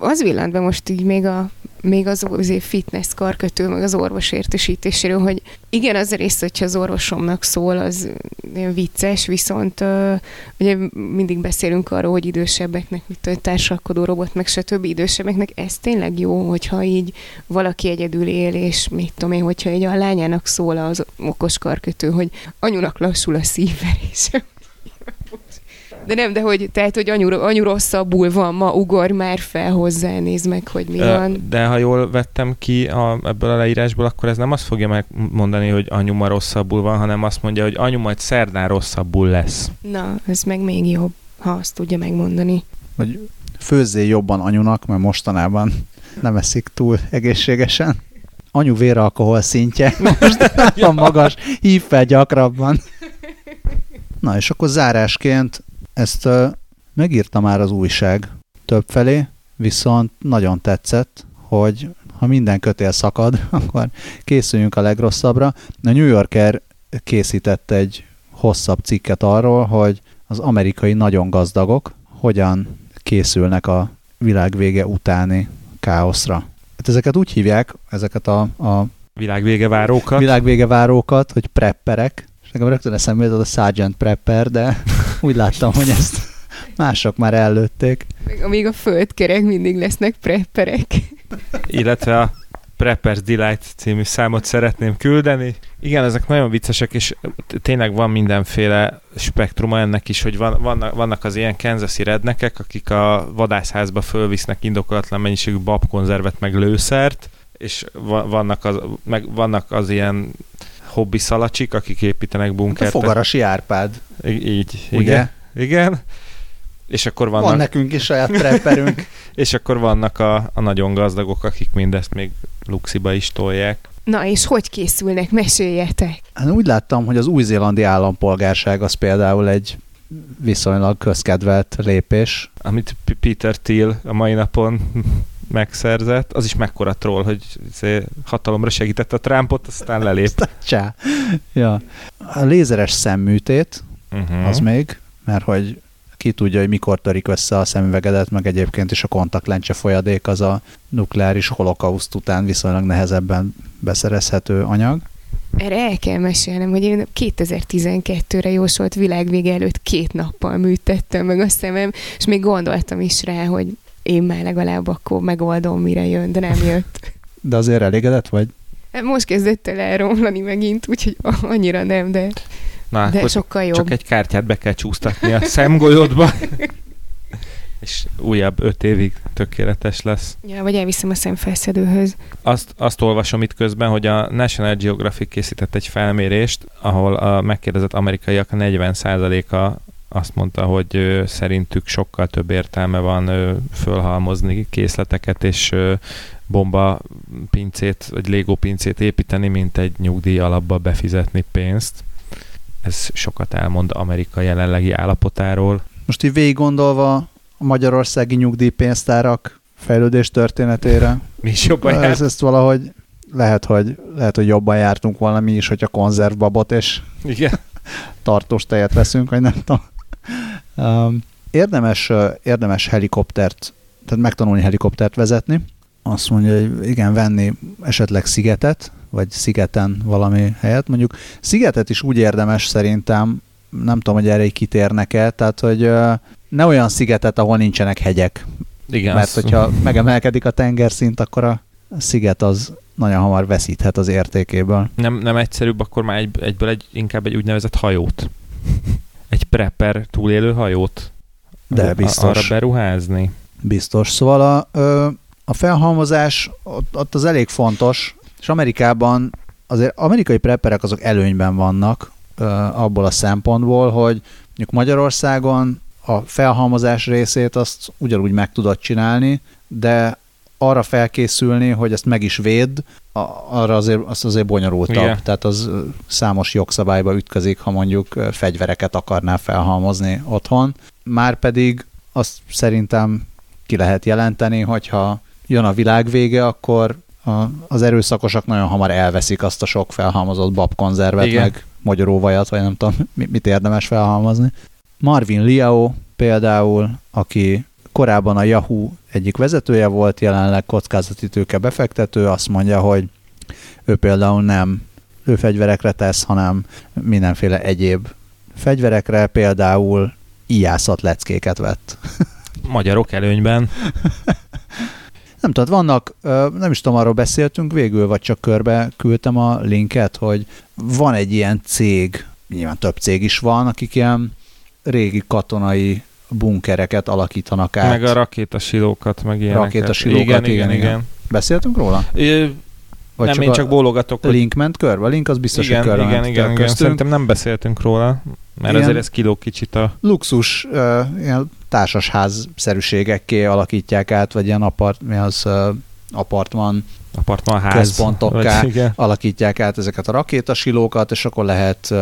az 0.04 0.22
villant 0.22 0.52
be 0.52 0.60
most 0.60 0.88
így 0.88 1.04
még 1.04 1.24
a 1.24 1.50
még 1.84 2.06
az 2.06 2.26
azért 2.30 2.64
fitness 2.64 3.14
karkötő, 3.14 3.68
meg 3.68 3.82
az 3.82 3.94
orvos 3.94 4.32
értesítéséről, 4.32 5.18
hogy 5.18 5.42
igen, 5.68 5.96
az 5.96 6.12
a 6.12 6.16
rész, 6.16 6.40
hogyha 6.40 6.64
az 6.64 6.76
orvosomnak 6.76 7.42
szól, 7.42 7.78
az 7.78 8.08
ilyen 8.54 8.74
vicces, 8.74 9.26
viszont 9.26 9.80
uh, 9.80 10.20
ugye 10.58 10.76
mindig 10.92 11.38
beszélünk 11.38 11.90
arról, 11.90 12.10
hogy 12.10 12.26
idősebbeknek, 12.26 13.02
mint 13.06 13.26
a 13.26 13.40
társalkodó 13.40 14.04
robot, 14.04 14.34
meg 14.34 14.46
stb. 14.46 14.84
idősebbeknek, 14.84 15.50
ez 15.54 15.78
tényleg 15.78 16.18
jó, 16.18 16.48
hogyha 16.48 16.82
így 16.82 17.12
valaki 17.46 17.88
egyedül 17.88 18.26
él, 18.26 18.54
és 18.54 18.88
mit 18.88 19.12
tudom 19.16 19.32
én, 19.32 19.42
hogyha 19.42 19.70
egy 19.70 19.84
a 19.84 19.96
lányának 19.96 20.46
szól 20.46 20.76
az 20.76 21.04
okos 21.18 21.58
karkötő, 21.58 22.10
hogy 22.10 22.28
anyunak 22.58 22.98
lassul 22.98 23.34
a 23.34 23.42
szívverése. 23.42 24.44
De 26.06 26.14
nem, 26.14 26.32
de 26.32 26.40
hogy, 26.40 26.68
tehát, 26.72 26.94
hogy 26.94 27.10
anyu, 27.10 27.40
anyu 27.40 27.64
rosszabbul 27.64 28.30
van 28.30 28.54
ma, 28.54 28.72
ugor 28.72 29.10
már 29.10 29.38
fel 29.38 29.72
hozzá, 29.72 30.18
nézd 30.18 30.48
meg, 30.48 30.68
hogy 30.68 30.86
mi 30.86 30.98
van. 30.98 31.46
De 31.48 31.66
ha 31.66 31.76
jól 31.76 32.10
vettem 32.10 32.54
ki 32.58 32.86
a, 32.86 33.18
ebből 33.24 33.50
a 33.50 33.56
leírásból, 33.56 34.04
akkor 34.04 34.28
ez 34.28 34.36
nem 34.36 34.52
azt 34.52 34.64
fogja 34.64 34.88
megmondani, 34.88 35.68
hogy 35.68 35.86
anyu 35.88 36.14
ma 36.14 36.28
rosszabbul 36.28 36.82
van, 36.82 36.98
hanem 36.98 37.22
azt 37.22 37.42
mondja, 37.42 37.62
hogy 37.62 37.74
anyu 37.76 37.98
majd 37.98 38.18
szerdán 38.18 38.68
rosszabbul 38.68 39.28
lesz. 39.28 39.70
Na, 39.80 40.14
ez 40.26 40.42
meg 40.42 40.60
még 40.60 40.90
jobb, 40.90 41.12
ha 41.38 41.50
azt 41.50 41.74
tudja 41.74 41.98
megmondani. 41.98 42.64
Vagy 42.94 43.28
főzzé 43.58 44.06
jobban 44.06 44.40
anyunak, 44.40 44.86
mert 44.86 45.00
mostanában 45.00 45.72
nem 46.20 46.36
eszik 46.36 46.70
túl 46.74 46.98
egészségesen. 47.10 47.96
Anyu 48.50 48.76
véralkohol 48.76 49.40
szintje 49.40 49.94
most 50.20 50.52
nagyon 50.56 50.94
magas, 50.94 51.34
hív 51.60 51.82
fel 51.82 52.04
gyakrabban. 52.04 52.80
Na 54.20 54.36
és 54.36 54.50
akkor 54.50 54.68
zárásként 54.68 55.62
ezt 55.94 56.26
uh, 56.26 56.52
megírta 56.92 57.40
már 57.40 57.60
az 57.60 57.70
újság 57.70 58.28
többfelé, 58.64 59.26
viszont 59.56 60.10
nagyon 60.18 60.60
tetszett, 60.60 61.26
hogy 61.34 61.88
ha 62.18 62.26
minden 62.26 62.60
kötél 62.60 62.92
szakad, 62.92 63.40
akkor 63.50 63.88
készüljünk 64.24 64.74
a 64.74 64.80
legrosszabbra. 64.80 65.46
A 65.82 65.90
New 65.90 66.06
Yorker 66.06 66.60
készített 67.04 67.70
egy 67.70 68.04
hosszabb 68.30 68.78
cikket 68.78 69.22
arról, 69.22 69.64
hogy 69.64 70.00
az 70.26 70.38
amerikai 70.38 70.92
nagyon 70.92 71.30
gazdagok 71.30 71.94
hogyan 72.08 72.78
készülnek 72.94 73.66
a 73.66 73.90
világvége 74.18 74.86
utáni 74.86 75.48
káoszra. 75.80 76.34
Hát 76.76 76.88
ezeket 76.88 77.16
úgy 77.16 77.30
hívják, 77.30 77.74
ezeket 77.90 78.26
a, 78.26 78.40
a 78.40 78.86
világvége 79.12 79.68
várókat. 79.68 80.18
Világvége 80.18 80.66
várókat, 80.66 81.32
hogy 81.32 81.46
prepperek, 81.46 82.28
és 82.42 82.50
nekem 82.50 82.68
rögtön 82.68 82.92
eszembe 82.92 83.24
jutott 83.24 83.40
a 83.40 83.44
Sergeant 83.44 83.96
Prepper, 83.96 84.50
de 84.50 84.82
úgy 85.24 85.36
láttam, 85.36 85.72
hogy 85.72 85.88
ezt 85.88 86.18
mások 86.76 87.16
már 87.16 87.34
előtték. 87.34 88.06
Még 88.48 88.66
a 88.66 88.72
földkerek 88.72 89.42
mindig 89.42 89.76
lesznek 89.76 90.14
prepperek. 90.20 90.86
Illetve 91.66 92.20
a 92.20 92.32
Preppers 92.76 93.22
Delight 93.22 93.64
című 93.76 94.02
számot 94.02 94.44
szeretném 94.44 94.96
küldeni. 94.96 95.54
Igen, 95.80 96.04
ezek 96.04 96.28
nagyon 96.28 96.50
viccesek, 96.50 96.92
és 96.92 97.14
tényleg 97.62 97.94
van 97.94 98.10
mindenféle 98.10 99.00
spektruma 99.16 99.78
ennek 99.78 100.08
is, 100.08 100.22
hogy 100.22 100.36
van, 100.36 100.62
vannak, 100.62 100.94
vannak 100.94 101.24
az 101.24 101.36
ilyen 101.36 101.56
kansas 101.56 101.98
rednekek, 101.98 102.58
akik 102.58 102.90
a 102.90 103.28
vadászházba 103.34 104.00
fölvisznek 104.00 104.64
indokolatlan 104.64 105.20
mennyiségű 105.20 105.58
babkonzervet, 105.58 106.40
meg 106.40 106.54
lőszert, 106.54 107.30
és 107.52 107.84
vannak 108.28 108.64
az, 108.64 108.80
meg 109.02 109.34
vannak 109.34 109.72
az 109.72 109.90
ilyen 109.90 110.30
hobbi 110.94 111.18
szalacsik, 111.18 111.74
akik 111.74 112.02
építenek 112.02 112.54
bunkert. 112.54 112.94
A 112.94 112.98
fogarasi 112.98 113.40
Árpád. 113.40 114.00
Így, 114.26 114.46
így 114.46 114.88
Ugye? 114.90 115.00
igen. 115.00 115.30
Igen. 115.54 116.00
És 116.86 117.06
akkor 117.06 117.28
vannak... 117.28 117.48
Van 117.48 117.56
nekünk 117.56 117.92
is 117.92 118.04
saját 118.04 118.30
prepperünk. 118.30 119.06
és 119.34 119.54
akkor 119.54 119.78
vannak 119.78 120.18
a, 120.18 120.50
a 120.54 120.60
nagyon 120.60 120.94
gazdagok, 120.94 121.44
akik 121.44 121.70
mindezt 121.72 122.14
még 122.14 122.30
luxiba 122.66 123.12
is 123.12 123.32
tolják. 123.32 123.88
Na 124.04 124.26
és 124.26 124.46
hogy 124.46 124.70
készülnek? 124.70 125.30
Meséljetek! 125.30 126.20
Hát 126.32 126.50
úgy 126.50 126.66
láttam, 126.66 127.06
hogy 127.06 127.16
az 127.16 127.26
új-zélandi 127.26 127.82
állampolgárság 127.82 128.82
az 128.82 128.92
például 128.92 129.48
egy 129.48 129.76
viszonylag 130.38 130.98
közkedvelt 130.98 131.76
lépés. 131.78 132.50
Amit 132.58 132.96
Peter 133.20 133.56
Thiel 133.56 134.00
a 134.04 134.12
mai 134.12 134.32
napon 134.32 134.80
megszerzett, 135.48 136.32
az 136.32 136.44
is 136.44 136.54
mekkora 136.54 136.92
troll, 136.92 137.22
hogy 137.22 137.44
izé 137.72 138.02
hatalomra 138.24 138.70
segített 138.70 139.12
a 139.12 139.18
Trumpot, 139.18 139.66
aztán 139.66 140.02
lelép. 140.02 140.48
Csá. 140.66 140.94
Ja. 141.52 141.80
A 142.18 142.44
lézeres 142.44 142.90
szemműtét, 142.90 143.84
uh-huh. 144.10 144.48
az 144.48 144.58
még, 144.58 144.98
mert 145.24 145.44
hogy 145.44 145.80
ki 146.16 146.32
tudja, 146.32 146.60
hogy 146.60 146.68
mikor 146.68 147.00
törik 147.00 147.28
össze 147.28 147.58
a 147.58 147.64
szemüvegedet, 147.64 148.30
meg 148.30 148.46
egyébként 148.46 148.90
is 148.90 149.04
a 149.04 149.08
kontaktlencse 149.08 149.72
folyadék 149.72 150.26
az 150.26 150.40
a 150.40 150.60
nukleáris 150.88 151.48
holokauszt 151.48 152.14
után 152.14 152.44
viszonylag 152.44 152.84
nehezebben 152.84 153.54
beszerezhető 153.78 154.62
anyag. 154.62 155.00
Erre 155.56 155.76
el 155.76 155.98
kell 155.98 156.18
mesélnem, 156.18 156.70
hogy 156.70 156.82
én 156.82 157.06
2012-re 157.14 158.50
jósolt 158.50 158.94
világvége 158.94 159.52
előtt 159.52 159.82
két 159.82 160.12
nappal 160.12 160.56
műtettem 160.56 161.26
meg 161.26 161.40
a 161.40 161.48
szemem, 161.48 161.90
és 162.18 162.24
még 162.24 162.40
gondoltam 162.40 163.00
is 163.00 163.22
rá, 163.22 163.44
hogy 163.44 163.76
én 164.04 164.22
már 164.22 164.42
legalább 164.42 164.88
akkor 164.88 165.20
megoldom, 165.20 165.80
mire 165.80 166.06
jön, 166.06 166.32
de 166.32 166.40
nem 166.40 166.64
jött. 166.64 167.12
De 167.40 167.56
azért 167.56 167.82
elégedett 167.82 168.28
vagy? 168.28 168.48
Hát 168.92 169.02
most 169.02 169.24
kezdett 169.24 169.66
el 169.68 169.78
elromlani 169.78 170.40
megint, 170.40 170.88
úgyhogy 170.88 171.16
annyira 171.42 171.82
nem, 171.82 172.10
de, 172.10 172.28
Na, 172.88 173.10
de 173.10 173.28
sokkal 173.28 173.64
jobb. 173.64 173.74
Csak 173.74 173.90
egy 173.90 174.04
kártyát 174.04 174.44
be 174.44 174.58
kell 174.58 174.72
csúsztatni 174.72 175.32
a 175.32 175.40
szemgolyódba. 175.40 176.30
és 177.84 178.06
újabb 178.18 178.62
öt 178.62 178.84
évig 178.84 179.12
tökéletes 179.32 180.02
lesz. 180.02 180.36
Ja, 180.46 180.62
vagy 180.62 180.74
elviszem 180.74 181.10
a 181.10 181.14
szemfelszedőhöz. 181.14 182.16
Azt, 182.42 182.74
azt 182.76 183.00
olvasom 183.00 183.42
itt 183.42 183.54
közben, 183.54 183.88
hogy 183.88 184.06
a 184.06 184.30
National 184.30 184.74
Geographic 184.74 185.28
készített 185.28 185.74
egy 185.74 185.86
felmérést, 185.86 186.66
ahol 186.80 187.14
a 187.14 187.40
megkérdezett 187.40 187.92
amerikaiak 187.92 188.48
40%-a 188.52 189.92
azt 190.08 190.34
mondta, 190.34 190.64
hogy 190.64 191.22
szerintük 191.26 191.86
sokkal 191.86 192.26
több 192.26 192.50
értelme 192.50 192.98
van 192.98 193.56
fölhalmozni 193.72 194.66
készleteket 194.70 195.44
és 195.44 195.74
bomba 196.46 196.98
pincét, 197.50 198.06
vagy 198.10 198.28
Lego 198.28 198.54
pincét 198.54 199.00
építeni, 199.00 199.48
mint 199.48 199.78
egy 199.78 199.92
nyugdíj 199.98 200.38
alapba 200.38 200.78
befizetni 200.78 201.44
pénzt. 201.52 202.04
Ez 202.82 203.08
sokat 203.12 203.54
elmond 203.54 203.90
Amerika 203.94 204.40
jelenlegi 204.40 204.92
állapotáról. 204.92 205.82
Most 206.06 206.22
így 206.22 206.32
végig 206.32 206.54
gondolva 206.54 207.14
a 207.58 207.64
magyarországi 207.64 208.34
nyugdíjpénztárak 208.34 209.60
fejlődés 209.74 210.30
történetére. 210.30 211.20
Mi 211.42 211.50
is 211.50 211.66
jobban 211.66 212.02
ez, 212.02 212.20
ezt 212.20 212.40
valahogy 212.40 212.92
lehet, 213.32 213.64
hogy, 213.64 213.98
lehet, 214.16 214.36
hogy 214.36 214.46
jobban 214.46 214.76
jártunk 214.76 215.18
valami 215.18 215.52
is, 215.52 215.68
hogyha 215.68 215.86
konzervbabot 215.86 216.72
és 216.72 217.00
Igen. 217.22 217.58
tartós 218.22 218.66
tejet 218.66 218.92
veszünk, 218.92 219.30
vagy 219.30 219.40
nem 219.40 219.52
tudom. 219.64 219.82
Érdemes, 221.50 222.12
érdemes 222.42 222.88
helikoptert, 222.88 223.72
tehát 224.04 224.22
megtanulni 224.22 224.62
helikoptert 224.62 225.14
vezetni. 225.14 225.64
Azt 226.02 226.30
mondja, 226.30 226.60
hogy 226.60 226.88
igen, 226.88 227.14
venni 227.14 227.52
esetleg 227.82 228.26
szigetet, 228.26 228.92
vagy 229.10 229.30
szigeten 229.30 230.02
valami 230.04 230.54
helyet. 230.60 230.88
Mondjuk 230.88 231.16
szigetet 231.40 231.90
is 231.90 232.02
úgy 232.02 232.16
érdemes 232.16 232.66
szerintem, 232.66 233.42
nem 233.68 234.00
tudom, 234.00 234.20
hogy 234.20 234.28
erre 234.28 234.48
kitérnek-e, 234.48 235.30
tehát 235.30 235.60
hogy 235.60 235.90
ne 236.48 236.66
olyan 236.66 236.88
szigetet, 236.88 237.38
ahol 237.38 237.56
nincsenek 237.56 237.98
hegyek. 237.98 238.46
Igen. 238.90 239.14
Mert 239.14 239.26
az... 239.26 239.42
hogyha 239.42 239.70
megemelkedik 239.82 240.44
a 240.44 240.50
tengerszint, 240.50 241.20
akkor 241.20 241.44
a 241.44 241.62
a 241.96 242.00
sziget 242.00 242.42
az 242.42 242.72
nagyon 242.94 243.20
hamar 243.20 243.46
veszíthet 243.46 243.96
az 243.96 244.08
értékéből. 244.08 244.88
Nem, 244.94 245.18
nem 245.18 245.36
egyszerűbb 245.36 245.80
akkor 245.80 246.02
már 246.02 246.18
egy, 246.18 246.28
egyből 246.40 246.68
egy, 246.68 246.84
inkább 246.92 247.26
egy 247.26 247.36
úgynevezett 247.36 247.74
hajót. 247.74 248.30
Egy 249.34 249.44
prepper 249.44 250.06
túlélő 250.10 250.52
hajót. 250.52 251.12
De 251.66 251.94
biztos. 251.94 252.38
Arra 252.38 252.48
beruházni. 252.48 253.30
Biztos. 253.60 254.10
Szóval 254.10 254.40
a, 254.40 254.78
a 255.44 255.54
felhalmozás 255.54 256.50
ott, 256.62 256.96
ott 256.96 257.14
az 257.14 257.24
elég 257.24 257.48
fontos, 257.48 258.16
és 258.40 258.48
Amerikában 258.48 259.32
azért 259.66 259.98
amerikai 259.98 260.38
prepperek 260.38 260.82
azok 260.82 261.02
előnyben 261.02 261.56
vannak 261.56 262.12
abból 262.74 263.04
a 263.04 263.10
szempontból, 263.10 263.90
hogy 263.90 264.22
mondjuk 264.46 264.70
Magyarországon 264.70 265.80
a 266.04 266.18
felhalmozás 266.18 267.06
részét 267.06 267.56
azt 267.56 267.92
ugyanúgy 267.98 268.32
meg 268.32 268.52
tudod 268.52 268.78
csinálni, 268.78 269.40
de 269.66 270.18
arra 270.68 270.82
felkészülni, 270.82 271.70
hogy 271.70 271.92
ezt 271.92 272.04
meg 272.04 272.22
is 272.22 272.36
védd, 272.36 272.78
arra 273.50 273.76
azért, 273.76 274.00
az 274.06 274.24
azért 274.24 274.46
bonyolultabb. 274.46 274.96
Igen. 274.96 275.18
Tehát 275.22 275.44
az 275.44 275.70
számos 276.06 276.54
jogszabályba 276.54 277.14
ütközik, 277.14 277.58
ha 277.58 277.70
mondjuk 277.70 278.14
fegyvereket 278.32 278.94
akarnál 278.94 279.38
felhalmozni 279.38 280.22
otthon. 280.24 280.74
Márpedig 281.02 281.84
azt 282.12 282.38
szerintem 282.50 283.26
ki 283.66 283.76
lehet 283.76 284.04
jelenteni, 284.04 284.60
hogyha 284.60 285.20
jön 285.46 285.64
a 285.64 285.72
világ 285.72 286.10
vége, 286.10 286.46
akkor 286.46 286.96
a, 287.24 287.44
az 287.68 287.82
erőszakosak 287.82 288.46
nagyon 288.46 288.66
hamar 288.66 288.90
elveszik 288.90 289.42
azt 289.42 289.62
a 289.62 289.66
sok 289.66 289.92
felhalmozott 289.92 290.52
babkonzervet, 290.52 291.26
Igen. 291.26 291.42
meg 291.42 291.64
magyaróvajat, 291.82 292.48
vagy 292.48 292.60
nem 292.60 292.76
tudom, 292.76 292.94
mit 293.14 293.46
érdemes 293.46 293.86
felhalmozni. 293.86 294.52
Marvin 294.98 295.42
Liao 295.42 295.92
például, 296.16 296.90
aki 297.10 297.64
korábban 297.94 298.36
a 298.36 298.42
Yahoo 298.42 298.90
egyik 299.12 299.36
vezetője 299.36 299.86
volt, 299.86 300.20
jelenleg 300.20 300.66
kockázati 300.66 301.28
tőke 301.28 301.58
befektető, 301.58 302.28
azt 302.28 302.48
mondja, 302.48 302.80
hogy 302.80 303.04
ő 303.84 303.96
például 303.96 304.42
nem 304.42 304.82
lőfegyverekre 305.24 305.92
tesz, 305.92 306.22
hanem 306.22 306.64
mindenféle 306.92 307.60
egyéb 307.60 308.08
fegyverekre, 308.54 309.26
például 309.26 310.12
ijászat 310.46 311.00
leckéket 311.00 311.58
vett. 311.58 311.98
Magyarok 312.68 313.12
előnyben. 313.12 313.68
Nem 315.40 315.52
tudom, 315.52 315.74
vannak, 315.74 316.14
nem 316.58 316.70
is 316.70 316.80
tudom, 316.80 316.98
arról 316.98 317.12
beszéltünk 317.12 317.72
végül, 317.72 318.06
vagy 318.06 318.20
csak 318.20 318.40
körbe 318.40 318.88
küldtem 318.96 319.36
a 319.36 319.60
linket, 319.60 320.16
hogy 320.16 320.46
van 320.74 321.14
egy 321.14 321.32
ilyen 321.32 321.60
cég, 321.64 322.26
nyilván 322.48 322.78
több 322.78 322.96
cég 322.96 323.22
is 323.22 323.38
van, 323.38 323.66
akik 323.66 323.94
ilyen 323.94 324.32
régi 324.82 325.22
katonai 325.26 326.02
bunkereket 326.34 327.08
alakítanak 327.08 327.76
át. 327.76 327.88
Meg 327.88 328.04
a 328.04 328.12
rakétasilókat, 328.12 329.22
meg 329.22 329.40
ilyeneket. 329.40 329.62
Rakétasilókat, 329.62 330.26
igen, 330.26 330.44
igen, 330.44 330.70
igen, 330.70 330.70
igen. 330.70 331.08
Beszéltünk 331.30 331.76
róla? 331.76 332.04
É, 332.14 332.54
vagy 333.16 333.26
nem, 333.26 333.34
csak 333.34 333.44
én 333.44 333.52
csak 333.52 333.68
bólogatok. 333.68 334.22
Hogy... 334.22 334.32
Link 334.32 334.54
ment 334.54 334.76
körbe? 334.76 335.08
Link 335.08 335.28
az 335.28 335.38
biztos, 335.38 335.66
igen, 335.66 335.78
hogy 335.78 335.88
körbe 335.88 336.04
igen, 336.04 336.24
igen, 336.24 336.50
igen. 336.50 336.68
Szerintem 336.68 337.06
nem 337.06 337.26
beszéltünk 337.26 337.80
róla, 337.80 338.22
mert 338.54 338.72
ilyen 338.72 338.82
azért 338.82 338.96
ez 338.96 339.10
kiló 339.10 339.34
kicsit 339.36 339.74
a... 339.74 339.92
Luxus, 340.00 340.66
uh, 340.70 341.00
ilyen 341.18 341.50
társasház-szerűségekké 341.68 343.44
alakítják 343.44 344.10
át, 344.10 344.32
vagy 344.32 344.46
ilyen 344.46 344.62
apart, 344.62 345.02
mi 345.02 345.16
az, 345.16 345.42
uh, 345.44 345.76
apartman 346.12 346.84
apartmanház 347.16 347.74
központokká 347.74 348.62
vagy, 348.62 348.84
alakítják 348.94 349.60
át 349.60 349.78
ezeket 349.78 350.08
a 350.08 350.12
rakétasilókat, 350.12 351.10
és 351.10 351.24
akkor 351.24 351.44
lehet 351.44 351.94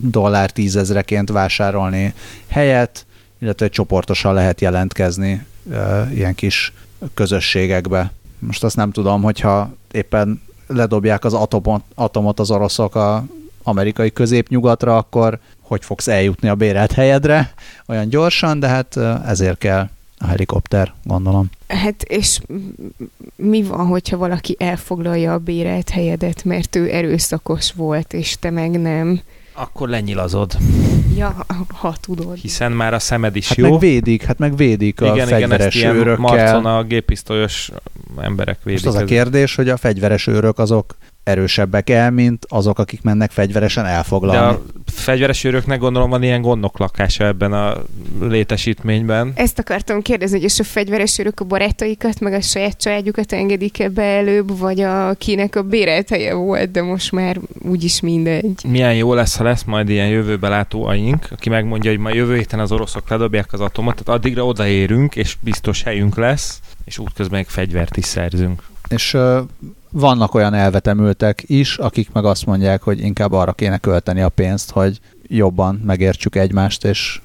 dollár 0.00 0.50
tízezreként 0.50 1.30
vásárolni 1.30 2.14
helyet, 2.48 3.06
illetve 3.42 3.68
csoportosan 3.68 4.34
lehet 4.34 4.60
jelentkezni 4.60 5.46
ilyen 6.14 6.34
kis 6.34 6.72
közösségekbe. 7.14 8.12
Most 8.38 8.64
azt 8.64 8.76
nem 8.76 8.90
tudom, 8.90 9.22
hogyha 9.22 9.74
éppen 9.90 10.42
ledobják 10.66 11.24
az 11.24 11.34
atomot, 11.34 11.82
atomot 11.94 12.40
az 12.40 12.50
oroszok 12.50 12.94
a 12.94 13.24
amerikai 13.62 14.12
középnyugatra, 14.12 14.96
akkor 14.96 15.38
hogy 15.60 15.84
fogsz 15.84 16.08
eljutni 16.08 16.48
a 16.48 16.54
bérelt 16.54 16.92
helyedre 16.92 17.54
olyan 17.86 18.08
gyorsan, 18.08 18.60
de 18.60 18.66
hát 18.66 18.96
ezért 19.26 19.58
kell 19.58 19.88
a 20.18 20.26
helikopter, 20.26 20.92
gondolom. 21.04 21.50
Hát 21.68 22.02
és 22.02 22.40
mi 23.36 23.62
van, 23.62 23.86
hogyha 23.86 24.16
valaki 24.16 24.56
elfoglalja 24.58 25.32
a 25.32 25.38
bérelt 25.38 25.90
helyedet, 25.90 26.44
mert 26.44 26.76
ő 26.76 26.94
erőszakos 26.94 27.72
volt, 27.72 28.12
és 28.12 28.36
te 28.38 28.50
meg 28.50 28.80
nem? 28.80 29.20
Akkor 29.52 29.88
lenyilazod. 29.88 30.56
Ja, 31.16 31.46
ha 31.68 31.94
tudod. 32.00 32.36
Hiszen 32.36 32.72
már 32.72 32.94
a 32.94 32.98
szemed 32.98 33.36
is 33.36 33.48
hát 33.48 33.56
jó. 33.56 33.70
meg 33.70 33.78
védik, 33.78 34.22
hát 34.22 34.38
meg 34.38 34.56
védik 34.56 35.00
a 35.00 35.12
igen, 35.12 35.26
fegyveres 35.26 35.74
igen, 35.74 35.94
őrökkel. 35.94 36.16
Marcon 36.16 36.66
a 36.66 36.82
gépisztolyos 36.82 37.70
emberek 38.20 38.62
védik. 38.62 38.84
Most 38.84 38.96
az 38.96 39.02
a 39.02 39.04
kérdés, 39.04 39.54
hogy 39.54 39.68
a 39.68 39.76
fegyveres 39.76 40.26
őrök 40.26 40.58
azok 40.58 40.96
erősebbek 41.24 41.90
el, 41.90 42.10
mint 42.10 42.46
azok, 42.48 42.78
akik 42.78 43.02
mennek 43.02 43.30
fegyveresen 43.30 43.86
elfoglalni. 43.86 44.38
De 44.38 44.44
a 44.44 44.62
fegyveres 44.86 45.44
őröknek 45.44 45.78
gondolom 45.78 46.10
van 46.10 46.22
ilyen 46.22 46.42
gondok 46.42 46.78
lakása 46.78 47.24
ebben 47.24 47.52
a 47.52 47.76
létesítményben. 48.20 49.32
Ezt 49.34 49.58
akartam 49.58 50.02
kérdezni, 50.02 50.36
hogy 50.36 50.44
és 50.44 50.58
a 50.58 50.64
fegyveres 50.64 51.18
őrök 51.18 51.40
a 51.40 51.44
barátaikat, 51.44 52.20
meg 52.20 52.32
a 52.32 52.40
saját 52.40 52.80
családjukat 52.80 53.32
engedik 53.32 53.78
ebbe 53.78 54.02
előbb, 54.02 54.58
vagy 54.58 54.80
a 54.80 55.14
kinek 55.14 55.56
a 55.56 55.62
bérelt 55.62 56.08
helye 56.08 56.34
volt, 56.34 56.70
de 56.70 56.82
most 56.82 57.12
már 57.12 57.38
úgyis 57.58 58.00
mindegy. 58.00 58.64
Milyen 58.68 58.94
jó 58.94 59.14
lesz, 59.14 59.36
ha 59.36 59.44
lesz 59.44 59.64
majd 59.64 59.88
ilyen 59.88 60.08
jövőbe 60.08 60.48
látó 60.48 60.84
aink, 60.84 61.26
aki 61.30 61.48
megmondja, 61.48 61.90
hogy 61.90 62.00
ma 62.00 62.14
jövő 62.14 62.36
héten 62.36 62.60
az 62.60 62.72
oroszok 62.72 63.08
ledobják 63.08 63.52
az 63.52 63.60
atomot, 63.60 64.02
tehát 64.02 64.20
addigra 64.20 64.46
odaérünk, 64.46 65.16
és 65.16 65.36
biztos 65.40 65.82
helyünk 65.82 66.16
lesz, 66.16 66.60
és 66.84 66.98
útközben 66.98 67.40
egy 67.40 67.46
fegyvert 67.48 67.96
is 67.96 68.04
szerzünk. 68.04 68.62
És 68.88 69.14
uh, 69.14 69.38
vannak 69.92 70.34
olyan 70.34 70.54
elvetemültek 70.54 71.42
is, 71.46 71.76
akik 71.76 72.12
meg 72.12 72.24
azt 72.24 72.46
mondják, 72.46 72.82
hogy 72.82 73.00
inkább 73.00 73.32
arra 73.32 73.52
kéne 73.52 73.78
költeni 73.78 74.20
a 74.20 74.28
pénzt, 74.28 74.70
hogy 74.70 75.00
jobban 75.26 75.82
megértsük 75.84 76.36
egymást, 76.36 76.84
és 76.84 77.20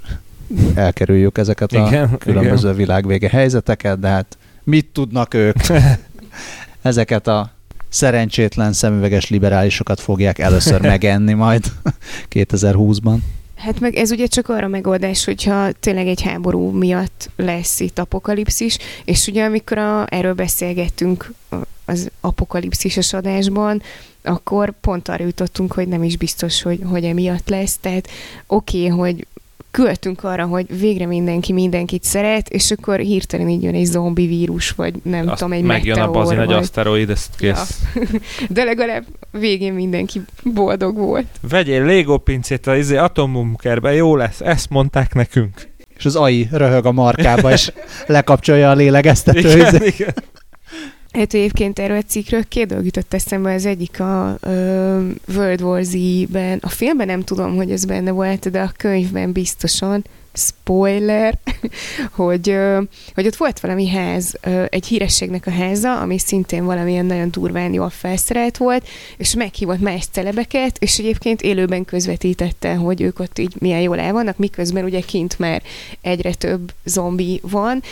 elkerüljük 0.76 1.38
ezeket 1.38 1.72
a 1.74 1.88
igen, 1.88 2.18
különböző 2.18 2.68
igen. 2.68 2.80
világvége 2.80 3.30
helyzeteket, 3.30 4.00
de 4.00 4.08
hát 4.08 4.38
mit 4.64 4.86
tudnak 4.86 5.34
ők? 5.34 5.56
ezeket 6.82 7.28
a 7.28 7.52
szerencsétlen 7.90 8.74
szemüveges 8.74 9.30
liberálisokat 9.30 10.00
fogják 10.00 10.40
először 10.40 10.82
megenni 10.94 11.34
majd 11.34 11.66
2020-ban. 12.32 13.18
Hát 13.56 13.80
meg 13.80 13.96
ez 13.96 14.12
ugye 14.12 14.26
csak 14.26 14.50
arra 14.50 14.68
megoldás, 14.68 15.26
hogyha 15.26 15.72
tényleg 15.72 16.08
egy 16.08 16.22
háború 16.22 16.70
miatt 16.70 17.30
lesz 17.36 17.80
itt 17.80 18.00
apokalipszis, 18.00 18.78
és 19.06 19.28
ugye 19.28 19.44
amikor 19.44 19.78
a, 19.78 20.06
erről 20.10 20.34
beszélgettünk 20.34 21.34
az 21.88 22.10
apokalipszises 22.22 23.14
adásban, 23.14 23.82
akkor 24.22 24.74
pont 24.82 25.08
arra 25.08 25.24
jutottunk, 25.24 25.74
hogy 25.74 25.88
nem 25.88 26.04
is 26.04 26.18
biztos, 26.18 26.62
hogy, 26.62 26.80
hogy 26.86 27.04
emiatt 27.04 27.50
lesz. 27.50 27.78
Tehát 27.78 28.10
oké, 28.48 28.78
okay, 28.78 28.98
hogy 28.98 29.28
költünk 29.72 30.24
arra, 30.24 30.46
hogy 30.46 30.80
végre 30.80 31.06
mindenki 31.06 31.54
mindenkit 31.54 32.04
szeret, 32.04 32.50
és 32.50 32.72
akkor 32.72 33.00
hirtelen 33.00 33.50
így 33.50 33.64
jön 33.64 33.74
egy 33.74 33.86
zombi 33.86 34.28
vírus, 34.28 34.72
vagy 34.72 34.94
nem 35.04 35.28
Azt 35.28 35.38
tudom, 35.38 35.54
egy 35.54 35.64
megjön 35.64 35.98
meteor, 35.98 36.16
a 36.16 36.20
bazin 36.20 36.38
vagy... 36.38 36.52
egy 36.52 36.54
aszteroid, 36.54 37.10
ezt 37.10 37.36
kész. 37.38 37.80
Ja. 37.96 38.02
De 38.50 38.64
legalább 38.64 39.06
végén 39.32 39.74
mindenki 39.74 40.22
boldog 40.44 40.98
volt. 40.98 41.28
Vegyél 41.50 41.86
Lego 41.86 42.18
pincét 42.18 42.68
az 42.68 42.78
izé 42.78 42.96
atombunkerbe, 42.96 43.94
jó 43.94 44.16
lesz, 44.16 44.42
ezt 44.42 44.70
mondták 44.70 45.14
nekünk. 45.14 45.68
És 45.98 46.06
az 46.06 46.16
AI 46.16 46.48
röhög 46.52 46.86
a 46.86 46.92
markába, 46.92 47.52
és 47.52 47.72
lekapcsolja 48.08 48.70
a 48.70 48.74
lélegeztető. 48.74 49.50
Igen, 49.50 49.76
izé. 49.76 49.86
igen. 49.86 50.14
Hát 51.12 51.34
egyébként 51.34 51.80
erről 51.80 51.98
a 51.98 52.02
cikkről 52.02 52.44
két 52.48 52.68
dolog 52.68 52.86
jutott 52.86 53.14
eszembe, 53.14 53.54
az 53.54 53.66
egyik 53.66 54.00
a 54.00 54.38
ö, 54.42 55.08
World 55.36 55.62
War 55.62 55.84
Z-ben, 55.84 56.60
a 56.62 56.70
filmben 56.70 57.08
nem 57.08 57.24
tudom, 57.24 57.56
hogy 57.56 57.72
ez 57.72 57.86
benne 57.86 58.12
volt, 58.12 58.52
de 58.52 58.62
a 58.62 58.72
könyvben 58.78 59.32
biztosan, 59.32 60.04
spoiler, 60.38 61.38
hogy, 62.12 62.58
hogy 63.14 63.28
ott 63.28 63.36
volt 63.36 63.60
valami 63.60 63.88
ház, 63.88 64.36
egy 64.70 64.86
hírességnek 64.86 65.48
a 65.48 65.52
háza, 65.52 66.00
ami 66.00 66.20
szintén 66.20 66.66
valamilyen 66.66 67.06
nagyon 67.06 67.32
durván 67.32 67.74
jól 67.74 67.90
felszerelt 67.90 68.58
volt, 68.58 68.88
és 69.18 69.36
meghívott 69.36 69.80
más 69.80 70.06
celebeket, 70.12 70.78
és 70.80 70.98
egyébként 70.98 71.42
élőben 71.42 71.86
közvetítette, 71.86 72.76
hogy 72.76 73.02
ők 73.02 73.20
ott 73.20 73.40
így 73.40 73.54
milyen 73.60 73.82
jól 73.82 74.00
el 74.00 74.14
vannak, 74.14 74.38
miközben 74.38 74.84
ugye 74.84 75.00
kint 75.00 75.40
már 75.40 75.62
egyre 76.02 76.34
több 76.34 76.74
zombi 76.86 77.40
van, 77.44 77.84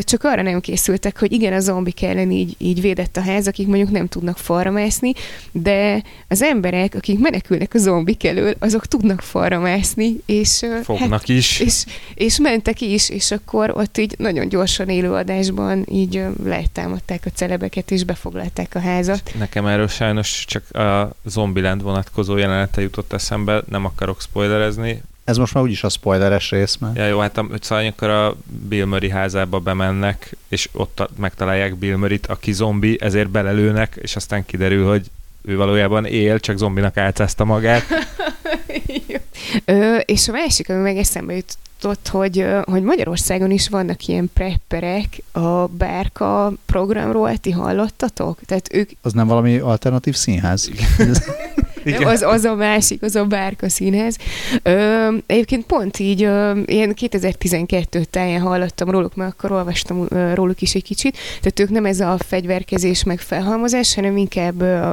csak 0.00 0.24
arra 0.24 0.42
nem 0.42 0.60
készültek, 0.60 1.18
hogy 1.18 1.32
igen, 1.32 1.52
a 1.52 1.60
zombik 1.60 2.02
ellen 2.02 2.30
így, 2.30 2.54
így 2.58 2.80
védett 2.80 3.16
a 3.16 3.20
ház, 3.20 3.46
akik 3.46 3.66
mondjuk 3.66 3.90
nem 3.90 4.08
tudnak 4.08 4.38
falra 4.38 4.70
mászni, 4.70 5.12
de 5.52 6.02
az 6.28 6.42
emberek, 6.42 6.94
akik 6.94 7.18
menekülnek 7.18 7.74
a 7.74 7.78
zombik 7.78 8.24
elől, 8.24 8.54
azok 8.58 8.86
tudnak 8.86 9.20
falra 9.20 9.58
mászni, 9.58 10.16
és 10.26 10.64
fognak 10.82 11.10
hát, 11.10 11.28
is. 11.28 11.60
És 11.60 11.75
és, 11.76 11.84
és 12.14 12.38
mentek 12.38 12.80
is, 12.80 13.08
és 13.08 13.30
akkor 13.30 13.70
ott 13.74 13.98
így 13.98 14.14
nagyon 14.18 14.48
gyorsan 14.48 14.88
élőadásban 14.88 15.86
így 15.90 16.24
letámadták 16.44 17.22
a 17.24 17.30
celebeket, 17.34 17.90
és 17.90 18.04
befoglalták 18.04 18.74
a 18.74 18.80
házat. 18.80 19.34
Nekem 19.38 19.66
erről 19.66 19.88
sajnos 19.88 20.44
csak 20.46 20.74
a 20.74 21.10
Zombieland 21.24 21.82
vonatkozó 21.82 22.36
jelenete 22.36 22.80
jutott 22.80 23.12
eszembe, 23.12 23.62
nem 23.68 23.84
akarok 23.84 24.20
spoilerezni. 24.20 25.02
Ez 25.24 25.36
most 25.36 25.54
már 25.54 25.62
úgyis 25.62 25.84
a 25.84 25.88
spoileres 25.88 26.50
rész, 26.50 26.76
mert... 26.76 26.96
Ja, 26.96 27.06
jó, 27.06 27.18
hát 27.18 27.40
szóval 27.60 27.86
akkor 27.86 28.08
a 28.08 28.36
Bill 28.68 28.84
Murray 28.84 29.10
házába 29.10 29.58
bemennek, 29.58 30.36
és 30.48 30.68
ott 30.72 31.08
megtalálják 31.16 31.76
Bill 31.76 31.96
Murray-t, 31.96 32.26
aki 32.26 32.52
zombi, 32.52 32.98
ezért 33.00 33.30
belelőnek, 33.30 33.98
és 34.02 34.16
aztán 34.16 34.44
kiderül, 34.44 34.88
hogy 34.88 35.10
ő 35.42 35.56
valójában 35.56 36.04
él, 36.04 36.40
csak 36.40 36.56
zombinak 36.56 36.96
álcázta 36.96 37.44
magát. 37.44 37.84
Ö, 39.64 39.96
és 39.96 40.28
a 40.28 40.32
másik, 40.32 40.68
ami 40.68 40.80
meg 40.80 40.96
eszembe 40.96 41.34
jutott, 41.34 41.58
hogy, 42.08 42.46
hogy 42.64 42.82
Magyarországon 42.82 43.50
is 43.50 43.68
vannak 43.68 44.06
ilyen 44.06 44.30
prepperek 44.32 45.22
a 45.32 45.66
Bárka 45.66 46.52
programról, 46.66 47.36
ti 47.36 47.50
hallottatok? 47.50 48.38
Tehát 48.46 48.72
ők... 48.72 48.90
Az 49.02 49.12
nem 49.12 49.26
valami 49.26 49.58
alternatív 49.58 50.14
színház? 50.14 50.70
Nem, 51.90 52.04
az, 52.04 52.22
az 52.22 52.44
a 52.44 52.54
másik, 52.54 53.02
az 53.02 53.16
a 53.16 53.24
Bárka 53.24 53.68
színház. 53.68 54.16
Ö, 54.62 55.08
egyébként 55.26 55.66
pont 55.66 55.98
így, 55.98 56.22
ö, 56.22 56.60
ilyen 56.64 56.94
2012 56.94 58.04
táján 58.04 58.40
hallottam 58.40 58.90
róluk, 58.90 59.14
mert 59.14 59.32
akkor 59.32 59.52
olvastam 59.52 60.06
ö, 60.08 60.34
róluk 60.34 60.62
is 60.62 60.74
egy 60.74 60.82
kicsit. 60.82 61.16
Tehát 61.40 61.60
ők 61.60 61.70
nem 61.70 61.84
ez 61.84 62.00
a 62.00 62.16
fegyverkezés 62.26 63.04
meg 63.04 63.20
felhalmozás, 63.20 63.94
hanem 63.94 64.16
inkább, 64.16 64.60
ö, 64.60 64.90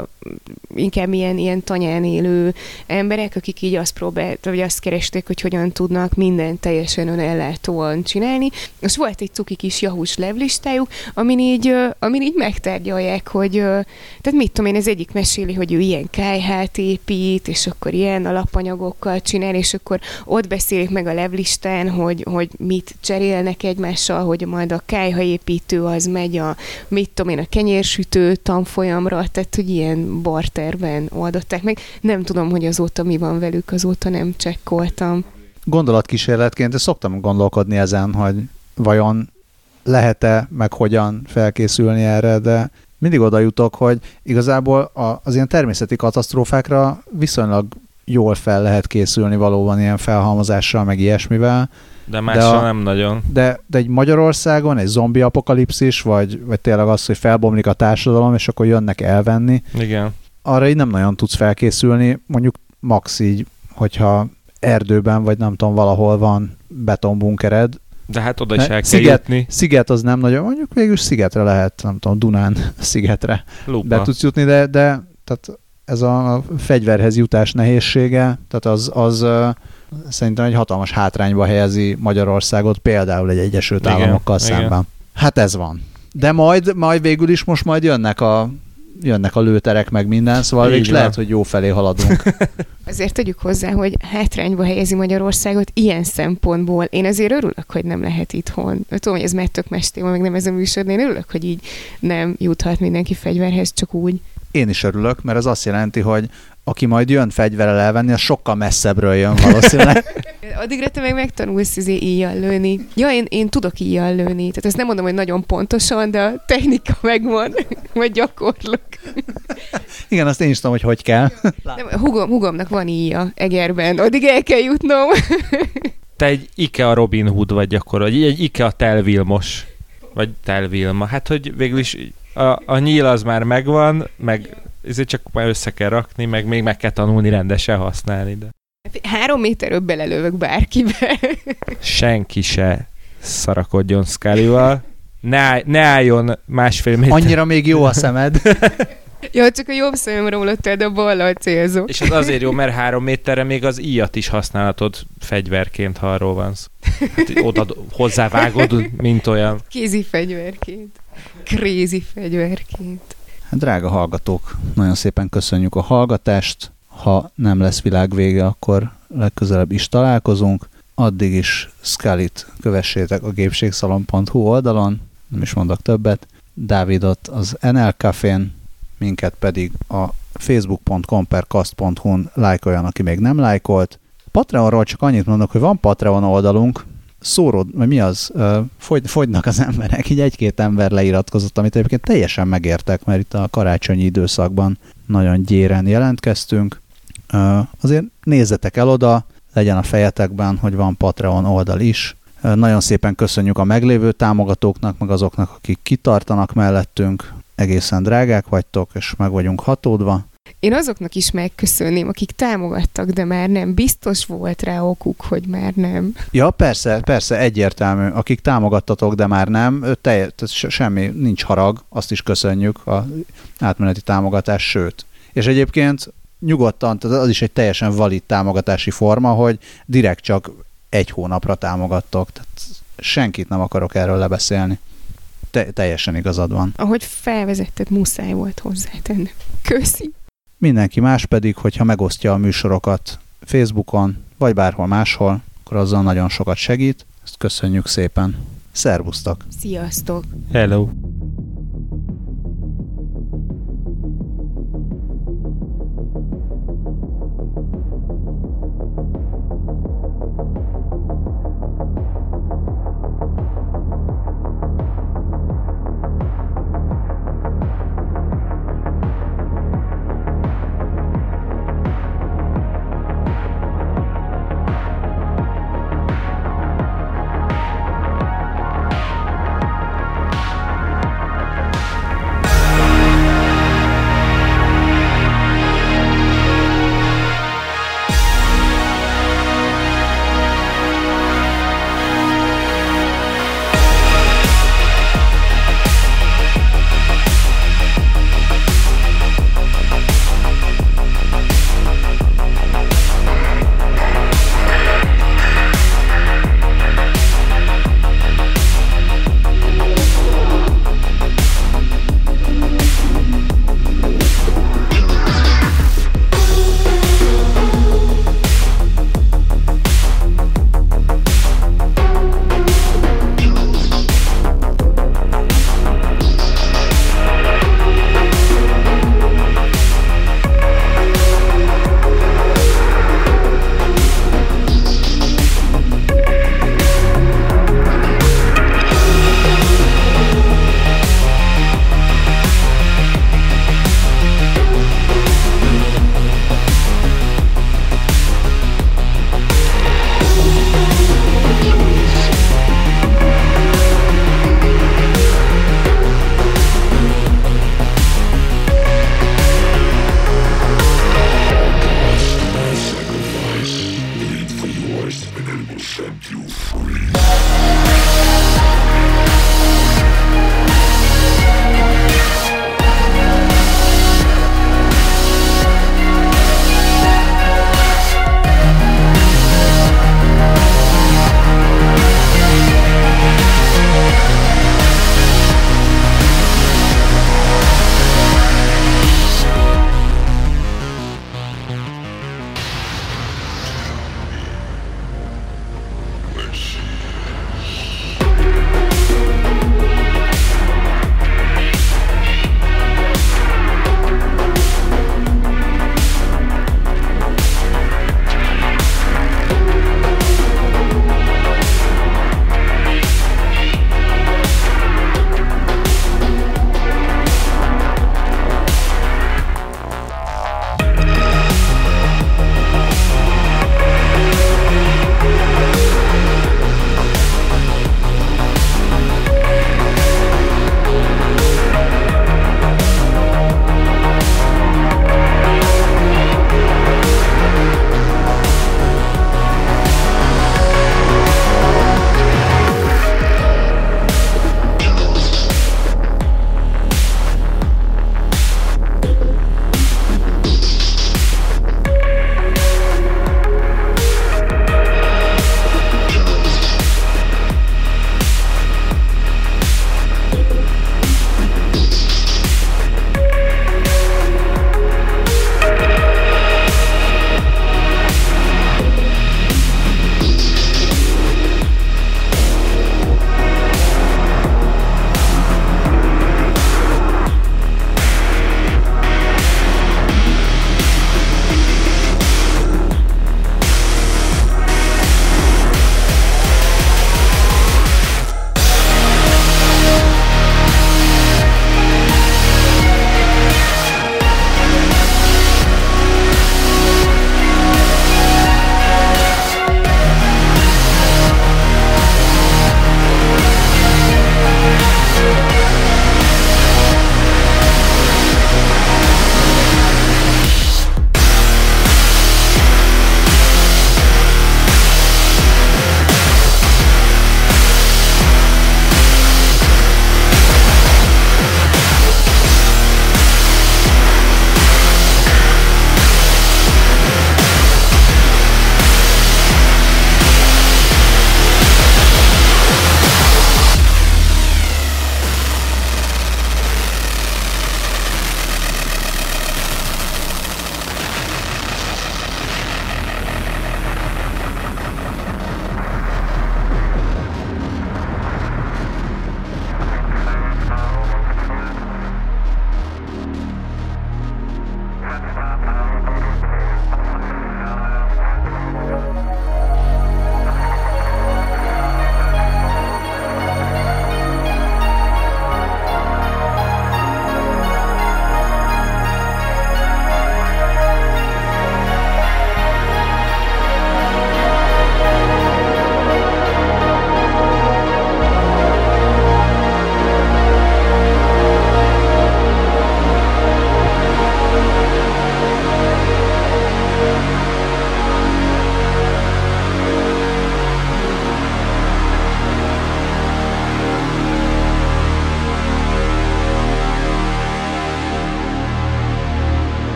inkább 0.75 1.13
ilyen, 1.13 1.37
ilyen 1.37 1.63
tanyán 1.63 2.03
élő 2.03 2.53
emberek, 2.87 3.35
akik 3.35 3.61
így 3.61 3.75
azt 3.75 3.93
próbált, 3.93 4.45
vagy 4.45 4.59
azt 4.59 4.79
keresték, 4.79 5.27
hogy 5.27 5.41
hogyan 5.41 5.71
tudnak 5.71 6.15
mindent 6.15 6.59
teljesen 6.59 7.07
önellátóan 7.07 8.03
csinálni. 8.03 8.49
És 8.79 8.97
volt 8.97 9.21
egy 9.21 9.33
cuki 9.33 9.55
kis 9.55 9.81
jahús 9.81 10.17
levlistájuk, 10.17 10.87
amin 11.13 11.39
így, 11.39 11.67
ö, 11.67 11.87
amin 11.99 12.21
így 12.21 12.35
megtárgyalják, 12.35 13.27
hogy 13.27 13.57
ö, 13.57 13.79
tehát 14.21 14.39
mit 14.39 14.51
tudom 14.51 14.71
én, 14.71 14.75
ez 14.75 14.87
egyik 14.87 15.11
meséli, 15.11 15.53
hogy 15.53 15.73
ő 15.73 15.79
ilyen 15.79 16.07
kájhát 16.11 16.77
épít, 16.83 17.47
és 17.47 17.67
akkor 17.67 17.93
ilyen 17.93 18.25
alapanyagokkal 18.25 19.21
csinál, 19.21 19.55
és 19.55 19.73
akkor 19.73 19.99
ott 20.25 20.47
beszélik 20.47 20.89
meg 20.89 21.07
a 21.07 21.13
levlistán, 21.13 21.89
hogy, 21.89 22.25
hogy 22.29 22.49
mit 22.57 22.95
cserélnek 22.99 23.63
egymással, 23.63 24.25
hogy 24.25 24.45
majd 24.47 24.71
a 24.71 24.81
kájhaépítő 24.85 25.83
az 25.83 26.05
megy 26.05 26.37
a, 26.37 26.55
mit 26.87 27.09
tudom 27.09 27.31
én, 27.31 27.39
a 27.39 27.49
kenyérsütő 27.49 28.35
tanfolyamra, 28.35 29.25
tehát 29.31 29.55
hogy 29.55 29.69
ilyen 29.69 30.21
barterben 30.21 31.09
oldották 31.11 31.63
meg. 31.63 31.77
Nem 32.01 32.23
tudom, 32.23 32.49
hogy 32.49 32.65
azóta 32.65 33.03
mi 33.03 33.17
van 33.17 33.39
velük, 33.39 33.71
azóta 33.71 34.09
nem 34.09 34.33
csekkoltam. 34.37 35.23
Gondolatkísérletként 35.63 36.77
szoktam 36.77 37.19
gondolkodni 37.21 37.77
ezen, 37.77 38.13
hogy 38.13 38.35
vajon 38.75 39.29
lehet-e, 39.83 40.47
meg 40.49 40.73
hogyan 40.73 41.21
felkészülni 41.27 42.03
erre, 42.03 42.39
de 42.39 42.71
mindig 43.03 43.19
oda 43.19 43.39
jutok, 43.39 43.75
hogy 43.75 43.99
igazából 44.23 44.81
a, 44.81 45.19
az 45.23 45.33
ilyen 45.35 45.47
természeti 45.47 45.95
katasztrófákra 45.95 47.03
viszonylag 47.09 47.65
jól 48.05 48.35
fel 48.35 48.61
lehet 48.61 48.87
készülni 48.87 49.35
valóban 49.35 49.79
ilyen 49.79 49.97
felhalmozással, 49.97 50.83
meg 50.83 50.99
ilyesmivel. 50.99 51.69
De 52.05 52.19
mással 52.19 52.61
nem 52.61 52.77
nagyon. 52.77 53.23
De, 53.33 53.59
de 53.67 53.77
egy 53.77 53.87
Magyarországon 53.87 54.77
egy 54.77 54.87
zombi 54.87 55.21
apokalipszis, 55.21 56.01
vagy, 56.01 56.45
vagy 56.45 56.59
tényleg 56.59 56.87
az, 56.87 57.05
hogy 57.05 57.17
felbomlik 57.17 57.67
a 57.67 57.73
társadalom, 57.73 58.33
és 58.33 58.47
akkor 58.47 58.65
jönnek 58.65 59.01
elvenni. 59.01 59.63
Igen. 59.73 60.13
Arra 60.41 60.67
így 60.67 60.75
nem 60.75 60.89
nagyon 60.89 61.15
tudsz 61.15 61.35
felkészülni, 61.35 62.19
mondjuk 62.25 62.55
max 62.79 63.19
így, 63.19 63.45
hogyha 63.71 64.27
erdőben, 64.59 65.23
vagy 65.23 65.37
nem 65.37 65.55
tudom, 65.55 65.73
valahol 65.73 66.17
van 66.17 66.57
betonbunkered, 66.67 67.73
de 68.05 68.21
hát 68.21 68.39
oda 68.39 68.55
is 68.55 68.61
el 68.61 68.67
kell 68.67 68.81
sziget, 68.81 69.19
jutni. 69.19 69.45
Sziget 69.49 69.89
az 69.89 70.01
nem 70.01 70.19
nagyon, 70.19 70.43
mondjuk 70.43 70.73
végül 70.73 70.97
szigetre 70.97 71.43
lehet, 71.43 71.81
nem 71.83 71.99
tudom, 71.99 72.19
Dunán 72.19 72.57
szigetre 72.79 73.43
Lupa. 73.65 73.87
be 73.87 74.01
tudsz 74.01 74.21
jutni, 74.21 74.43
de, 74.43 74.65
de 74.65 75.03
tehát 75.23 75.59
ez 75.85 76.01
a 76.01 76.43
fegyverhez 76.57 77.17
jutás 77.17 77.51
nehézsége, 77.51 78.39
tehát 78.47 78.65
az, 78.65 78.91
az 78.93 79.25
szerintem 80.09 80.45
egy 80.45 80.53
hatalmas 80.53 80.91
hátrányba 80.91 81.45
helyezi 81.45 81.97
Magyarországot 81.99 82.77
például 82.77 83.29
egy 83.29 83.37
Egyesült 83.37 83.81
igen, 83.85 83.93
Államokkal 83.93 84.39
igen. 84.43 84.59
szemben. 84.59 84.87
Hát 85.13 85.37
ez 85.37 85.55
van. 85.55 85.81
De 86.13 86.31
majd, 86.31 86.75
majd 86.75 87.01
végül 87.01 87.29
is 87.29 87.43
most 87.43 87.65
majd 87.65 87.83
jönnek 87.83 88.21
a 88.21 88.49
jönnek 89.01 89.35
a 89.35 89.41
lőterek, 89.41 89.89
meg 89.89 90.07
minden, 90.07 90.43
szóval 90.43 90.69
végig 90.69 90.91
lehet, 90.91 91.15
hogy 91.15 91.29
jó 91.29 91.43
felé 91.43 91.67
haladunk. 91.67 92.23
Azért 92.87 93.13
tegyük 93.13 93.39
hozzá, 93.39 93.71
hogy 93.71 93.97
hátrányba 93.99 94.63
helyezi 94.63 94.95
Magyarországot 94.95 95.71
ilyen 95.73 96.03
szempontból. 96.03 96.83
Én 96.83 97.05
azért 97.05 97.31
örülök, 97.31 97.71
hogy 97.71 97.85
nem 97.85 98.01
lehet 98.01 98.33
itthon. 98.33 98.85
Tudom, 98.89 99.13
hogy 99.13 99.23
ez 99.23 99.31
már 99.31 99.47
tök 99.47 99.69
mestéma, 99.69 100.09
meg 100.09 100.21
nem 100.21 100.35
ez 100.35 100.45
a 100.45 100.51
műsor, 100.51 100.83
de 100.83 100.91
én 100.91 100.99
örülök, 100.99 101.31
hogy 101.31 101.43
így 101.43 101.59
nem 101.99 102.35
juthat 102.37 102.79
mindenki 102.79 103.13
fegyverhez, 103.13 103.73
csak 103.73 103.93
úgy. 103.93 104.21
Én 104.53 104.69
is 104.69 104.83
örülök, 104.83 105.21
mert 105.21 105.37
ez 105.37 105.45
azt 105.45 105.65
jelenti, 105.65 105.99
hogy 105.99 106.29
aki 106.63 106.85
majd 106.85 107.09
jön 107.09 107.29
fegyverrel 107.29 107.79
elvenni, 107.79 108.11
az 108.11 108.19
sokkal 108.19 108.55
messzebbről 108.55 109.13
jön 109.13 109.35
valószínűleg. 109.35 110.23
Addigra 110.61 110.87
te 110.87 111.01
meg 111.01 111.13
megtanulsz 111.13 111.77
izé 111.77 111.93
íjjal 111.93 112.39
lőni. 112.39 112.79
Ja, 112.95 113.11
én, 113.11 113.25
én 113.29 113.49
tudok 113.49 113.79
íjjal 113.79 114.15
lőni. 114.15 114.47
Tehát 114.49 114.65
ezt 114.65 114.77
nem 114.77 114.85
mondom, 114.85 115.05
hogy 115.05 115.13
nagyon 115.13 115.45
pontosan, 115.45 116.11
de 116.11 116.21
a 116.21 116.43
technika 116.47 116.97
megvan, 117.01 117.53
vagy 117.93 118.11
gyakorlok. 118.11 118.81
Igen, 120.07 120.27
azt 120.27 120.41
én 120.41 120.49
is 120.49 120.55
tudom, 120.55 120.71
hogy 120.71 120.81
hogy 120.81 121.03
kell. 121.03 121.29
Nem, 121.63 121.99
hugom, 121.99 122.29
hugomnak 122.29 122.69
van 122.69 122.87
íja 122.87 123.31
Egerben, 123.35 123.97
addig 123.97 124.23
el 124.23 124.43
kell 124.43 124.59
jutnom. 124.59 125.09
Te 126.17 126.25
egy 126.25 126.49
IKEA 126.55 126.93
Robin 126.93 127.27
Hood 127.27 127.53
vagy 127.53 127.67
gyakorlatilag, 127.67 128.29
egy 128.29 128.41
IKEA 128.43 128.71
Telvilmos. 128.71 129.65
Vagy 130.13 130.29
Telvilma. 130.43 131.05
Hát, 131.05 131.27
hogy 131.27 131.57
végül 131.57 131.79
is 131.79 131.97
a, 132.33 132.59
a 132.65 132.77
nyíl 132.77 133.05
az 133.05 133.23
már 133.23 133.43
megvan, 133.43 134.07
meg 134.15 134.57
ezért 134.87 135.07
csak 135.07 135.21
már 135.31 135.47
össze 135.47 135.71
kell 135.71 135.89
rakni, 135.89 136.25
meg 136.25 136.45
még 136.45 136.63
meg 136.63 136.77
kell 136.77 136.91
tanulni 136.91 137.29
rendesen 137.29 137.77
használni. 137.77 138.35
De. 138.35 138.47
Három 139.03 139.39
méterről 139.39 139.79
belelövök 139.79 140.33
bárkibe. 140.33 141.19
Senki 141.79 142.41
se 142.41 142.87
szarakodjon 143.19 144.03
Scully-val. 144.03 144.83
Ne, 145.19 145.61
ne 145.65 145.79
álljon 145.79 146.37
másfél 146.45 146.97
méter. 146.97 147.21
Annyira 147.21 147.45
még 147.45 147.67
jó 147.67 147.83
a 147.83 147.93
szemed. 147.93 148.41
Ja, 149.31 149.51
csak 149.51 149.67
a 149.67 149.71
jobb 149.73 149.93
szemem 149.93 150.27
romlott 150.27 150.67
el, 150.67 150.75
de 150.75 150.85
a 150.85 150.91
ballal 150.91 151.33
célzó. 151.33 151.83
És 151.83 152.01
az 152.01 152.11
azért 152.11 152.41
jó, 152.41 152.51
mert 152.51 152.73
három 152.73 153.03
méterre 153.03 153.43
még 153.43 153.65
az 153.65 153.81
íjat 153.81 154.15
is 154.15 154.27
használhatod 154.27 154.95
fegyverként, 155.19 155.97
ha 155.97 156.13
arról 156.13 156.33
van 156.33 156.53
szó. 156.53 156.67
Hát 157.15 157.31
oda 157.41 157.65
hozzávágod, 157.91 158.89
mint 159.01 159.27
olyan. 159.27 159.59
Kézi 159.67 160.03
fegyverként. 160.03 160.99
Krézi 161.43 162.01
fegyverként. 162.13 163.15
Hát, 163.49 163.59
drága 163.59 163.89
hallgatók, 163.89 164.57
nagyon 164.75 164.95
szépen 164.95 165.29
köszönjük 165.29 165.75
a 165.75 165.81
hallgatást. 165.81 166.71
Ha 166.87 167.31
nem 167.35 167.59
lesz 167.59 167.81
világ 167.81 168.15
vége, 168.15 168.45
akkor 168.45 168.91
legközelebb 169.07 169.71
is 169.71 169.87
találkozunk. 169.89 170.67
Addig 170.95 171.33
is 171.33 171.69
Scully-t 171.81 172.47
kövessétek 172.61 173.23
a 173.23 173.31
gépségszalon.hu 173.31 174.39
oldalon, 174.39 175.01
nem 175.27 175.41
is 175.41 175.53
mondok 175.53 175.81
többet. 175.81 176.27
Dávidot 176.53 177.27
az 177.27 177.57
NL 177.61 177.93
Cafén, 177.97 178.53
minket 179.03 179.33
pedig 179.39 179.71
a 179.89 180.03
facebook.com 180.33 181.27
per 181.27 181.47
kast.hu-n 181.47 182.29
lájkoljan, 182.33 182.85
aki 182.85 183.01
még 183.01 183.19
nem 183.19 183.37
lájkolt. 183.37 183.99
Patreonról 184.31 184.83
csak 184.83 185.01
annyit 185.01 185.25
mondok, 185.25 185.51
hogy 185.51 185.61
van 185.61 185.79
Patreon 185.79 186.23
oldalunk, 186.23 186.85
szórod, 187.19 187.67
vagy 187.73 187.87
mi 187.87 187.99
az, 187.99 188.31
fogy, 188.77 189.09
fogynak 189.09 189.45
az 189.45 189.59
emberek, 189.59 190.09
így 190.09 190.19
egy-két 190.19 190.59
ember 190.59 190.91
leiratkozott, 190.91 191.57
amit 191.57 191.75
egyébként 191.75 192.01
teljesen 192.01 192.47
megértek, 192.47 193.05
mert 193.05 193.19
itt 193.19 193.33
a 193.33 193.47
karácsonyi 193.51 194.03
időszakban 194.03 194.77
nagyon 195.05 195.43
gyéren 195.43 195.87
jelentkeztünk. 195.87 196.81
Azért 197.81 198.03
nézzetek 198.23 198.77
el 198.77 198.89
oda, 198.89 199.25
legyen 199.53 199.77
a 199.77 199.83
fejetekben, 199.83 200.57
hogy 200.57 200.75
van 200.75 200.97
Patreon 200.97 201.45
oldal 201.45 201.79
is. 201.79 202.15
Nagyon 202.41 202.81
szépen 202.81 203.15
köszönjük 203.15 203.57
a 203.57 203.63
meglévő 203.63 204.11
támogatóknak, 204.11 204.97
meg 204.97 205.09
azoknak, 205.09 205.51
akik 205.55 205.79
kitartanak 205.83 206.53
mellettünk. 206.53 207.33
Egészen 207.63 208.03
drágák 208.03 208.47
vagytok, 208.47 208.89
és 208.93 209.13
meg 209.17 209.31
vagyunk 209.31 209.59
hatódva. 209.59 210.25
Én 210.59 210.73
azoknak 210.73 211.15
is 211.15 211.31
megköszönném, 211.31 212.07
akik 212.07 212.31
támogattak, 212.31 213.09
de 213.09 213.23
már 213.25 213.49
nem. 213.49 213.73
Biztos 213.73 214.25
volt 214.25 214.61
rá 214.61 214.81
okuk, 214.81 215.21
hogy 215.21 215.47
már 215.47 215.73
nem. 215.75 216.15
Ja, 216.31 216.49
persze, 216.49 216.99
persze, 216.99 217.37
egyértelmű. 217.37 218.09
Akik 218.09 218.39
támogattatok, 218.39 219.13
de 219.13 219.27
már 219.27 219.47
nem, 219.47 219.85
te, 220.01 220.29
semmi, 220.67 221.05
nincs 221.05 221.43
harag, 221.43 221.83
azt 221.89 222.11
is 222.11 222.21
köszönjük 222.21 222.87
a 222.87 223.07
átmeneti 223.59 224.01
támogatás, 224.01 224.69
sőt. 224.69 225.05
És 225.33 225.45
egyébként 225.45 226.13
nyugodtan, 226.39 226.99
tehát 226.99 227.17
az 227.17 227.29
is 227.29 227.41
egy 227.41 227.51
teljesen 227.51 227.95
valid 227.95 228.23
támogatási 228.23 228.91
forma, 228.91 229.29
hogy 229.29 229.59
direkt 229.85 230.23
csak 230.23 230.51
egy 230.89 231.09
hónapra 231.09 231.55
támogattok. 231.55 232.31
Tehát 232.31 232.49
senkit 232.97 233.49
nem 233.49 233.61
akarok 233.61 233.95
erről 233.95 234.17
lebeszélni. 234.17 234.79
Te, 235.53 235.71
teljesen 235.71 236.15
igazad 236.15 236.51
van. 236.51 236.73
Ahogy 236.75 237.03
felvezetted, 237.03 237.89
muszáj 237.89 238.33
volt 238.33 238.59
hozzátenni. 238.59 239.29
Köszi! 239.61 240.13
Mindenki 240.57 240.99
más 240.99 241.25
pedig, 241.25 241.55
hogyha 241.55 241.83
megosztja 241.83 242.33
a 242.33 242.37
műsorokat 242.37 243.19
Facebookon, 243.41 244.17
vagy 244.37 244.53
bárhol 244.53 244.87
máshol, 244.87 245.41
akkor 245.63 245.77
azzal 245.77 246.01
nagyon 246.01 246.29
sokat 246.29 246.55
segít. 246.55 247.05
Ezt 247.23 247.37
köszönjük 247.37 247.87
szépen. 247.87 248.37
Szervusztok! 248.71 249.45
Sziasztok! 249.59 250.23
Hello! 250.51 250.89